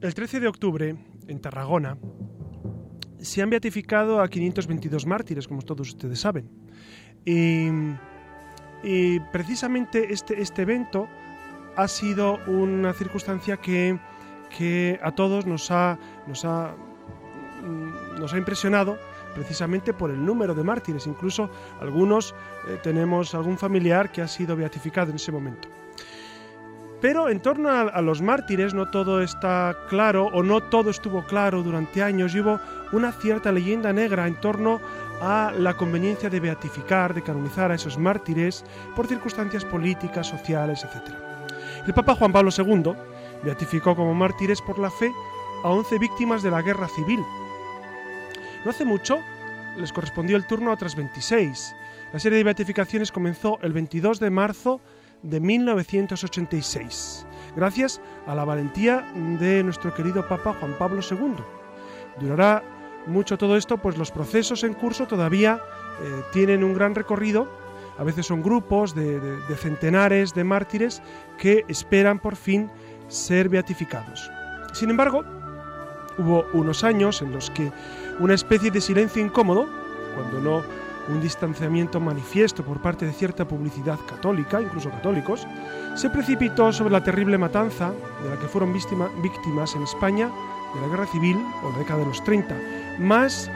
El 0.00 0.14
13 0.14 0.38
de 0.38 0.46
octubre, 0.46 0.94
en 1.26 1.40
Tarragona, 1.40 1.98
se 3.18 3.42
han 3.42 3.50
beatificado 3.50 4.20
a 4.20 4.28
522 4.28 5.06
mártires, 5.06 5.48
como 5.48 5.62
todos 5.62 5.88
ustedes 5.88 6.20
saben. 6.20 6.48
Y, 7.24 9.18
precisamente 9.32 10.12
este, 10.12 10.40
este 10.40 10.62
evento 10.62 11.08
ha 11.74 11.88
sido 11.88 12.38
una 12.46 12.92
circunstancia 12.92 13.56
que, 13.56 13.98
a 15.02 15.10
todos 15.12 15.46
nos 15.46 15.68
ha, 15.72 15.98
nos, 16.28 16.44
ha, 16.44 16.76
mm, 17.64 18.20
nos 18.20 18.32
ha 18.32 18.38
impresionado 18.38 18.96
precisamente 19.34 19.92
por 19.92 20.12
el 20.12 20.24
número 20.24 20.54
de 20.54 20.62
mártires. 20.62 21.08
Incluso 21.08 21.50
algunos 21.80 22.36
eh, 22.68 22.78
tenemos 22.84 23.34
algún 23.34 23.58
familiar 23.58 24.12
que 24.12 24.22
ha 24.22 24.28
sido 24.28 24.54
beatificado 24.54 25.10
en 25.10 25.16
ese 25.16 25.32
momento. 25.32 25.68
Pero 27.00 27.28
en 27.28 27.40
torno 27.40 27.70
a, 27.70 28.00
los 28.02 28.22
mártires 28.22 28.74
no 28.74 28.90
todo 28.90 29.22
está 29.22 29.76
claro 29.88 30.26
o 30.26 30.42
no 30.42 30.60
todo 30.60 30.90
estuvo 30.90 31.24
claro 31.24 31.62
durante 31.62 32.02
años 32.02 32.34
y 32.34 32.40
hubo 32.40 32.60
una 32.90 33.12
cierta 33.12 33.52
leyenda 33.52 33.92
negra 33.92 34.26
en 34.26 34.34
torno 34.40 34.80
a 35.20 35.52
la 35.56 35.74
conveniencia 35.74 36.28
de 36.28 36.40
beatificar, 36.40 37.14
de 37.14 37.22
canonizar 37.22 37.70
a 37.70 37.76
esos 37.76 37.98
mártires 37.98 38.64
por 38.96 39.06
circunstancias 39.06 39.64
políticas, 39.64 40.26
sociales, 40.26 40.84
etc. 40.84 41.14
El 41.86 41.94
Papa 41.94 42.16
Juan 42.16 42.32
Pablo 42.32 42.50
II 42.56 42.94
beatificó 43.44 43.94
como 43.94 44.14
mártires 44.14 44.60
por 44.60 44.78
la 44.78 44.90
fe 44.90 45.12
a 45.62 45.68
11 45.68 45.98
víctimas 45.98 46.42
de 46.42 46.50
la 46.50 46.62
guerra 46.62 46.88
civil. 46.88 47.20
No 48.64 48.70
hace 48.70 48.84
mucho 48.84 49.18
les 49.76 49.92
correspondió 49.92 50.36
el 50.36 50.46
turno 50.46 50.70
a 50.70 50.74
otras 50.74 50.96
26. 50.96 51.74
La 52.12 52.18
serie 52.18 52.38
de 52.38 52.44
beatificaciones 52.44 53.12
comenzó 53.12 53.58
el 53.62 53.72
22 53.72 54.18
de 54.18 54.30
marzo 54.30 54.80
de 55.22 55.40
1986, 55.40 57.26
gracias 57.56 58.00
a 58.26 58.34
la 58.34 58.44
valentía 58.44 59.10
de 59.38 59.62
nuestro 59.62 59.94
querido 59.94 60.26
Papa 60.26 60.54
Juan 60.58 60.76
Pablo 60.78 61.00
II. 61.08 61.36
Durará 62.20 62.62
mucho 63.06 63.38
todo 63.38 63.56
esto, 63.56 63.78
pues 63.78 63.96
los 63.96 64.10
procesos 64.10 64.64
en 64.64 64.74
curso 64.74 65.06
todavía 65.06 65.60
eh, 66.02 66.22
tienen 66.32 66.62
un 66.62 66.74
gran 66.74 66.94
recorrido. 66.94 67.48
A 67.98 68.04
veces 68.04 68.26
son 68.26 68.42
grupos 68.42 68.94
de, 68.94 69.18
de 69.20 69.56
centenares 69.56 70.34
de 70.34 70.44
mártires 70.44 71.02
que 71.36 71.64
esperan 71.68 72.20
por 72.20 72.36
fin 72.36 72.70
ser 73.08 73.48
beatificados. 73.48 74.30
Sin 74.72 74.90
embargo, 74.90 75.24
hubo 76.18 76.44
unos 76.52 76.84
años 76.84 77.22
en 77.22 77.32
los 77.32 77.50
que 77.50 77.72
una 78.20 78.34
especie 78.34 78.70
de 78.70 78.80
silencio 78.80 79.22
incómodo, 79.22 79.66
cuando 80.14 80.40
no 80.40 80.87
un 81.08 81.20
distanciamiento 81.20 82.00
manifiesto 82.00 82.62
por 82.62 82.80
parte 82.80 83.06
de 83.06 83.12
cierta 83.12 83.46
publicidad 83.46 83.98
católica, 84.08 84.60
incluso 84.60 84.90
católicos, 84.90 85.46
se 85.94 86.10
precipitó 86.10 86.72
sobre 86.72 86.92
la 86.92 87.02
terrible 87.02 87.38
matanza 87.38 87.92
de 88.22 88.30
la 88.30 88.38
que 88.38 88.46
fueron 88.46 88.72
víctimas 88.72 89.74
en 89.74 89.82
España 89.82 90.30
de 90.74 90.80
la 90.80 90.88
Guerra 90.88 91.06
Civil 91.06 91.36
o 91.64 91.72
la 91.72 91.78
década 91.78 92.00
de 92.00 92.06
los 92.06 92.22
30. 92.24 92.54
Más 92.98 93.50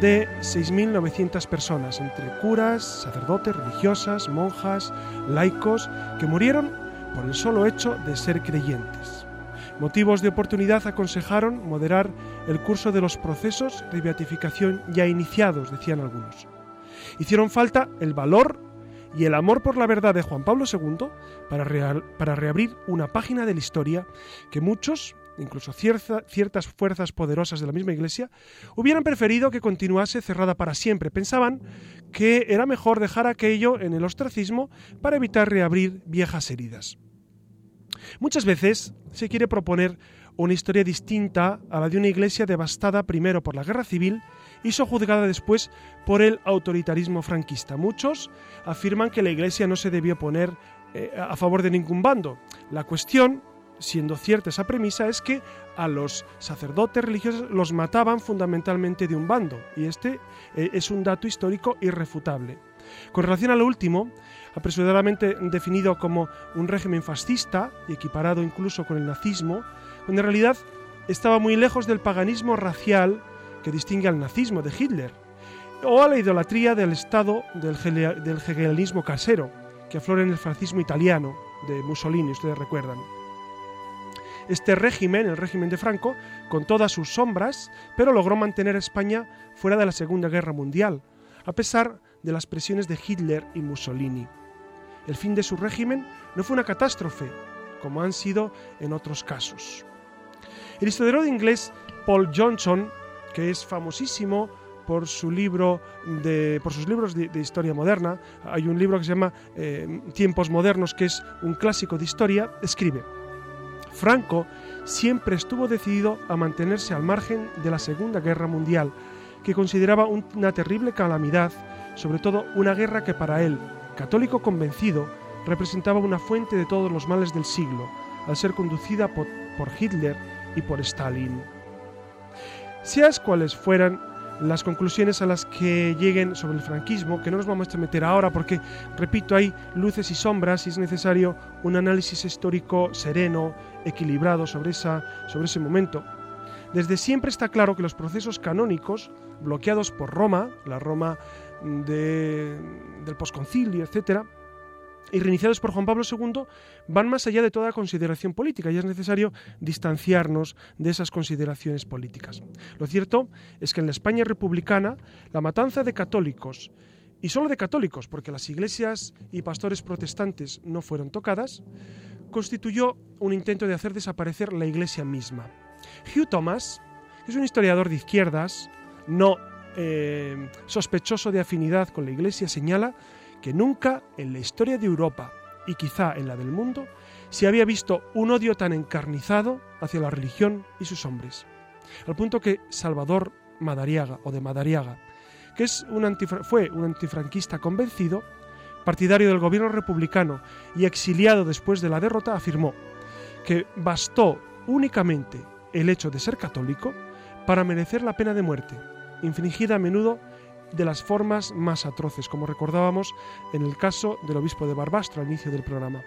de 0.00 0.28
6.900 0.40 1.46
personas, 1.46 2.00
entre 2.00 2.26
curas, 2.40 2.84
sacerdotes, 2.84 3.56
religiosas, 3.56 4.28
monjas, 4.28 4.92
laicos, 5.28 5.88
que 6.18 6.26
murieron 6.26 6.70
por 7.14 7.24
el 7.24 7.34
solo 7.34 7.66
hecho 7.66 7.96
de 8.06 8.16
ser 8.16 8.42
creyentes. 8.42 9.26
Motivos 9.80 10.22
de 10.22 10.28
oportunidad 10.28 10.86
aconsejaron 10.86 11.68
moderar 11.68 12.10
el 12.48 12.60
curso 12.60 12.90
de 12.90 13.00
los 13.00 13.16
procesos 13.16 13.84
de 13.92 14.00
beatificación 14.00 14.82
ya 14.88 15.06
iniciados, 15.06 15.70
decían 15.70 16.00
algunos. 16.00 16.48
Hicieron 17.18 17.50
falta 17.50 17.88
el 18.00 18.14
valor 18.14 18.68
y 19.16 19.24
el 19.24 19.34
amor 19.34 19.62
por 19.62 19.76
la 19.76 19.86
verdad 19.86 20.14
de 20.14 20.22
Juan 20.22 20.44
Pablo 20.44 20.64
II 20.70 21.08
para, 21.48 22.02
para 22.18 22.34
reabrir 22.34 22.76
una 22.86 23.08
página 23.08 23.46
de 23.46 23.54
la 23.54 23.60
historia 23.60 24.06
que 24.50 24.60
muchos, 24.60 25.16
incluso 25.38 25.72
ciertas 25.72 26.66
fuerzas 26.66 27.12
poderosas 27.12 27.60
de 27.60 27.66
la 27.66 27.72
misma 27.72 27.92
Iglesia, 27.92 28.30
hubieran 28.76 29.04
preferido 29.04 29.50
que 29.50 29.60
continuase 29.60 30.22
cerrada 30.22 30.56
para 30.56 30.74
siempre. 30.74 31.10
Pensaban 31.10 31.62
que 32.12 32.46
era 32.48 32.66
mejor 32.66 33.00
dejar 33.00 33.26
aquello 33.26 33.80
en 33.80 33.94
el 33.94 34.04
ostracismo 34.04 34.70
para 35.00 35.16
evitar 35.16 35.50
reabrir 35.50 36.02
viejas 36.06 36.50
heridas. 36.50 36.98
Muchas 38.20 38.44
veces 38.44 38.94
se 39.12 39.28
quiere 39.28 39.48
proponer 39.48 39.98
una 40.38 40.54
historia 40.54 40.84
distinta 40.84 41.60
a 41.68 41.80
la 41.80 41.88
de 41.88 41.98
una 41.98 42.06
iglesia 42.06 42.46
devastada 42.46 43.02
primero 43.02 43.42
por 43.42 43.56
la 43.56 43.64
guerra 43.64 43.84
civil 43.84 44.22
y 44.62 44.72
sojuzgada 44.72 45.26
después 45.26 45.70
por 46.06 46.22
el 46.22 46.40
autoritarismo 46.44 47.22
franquista. 47.22 47.76
Muchos 47.76 48.30
afirman 48.64 49.10
que 49.10 49.22
la 49.22 49.30
Iglesia 49.30 49.66
no 49.66 49.76
se 49.76 49.90
debió 49.90 50.18
poner 50.18 50.56
eh, 50.94 51.12
a 51.18 51.36
favor 51.36 51.62
de 51.62 51.70
ningún 51.70 52.02
bando. 52.02 52.38
La 52.70 52.84
cuestión, 52.84 53.42
siendo 53.80 54.16
cierta 54.16 54.50
esa 54.50 54.66
premisa, 54.66 55.08
es 55.08 55.20
que 55.20 55.42
a 55.76 55.88
los 55.88 56.24
sacerdotes 56.38 57.04
religiosos 57.04 57.50
los 57.50 57.72
mataban 57.72 58.20
fundamentalmente 58.20 59.06
de 59.06 59.16
un 59.16 59.28
bando, 59.28 59.60
y 59.76 59.84
este 59.84 60.18
eh, 60.56 60.70
es 60.72 60.90
un 60.90 61.02
dato 61.02 61.26
histórico 61.26 61.76
irrefutable. 61.80 62.58
Con 63.12 63.24
relación 63.24 63.50
a 63.50 63.56
lo 63.56 63.66
último, 63.66 64.10
apresuradamente 64.54 65.36
definido 65.40 65.98
como 65.98 66.28
un 66.54 66.68
régimen 66.68 67.02
fascista 67.02 67.70
y 67.88 67.92
equiparado 67.92 68.42
incluso 68.42 68.86
con 68.86 68.96
el 68.96 69.06
nazismo, 69.06 69.62
cuando 70.08 70.22
en 70.22 70.28
realidad 70.28 70.56
estaba 71.06 71.38
muy 71.38 71.54
lejos 71.54 71.86
del 71.86 72.00
paganismo 72.00 72.56
racial 72.56 73.22
que 73.62 73.70
distingue 73.70 74.08
al 74.08 74.18
nazismo 74.18 74.62
de 74.62 74.72
Hitler, 74.72 75.12
o 75.84 76.02
a 76.02 76.08
la 76.08 76.16
idolatría 76.18 76.74
del 76.74 76.92
Estado 76.92 77.44
del, 77.52 77.76
del 78.24 78.38
hegelianismo 78.38 79.04
casero, 79.04 79.50
que 79.90 79.98
aflora 79.98 80.22
en 80.22 80.30
el 80.30 80.38
fascismo 80.38 80.80
italiano 80.80 81.36
de 81.68 81.82
Mussolini, 81.82 82.30
ustedes 82.30 82.56
recuerdan. 82.56 82.96
Este 84.48 84.74
régimen, 84.74 85.26
el 85.26 85.36
régimen 85.36 85.68
de 85.68 85.76
Franco, 85.76 86.16
con 86.48 86.64
todas 86.64 86.90
sus 86.90 87.12
sombras, 87.12 87.70
pero 87.94 88.10
logró 88.10 88.34
mantener 88.34 88.76
a 88.76 88.78
España 88.78 89.28
fuera 89.56 89.76
de 89.76 89.84
la 89.84 89.92
Segunda 89.92 90.30
Guerra 90.30 90.54
Mundial, 90.54 91.02
a 91.44 91.52
pesar 91.52 92.00
de 92.22 92.32
las 92.32 92.46
presiones 92.46 92.88
de 92.88 92.98
Hitler 93.06 93.46
y 93.54 93.60
Mussolini. 93.60 94.26
El 95.06 95.16
fin 95.16 95.34
de 95.34 95.42
su 95.42 95.58
régimen 95.58 96.06
no 96.34 96.42
fue 96.44 96.54
una 96.54 96.64
catástrofe, 96.64 97.30
como 97.82 98.00
han 98.00 98.14
sido 98.14 98.54
en 98.80 98.94
otros 98.94 99.22
casos. 99.22 99.84
El 100.80 100.88
historiador 100.88 101.26
inglés 101.26 101.72
Paul 102.06 102.30
Johnson, 102.34 102.88
que 103.34 103.50
es 103.50 103.66
famosísimo 103.66 104.48
por, 104.86 105.08
sus 105.08 105.32
libros 105.32 105.80
de, 106.22 106.60
historia 107.34 107.74
moderna, 107.74 108.20
hay 108.44 108.68
un 108.68 108.78
libro 108.78 108.96
que 108.98 109.04
se 109.04 109.10
llama 109.10 109.32
eh, 109.56 110.00
Tiempos 110.14 110.48
Modernos, 110.48 110.94
que 110.94 111.06
es 111.06 111.22
un 111.42 111.54
clásico 111.54 111.98
de 111.98 112.04
historia, 112.04 112.50
escribe, 112.62 113.02
Franco 113.92 114.46
siempre 114.84 115.34
estuvo 115.34 115.66
decidido 115.66 116.18
a 116.28 116.36
mantenerse 116.36 116.94
al 116.94 117.02
margen 117.02 117.50
de 117.62 117.70
la 117.70 117.78
Segunda 117.80 118.20
Guerra 118.20 118.46
Mundial, 118.46 118.92
que 119.42 119.54
consideraba 119.54 120.06
una 120.06 120.52
terrible 120.52 120.92
calamidad, 120.92 121.50
sobre 121.96 122.20
todo 122.20 122.46
una 122.54 122.74
guerra 122.74 123.02
que 123.02 123.14
para 123.14 123.42
él, 123.42 123.58
católico 123.96 124.40
convencido, 124.40 125.10
representaba 125.44 125.98
una 125.98 126.20
fuente 126.20 126.54
de 126.54 126.66
todos 126.66 126.90
los 126.92 127.08
males 127.08 127.34
del 127.34 127.44
siglo, 127.44 127.90
al 128.28 128.36
ser 128.36 128.52
conducida 128.52 129.08
por 129.08 129.26
Hitler 129.78 130.37
y 130.58 130.62
por 130.62 130.80
Stalin. 130.80 131.42
Seas 132.82 133.18
cuales 133.20 133.54
fueran 133.54 134.00
las 134.40 134.62
conclusiones 134.62 135.20
a 135.20 135.26
las 135.26 135.44
que 135.46 135.96
lleguen 135.98 136.36
sobre 136.36 136.58
el 136.58 136.62
franquismo, 136.62 137.20
que 137.20 137.30
no 137.30 137.38
nos 137.38 137.46
vamos 137.46 137.74
a 137.74 137.78
meter 137.78 138.04
ahora 138.04 138.30
porque, 138.30 138.60
repito, 138.96 139.34
hay 139.34 139.52
luces 139.74 140.10
y 140.10 140.14
sombras 140.14 140.66
y 140.66 140.70
es 140.70 140.78
necesario 140.78 141.36
un 141.64 141.76
análisis 141.76 142.24
histórico 142.24 142.94
sereno, 142.94 143.54
equilibrado 143.84 144.46
sobre, 144.46 144.70
esa, 144.70 145.28
sobre 145.28 145.46
ese 145.46 145.60
momento. 145.60 146.04
Desde 146.72 146.96
siempre 146.96 147.30
está 147.30 147.48
claro 147.48 147.74
que 147.74 147.82
los 147.82 147.94
procesos 147.94 148.38
canónicos, 148.38 149.10
bloqueados 149.40 149.90
por 149.90 150.10
Roma, 150.10 150.50
la 150.66 150.78
Roma 150.78 151.18
del 151.62 153.16
posconcilio, 153.18 153.84
etc., 153.84 154.22
y 155.12 155.20
reiniciados 155.20 155.60
por 155.60 155.72
Juan 155.72 155.86
Pablo 155.86 156.02
II 156.10 156.42
van 156.88 157.08
más 157.08 157.26
allá 157.26 157.42
de 157.42 157.50
toda 157.50 157.72
consideración 157.72 158.34
política 158.34 158.70
y 158.70 158.78
es 158.78 158.84
necesario 158.84 159.32
distanciarnos 159.60 160.56
de 160.78 160.90
esas 160.90 161.10
consideraciones 161.10 161.84
políticas. 161.84 162.42
Lo 162.78 162.86
cierto 162.86 163.28
es 163.60 163.72
que 163.72 163.80
en 163.80 163.86
la 163.86 163.92
España 163.92 164.24
republicana 164.24 164.96
la 165.32 165.40
matanza 165.40 165.82
de 165.82 165.94
católicos, 165.94 166.70
y 167.20 167.30
solo 167.30 167.48
de 167.48 167.56
católicos, 167.56 168.06
porque 168.06 168.30
las 168.30 168.48
iglesias 168.48 169.12
y 169.32 169.42
pastores 169.42 169.82
protestantes 169.82 170.60
no 170.64 170.82
fueron 170.82 171.10
tocadas, 171.10 171.62
constituyó 172.30 172.96
un 173.18 173.32
intento 173.32 173.66
de 173.66 173.74
hacer 173.74 173.92
desaparecer 173.92 174.52
la 174.52 174.66
iglesia 174.66 175.04
misma. 175.04 175.50
Hugh 176.14 176.28
Thomas, 176.28 176.80
que 177.24 177.32
es 177.32 177.36
un 177.36 177.44
historiador 177.44 177.88
de 177.88 177.96
izquierdas, 177.96 178.70
no 179.06 179.36
eh, 179.76 180.48
sospechoso 180.66 181.32
de 181.32 181.40
afinidad 181.40 181.88
con 181.88 182.04
la 182.04 182.10
iglesia, 182.10 182.48
señala 182.48 182.94
que 183.42 183.52
nunca 183.52 184.02
en 184.16 184.32
la 184.32 184.38
historia 184.38 184.78
de 184.78 184.86
Europa 184.86 185.32
y 185.66 185.74
quizá 185.74 186.14
en 186.16 186.26
la 186.26 186.36
del 186.36 186.50
mundo 186.50 186.86
se 187.30 187.46
había 187.46 187.64
visto 187.64 188.02
un 188.14 188.30
odio 188.30 188.54
tan 188.54 188.72
encarnizado 188.72 189.60
hacia 189.80 190.00
la 190.00 190.10
religión 190.10 190.64
y 190.80 190.84
sus 190.84 191.04
hombres. 191.04 191.46
Al 192.06 192.16
punto 192.16 192.40
que 192.40 192.60
Salvador 192.70 193.32
Madariaga 193.60 194.18
o 194.24 194.32
de 194.32 194.40
Madariaga, 194.40 194.98
que 195.56 195.64
es 195.64 195.84
un 195.90 196.16
fue 196.42 196.70
un 196.70 196.84
antifranquista 196.84 197.58
convencido, 197.58 198.22
partidario 198.84 199.28
del 199.28 199.38
gobierno 199.38 199.68
republicano 199.68 200.40
y 200.74 200.86
exiliado 200.86 201.44
después 201.44 201.80
de 201.80 201.90
la 201.90 202.00
derrota, 202.00 202.34
afirmó 202.34 202.74
que 203.44 203.66
bastó 203.76 204.40
únicamente 204.66 205.38
el 205.72 205.88
hecho 205.88 206.10
de 206.10 206.20
ser 206.20 206.36
católico 206.36 206.94
para 207.46 207.64
merecer 207.64 208.02
la 208.02 208.16
pena 208.16 208.34
de 208.34 208.42
muerte, 208.42 208.78
infligida 209.22 209.76
a 209.76 209.78
menudo 209.78 210.18
de 210.72 210.84
las 210.84 211.02
formas 211.02 211.52
más 211.52 211.86
atroces, 211.86 212.28
como 212.28 212.46
recordábamos 212.46 213.14
en 213.52 213.62
el 213.62 213.76
caso 213.76 214.18
del 214.26 214.36
obispo 214.36 214.66
de 214.66 214.74
Barbastro 214.74 215.22
al 215.22 215.28
inicio 215.28 215.50
del 215.50 215.62
programa. 215.62 216.02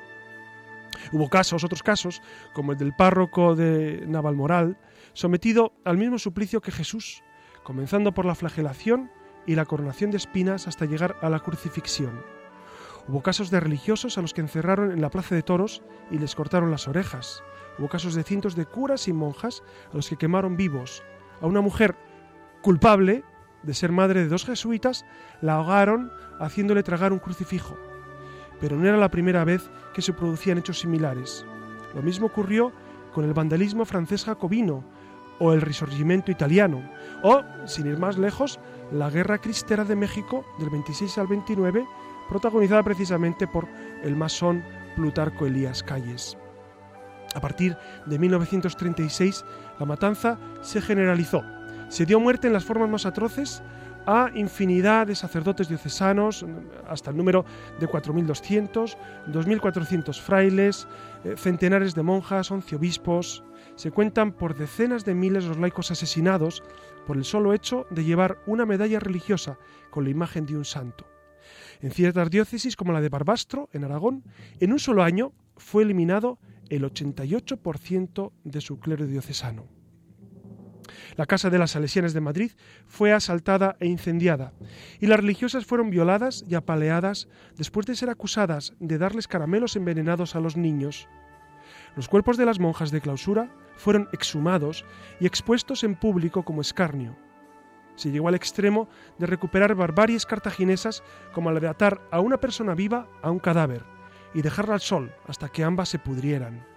Hubo 1.11 1.29
casos, 1.29 1.63
otros 1.63 1.83
casos, 1.83 2.21
como 2.53 2.73
el 2.73 2.77
del 2.77 2.93
párroco 2.93 3.55
de 3.55 4.03
Navalmoral, 4.07 4.77
sometido 5.13 5.73
al 5.83 5.97
mismo 5.97 6.19
suplicio 6.19 6.61
que 6.61 6.71
Jesús, 6.71 7.23
comenzando 7.63 8.13
por 8.13 8.25
la 8.25 8.35
flagelación 8.35 9.11
y 9.45 9.55
la 9.55 9.65
coronación 9.65 10.11
de 10.11 10.17
espinas 10.17 10.67
hasta 10.67 10.85
llegar 10.85 11.15
a 11.21 11.29
la 11.29 11.39
crucifixión. 11.39 12.23
Hubo 13.07 13.21
casos 13.21 13.49
de 13.49 13.59
religiosos 13.59 14.17
a 14.17 14.21
los 14.21 14.33
que 14.33 14.41
encerraron 14.41 14.91
en 14.91 15.01
la 15.01 15.09
plaza 15.09 15.33
de 15.33 15.41
toros 15.41 15.81
y 16.11 16.19
les 16.19 16.35
cortaron 16.35 16.71
las 16.71 16.87
orejas. 16.87 17.43
Hubo 17.79 17.89
casos 17.89 18.13
de 18.13 18.23
cientos 18.23 18.55
de 18.55 18.65
curas 18.65 19.07
y 19.07 19.13
monjas 19.13 19.63
a 19.91 19.95
los 19.95 20.07
que 20.07 20.17
quemaron 20.17 20.55
vivos. 20.55 21.01
A 21.41 21.47
una 21.47 21.61
mujer 21.61 21.95
culpable 22.61 23.23
de 23.63 23.73
ser 23.73 23.91
madre 23.91 24.21
de 24.21 24.27
dos 24.27 24.45
jesuitas, 24.45 25.05
la 25.41 25.55
ahogaron 25.55 26.11
haciéndole 26.39 26.83
tragar 26.83 27.13
un 27.13 27.19
crucifijo. 27.19 27.77
Pero 28.59 28.77
no 28.77 28.87
era 28.87 28.97
la 28.97 29.11
primera 29.11 29.43
vez 29.43 29.69
que 29.93 30.01
se 30.01 30.13
producían 30.13 30.57
hechos 30.57 30.79
similares. 30.79 31.45
Lo 31.95 32.01
mismo 32.01 32.27
ocurrió 32.27 32.71
con 33.13 33.25
el 33.25 33.33
vandalismo 33.33 33.85
francés 33.85 34.25
jacobino 34.25 34.83
o 35.39 35.53
el 35.53 35.61
risorgimento 35.61 36.31
italiano, 36.31 36.87
o, 37.23 37.41
sin 37.65 37.87
ir 37.87 37.97
más 37.97 38.17
lejos, 38.17 38.59
la 38.91 39.09
Guerra 39.09 39.39
Cristera 39.39 39.83
de 39.83 39.95
México 39.95 40.45
del 40.59 40.69
26 40.69 41.17
al 41.17 41.27
29, 41.27 41.85
protagonizada 42.29 42.83
precisamente 42.83 43.47
por 43.47 43.67
el 44.03 44.15
masón 44.15 44.63
Plutarco 44.95 45.45
Elías 45.45 45.81
Calles. 45.81 46.37
A 47.33 47.39
partir 47.39 47.77
de 48.05 48.19
1936, 48.19 49.43
la 49.79 49.85
matanza 49.85 50.37
se 50.61 50.81
generalizó 50.81 51.43
se 51.91 52.05
dio 52.05 52.21
muerte 52.21 52.47
en 52.47 52.53
las 52.53 52.63
formas 52.63 52.89
más 52.89 53.05
atroces 53.05 53.61
a 54.05 54.31
infinidad 54.33 55.07
de 55.07 55.13
sacerdotes 55.13 55.67
diocesanos, 55.67 56.45
hasta 56.87 57.11
el 57.11 57.17
número 57.17 57.43
de 57.81 57.87
4.200, 57.89 58.95
2.400 59.27 60.21
frailes, 60.21 60.87
eh, 61.25 61.35
centenares 61.35 61.93
de 61.93 62.01
monjas, 62.01 62.49
11 62.49 62.77
obispos. 62.77 63.43
Se 63.75 63.91
cuentan 63.91 64.31
por 64.31 64.55
decenas 64.55 65.03
de 65.03 65.15
miles 65.15 65.43
los 65.43 65.57
laicos 65.57 65.91
asesinados 65.91 66.63
por 67.05 67.17
el 67.17 67.25
solo 67.25 67.53
hecho 67.53 67.85
de 67.89 68.05
llevar 68.05 68.37
una 68.45 68.65
medalla 68.65 69.01
religiosa 69.01 69.57
con 69.89 70.05
la 70.05 70.11
imagen 70.11 70.45
de 70.45 70.55
un 70.55 70.63
santo. 70.63 71.05
En 71.81 71.91
ciertas 71.91 72.29
diócesis, 72.29 72.77
como 72.77 72.93
la 72.93 73.01
de 73.01 73.09
Barbastro, 73.09 73.67
en 73.73 73.83
Aragón, 73.83 74.23
en 74.61 74.71
un 74.71 74.79
solo 74.79 75.03
año 75.03 75.33
fue 75.57 75.83
eliminado 75.83 76.39
el 76.69 76.83
88% 76.83 78.31
de 78.45 78.61
su 78.61 78.79
clero 78.79 79.05
diocesano. 79.07 79.80
La 81.15 81.25
casa 81.25 81.49
de 81.49 81.59
las 81.59 81.71
Salesianas 81.71 82.13
de 82.13 82.21
Madrid 82.21 82.51
fue 82.87 83.11
asaltada 83.11 83.75
e 83.79 83.87
incendiada, 83.87 84.53
y 84.99 85.07
las 85.07 85.19
religiosas 85.19 85.65
fueron 85.65 85.89
violadas 85.89 86.45
y 86.47 86.55
apaleadas 86.55 87.27
después 87.57 87.85
de 87.85 87.95
ser 87.95 88.09
acusadas 88.09 88.73
de 88.79 88.97
darles 88.97 89.27
caramelos 89.27 89.75
envenenados 89.75 90.35
a 90.35 90.39
los 90.39 90.55
niños. 90.55 91.07
Los 91.95 92.07
cuerpos 92.07 92.37
de 92.37 92.45
las 92.45 92.59
monjas 92.59 92.91
de 92.91 93.01
clausura 93.01 93.49
fueron 93.75 94.07
exhumados 94.13 94.85
y 95.19 95.25
expuestos 95.25 95.83
en 95.83 95.95
público 95.95 96.43
como 96.43 96.61
escarnio. 96.61 97.15
Se 97.95 98.11
llegó 98.11 98.29
al 98.29 98.35
extremo 98.35 98.87
de 99.17 99.27
recuperar 99.27 99.75
barbaries 99.75 100.25
cartaginesas 100.25 101.03
como 101.33 101.51
la 101.51 101.59
de 101.59 101.67
atar 101.67 102.01
a 102.09 102.21
una 102.21 102.37
persona 102.37 102.73
viva 102.73 103.07
a 103.21 103.31
un 103.31 103.39
cadáver 103.39 103.83
y 104.33 104.41
dejarla 104.41 104.75
al 104.75 104.81
sol 104.81 105.13
hasta 105.27 105.49
que 105.49 105.63
ambas 105.63 105.89
se 105.89 105.99
pudrieran. 105.99 106.70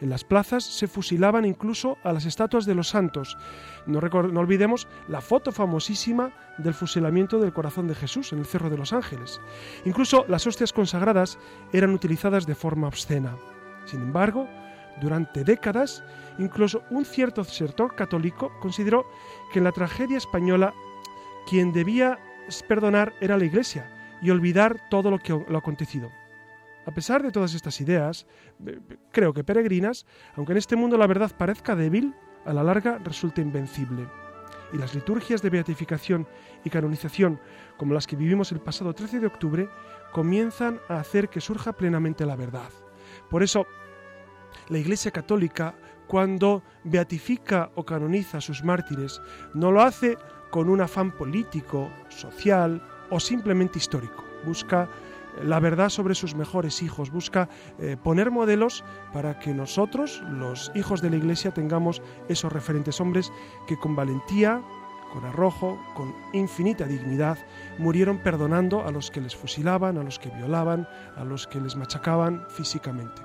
En 0.00 0.10
las 0.10 0.24
plazas 0.24 0.64
se 0.64 0.86
fusilaban 0.86 1.44
incluso 1.44 1.98
a 2.04 2.12
las 2.12 2.24
estatuas 2.24 2.66
de 2.66 2.74
los 2.74 2.88
santos. 2.88 3.36
No, 3.86 3.98
olvidemos 3.98 4.86
la 5.08 5.20
foto 5.20 5.50
famosísima 5.50 6.30
del 6.58 6.74
fusilamiento 6.74 7.40
del 7.40 7.52
corazón 7.52 7.88
de 7.88 7.94
Jesús 7.94 8.32
en 8.32 8.38
el 8.38 8.46
Cerro 8.46 8.70
de 8.70 8.78
los 8.78 8.92
Ángeles. 8.92 9.40
Incluso 9.84 10.24
las 10.28 10.46
hostias 10.46 10.72
consagradas 10.72 11.38
eran 11.72 11.90
utilizadas 11.90 12.46
de 12.46 12.54
forma 12.54 12.86
obscena. 12.86 13.36
Sin 13.86 14.02
embargo, 14.02 14.48
durante 15.00 15.44
décadas, 15.44 16.04
incluso 16.38 16.82
un 16.90 17.04
cierto 17.04 17.42
sector 17.44 17.94
católico 17.94 18.52
consideró 18.60 19.06
que 19.52 19.58
en 19.58 19.64
la 19.64 19.72
tragedia 19.72 20.18
española 20.18 20.74
quien 21.48 21.72
debía 21.72 22.18
perdonar 22.66 23.14
era 23.20 23.36
la 23.36 23.44
Iglesia 23.44 23.90
y 24.20 24.30
olvidar 24.30 24.88
todo 24.90 25.10
lo 25.10 25.18
que 25.18 25.32
lo 25.32 25.58
acontecido. 25.58 26.10
A 26.88 26.90
pesar 26.90 27.22
de 27.22 27.30
todas 27.30 27.52
estas 27.52 27.82
ideas, 27.82 28.26
eh, 28.66 28.80
creo 29.12 29.34
que 29.34 29.44
peregrinas, 29.44 30.06
aunque 30.36 30.52
en 30.52 30.58
este 30.58 30.74
mundo 30.74 30.96
la 30.96 31.06
verdad 31.06 31.30
parezca 31.36 31.76
débil, 31.76 32.14
a 32.46 32.54
la 32.54 32.62
larga 32.62 32.96
resulta 33.04 33.42
invencible. 33.42 34.08
Y 34.72 34.78
las 34.78 34.94
liturgias 34.94 35.42
de 35.42 35.50
beatificación 35.50 36.26
y 36.64 36.70
canonización, 36.70 37.40
como 37.76 37.92
las 37.92 38.06
que 38.06 38.16
vivimos 38.16 38.52
el 38.52 38.60
pasado 38.60 38.94
13 38.94 39.20
de 39.20 39.26
octubre, 39.26 39.68
comienzan 40.12 40.80
a 40.88 40.98
hacer 40.98 41.28
que 41.28 41.42
surja 41.42 41.74
plenamente 41.74 42.24
la 42.24 42.36
verdad. 42.36 42.70
Por 43.28 43.42
eso, 43.42 43.66
la 44.70 44.78
Iglesia 44.78 45.10
Católica, 45.10 45.74
cuando 46.06 46.62
beatifica 46.84 47.70
o 47.74 47.84
canoniza 47.84 48.38
a 48.38 48.40
sus 48.40 48.64
mártires, 48.64 49.20
no 49.52 49.70
lo 49.72 49.82
hace 49.82 50.16
con 50.48 50.70
un 50.70 50.80
afán 50.80 51.12
político, 51.12 51.90
social 52.08 52.82
o 53.10 53.20
simplemente 53.20 53.78
histórico. 53.78 54.24
Busca 54.46 54.88
la 55.42 55.60
verdad 55.60 55.88
sobre 55.88 56.14
sus 56.14 56.34
mejores 56.34 56.82
hijos, 56.82 57.10
busca 57.10 57.48
eh, 57.78 57.96
poner 58.02 58.30
modelos 58.30 58.84
para 59.12 59.38
que 59.38 59.54
nosotros, 59.54 60.22
los 60.30 60.70
hijos 60.74 61.02
de 61.02 61.10
la 61.10 61.16
Iglesia, 61.16 61.52
tengamos 61.52 62.02
esos 62.28 62.52
referentes 62.52 63.00
hombres 63.00 63.32
que 63.66 63.78
con 63.78 63.96
valentía, 63.96 64.62
con 65.12 65.24
arrojo, 65.24 65.78
con 65.94 66.14
infinita 66.32 66.84
dignidad, 66.84 67.38
murieron 67.78 68.18
perdonando 68.18 68.84
a 68.86 68.90
los 68.90 69.10
que 69.10 69.20
les 69.20 69.34
fusilaban, 69.34 69.98
a 69.98 70.02
los 70.02 70.18
que 70.18 70.30
violaban, 70.30 70.86
a 71.16 71.24
los 71.24 71.46
que 71.46 71.60
les 71.60 71.76
machacaban 71.76 72.44
físicamente. 72.48 73.22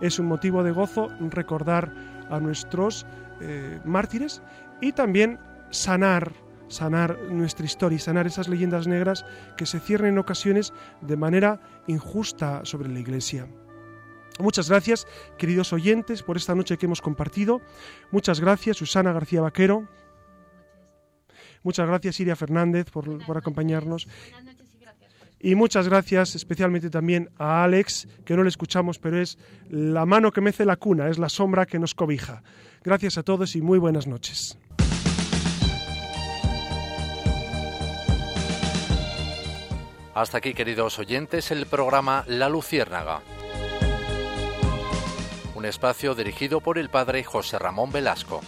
Es 0.00 0.18
un 0.18 0.26
motivo 0.26 0.62
de 0.62 0.72
gozo 0.72 1.08
recordar 1.20 1.92
a 2.30 2.38
nuestros 2.40 3.06
eh, 3.40 3.80
mártires 3.84 4.42
y 4.80 4.92
también 4.92 5.38
sanar 5.70 6.32
sanar 6.72 7.18
nuestra 7.30 7.64
historia 7.64 7.96
y 7.96 8.00
sanar 8.00 8.26
esas 8.26 8.48
leyendas 8.48 8.86
negras 8.86 9.24
que 9.56 9.66
se 9.66 9.78
cierran 9.78 10.10
en 10.10 10.18
ocasiones 10.18 10.72
de 11.00 11.16
manera 11.16 11.60
injusta 11.86 12.64
sobre 12.64 12.88
la 12.88 12.98
Iglesia. 12.98 13.46
Muchas 14.38 14.68
gracias, 14.68 15.06
queridos 15.38 15.72
oyentes, 15.72 16.22
por 16.22 16.36
esta 16.36 16.54
noche 16.54 16.78
que 16.78 16.86
hemos 16.86 17.02
compartido. 17.02 17.60
Muchas 18.10 18.40
gracias, 18.40 18.78
Susana 18.78 19.12
García 19.12 19.42
Vaquero. 19.42 19.86
Muchas 21.62 21.86
gracias, 21.86 22.18
Iria 22.18 22.34
Fernández, 22.34 22.90
por, 22.90 23.24
por 23.24 23.36
acompañarnos. 23.36 24.08
Y 25.38 25.54
muchas 25.56 25.88
gracias 25.88 26.36
especialmente 26.36 26.88
también 26.88 27.28
a 27.36 27.64
Alex, 27.64 28.08
que 28.24 28.36
no 28.36 28.44
le 28.44 28.48
escuchamos, 28.48 28.98
pero 28.98 29.20
es 29.20 29.38
la 29.68 30.06
mano 30.06 30.30
que 30.30 30.40
mece 30.40 30.64
la 30.64 30.76
cuna, 30.76 31.08
es 31.08 31.18
la 31.18 31.28
sombra 31.28 31.66
que 31.66 31.80
nos 31.80 31.94
cobija. 31.94 32.42
Gracias 32.84 33.18
a 33.18 33.22
todos 33.22 33.54
y 33.56 33.60
muy 33.60 33.78
buenas 33.78 34.06
noches. 34.06 34.56
Hasta 40.14 40.38
aquí, 40.38 40.52
queridos 40.52 40.98
oyentes, 40.98 41.50
el 41.50 41.64
programa 41.64 42.24
La 42.26 42.50
Luciérnaga. 42.50 43.22
Un 45.54 45.64
espacio 45.64 46.14
dirigido 46.14 46.60
por 46.60 46.76
el 46.76 46.90
padre 46.90 47.24
José 47.24 47.58
Ramón 47.58 47.92
Velasco. 47.92 48.42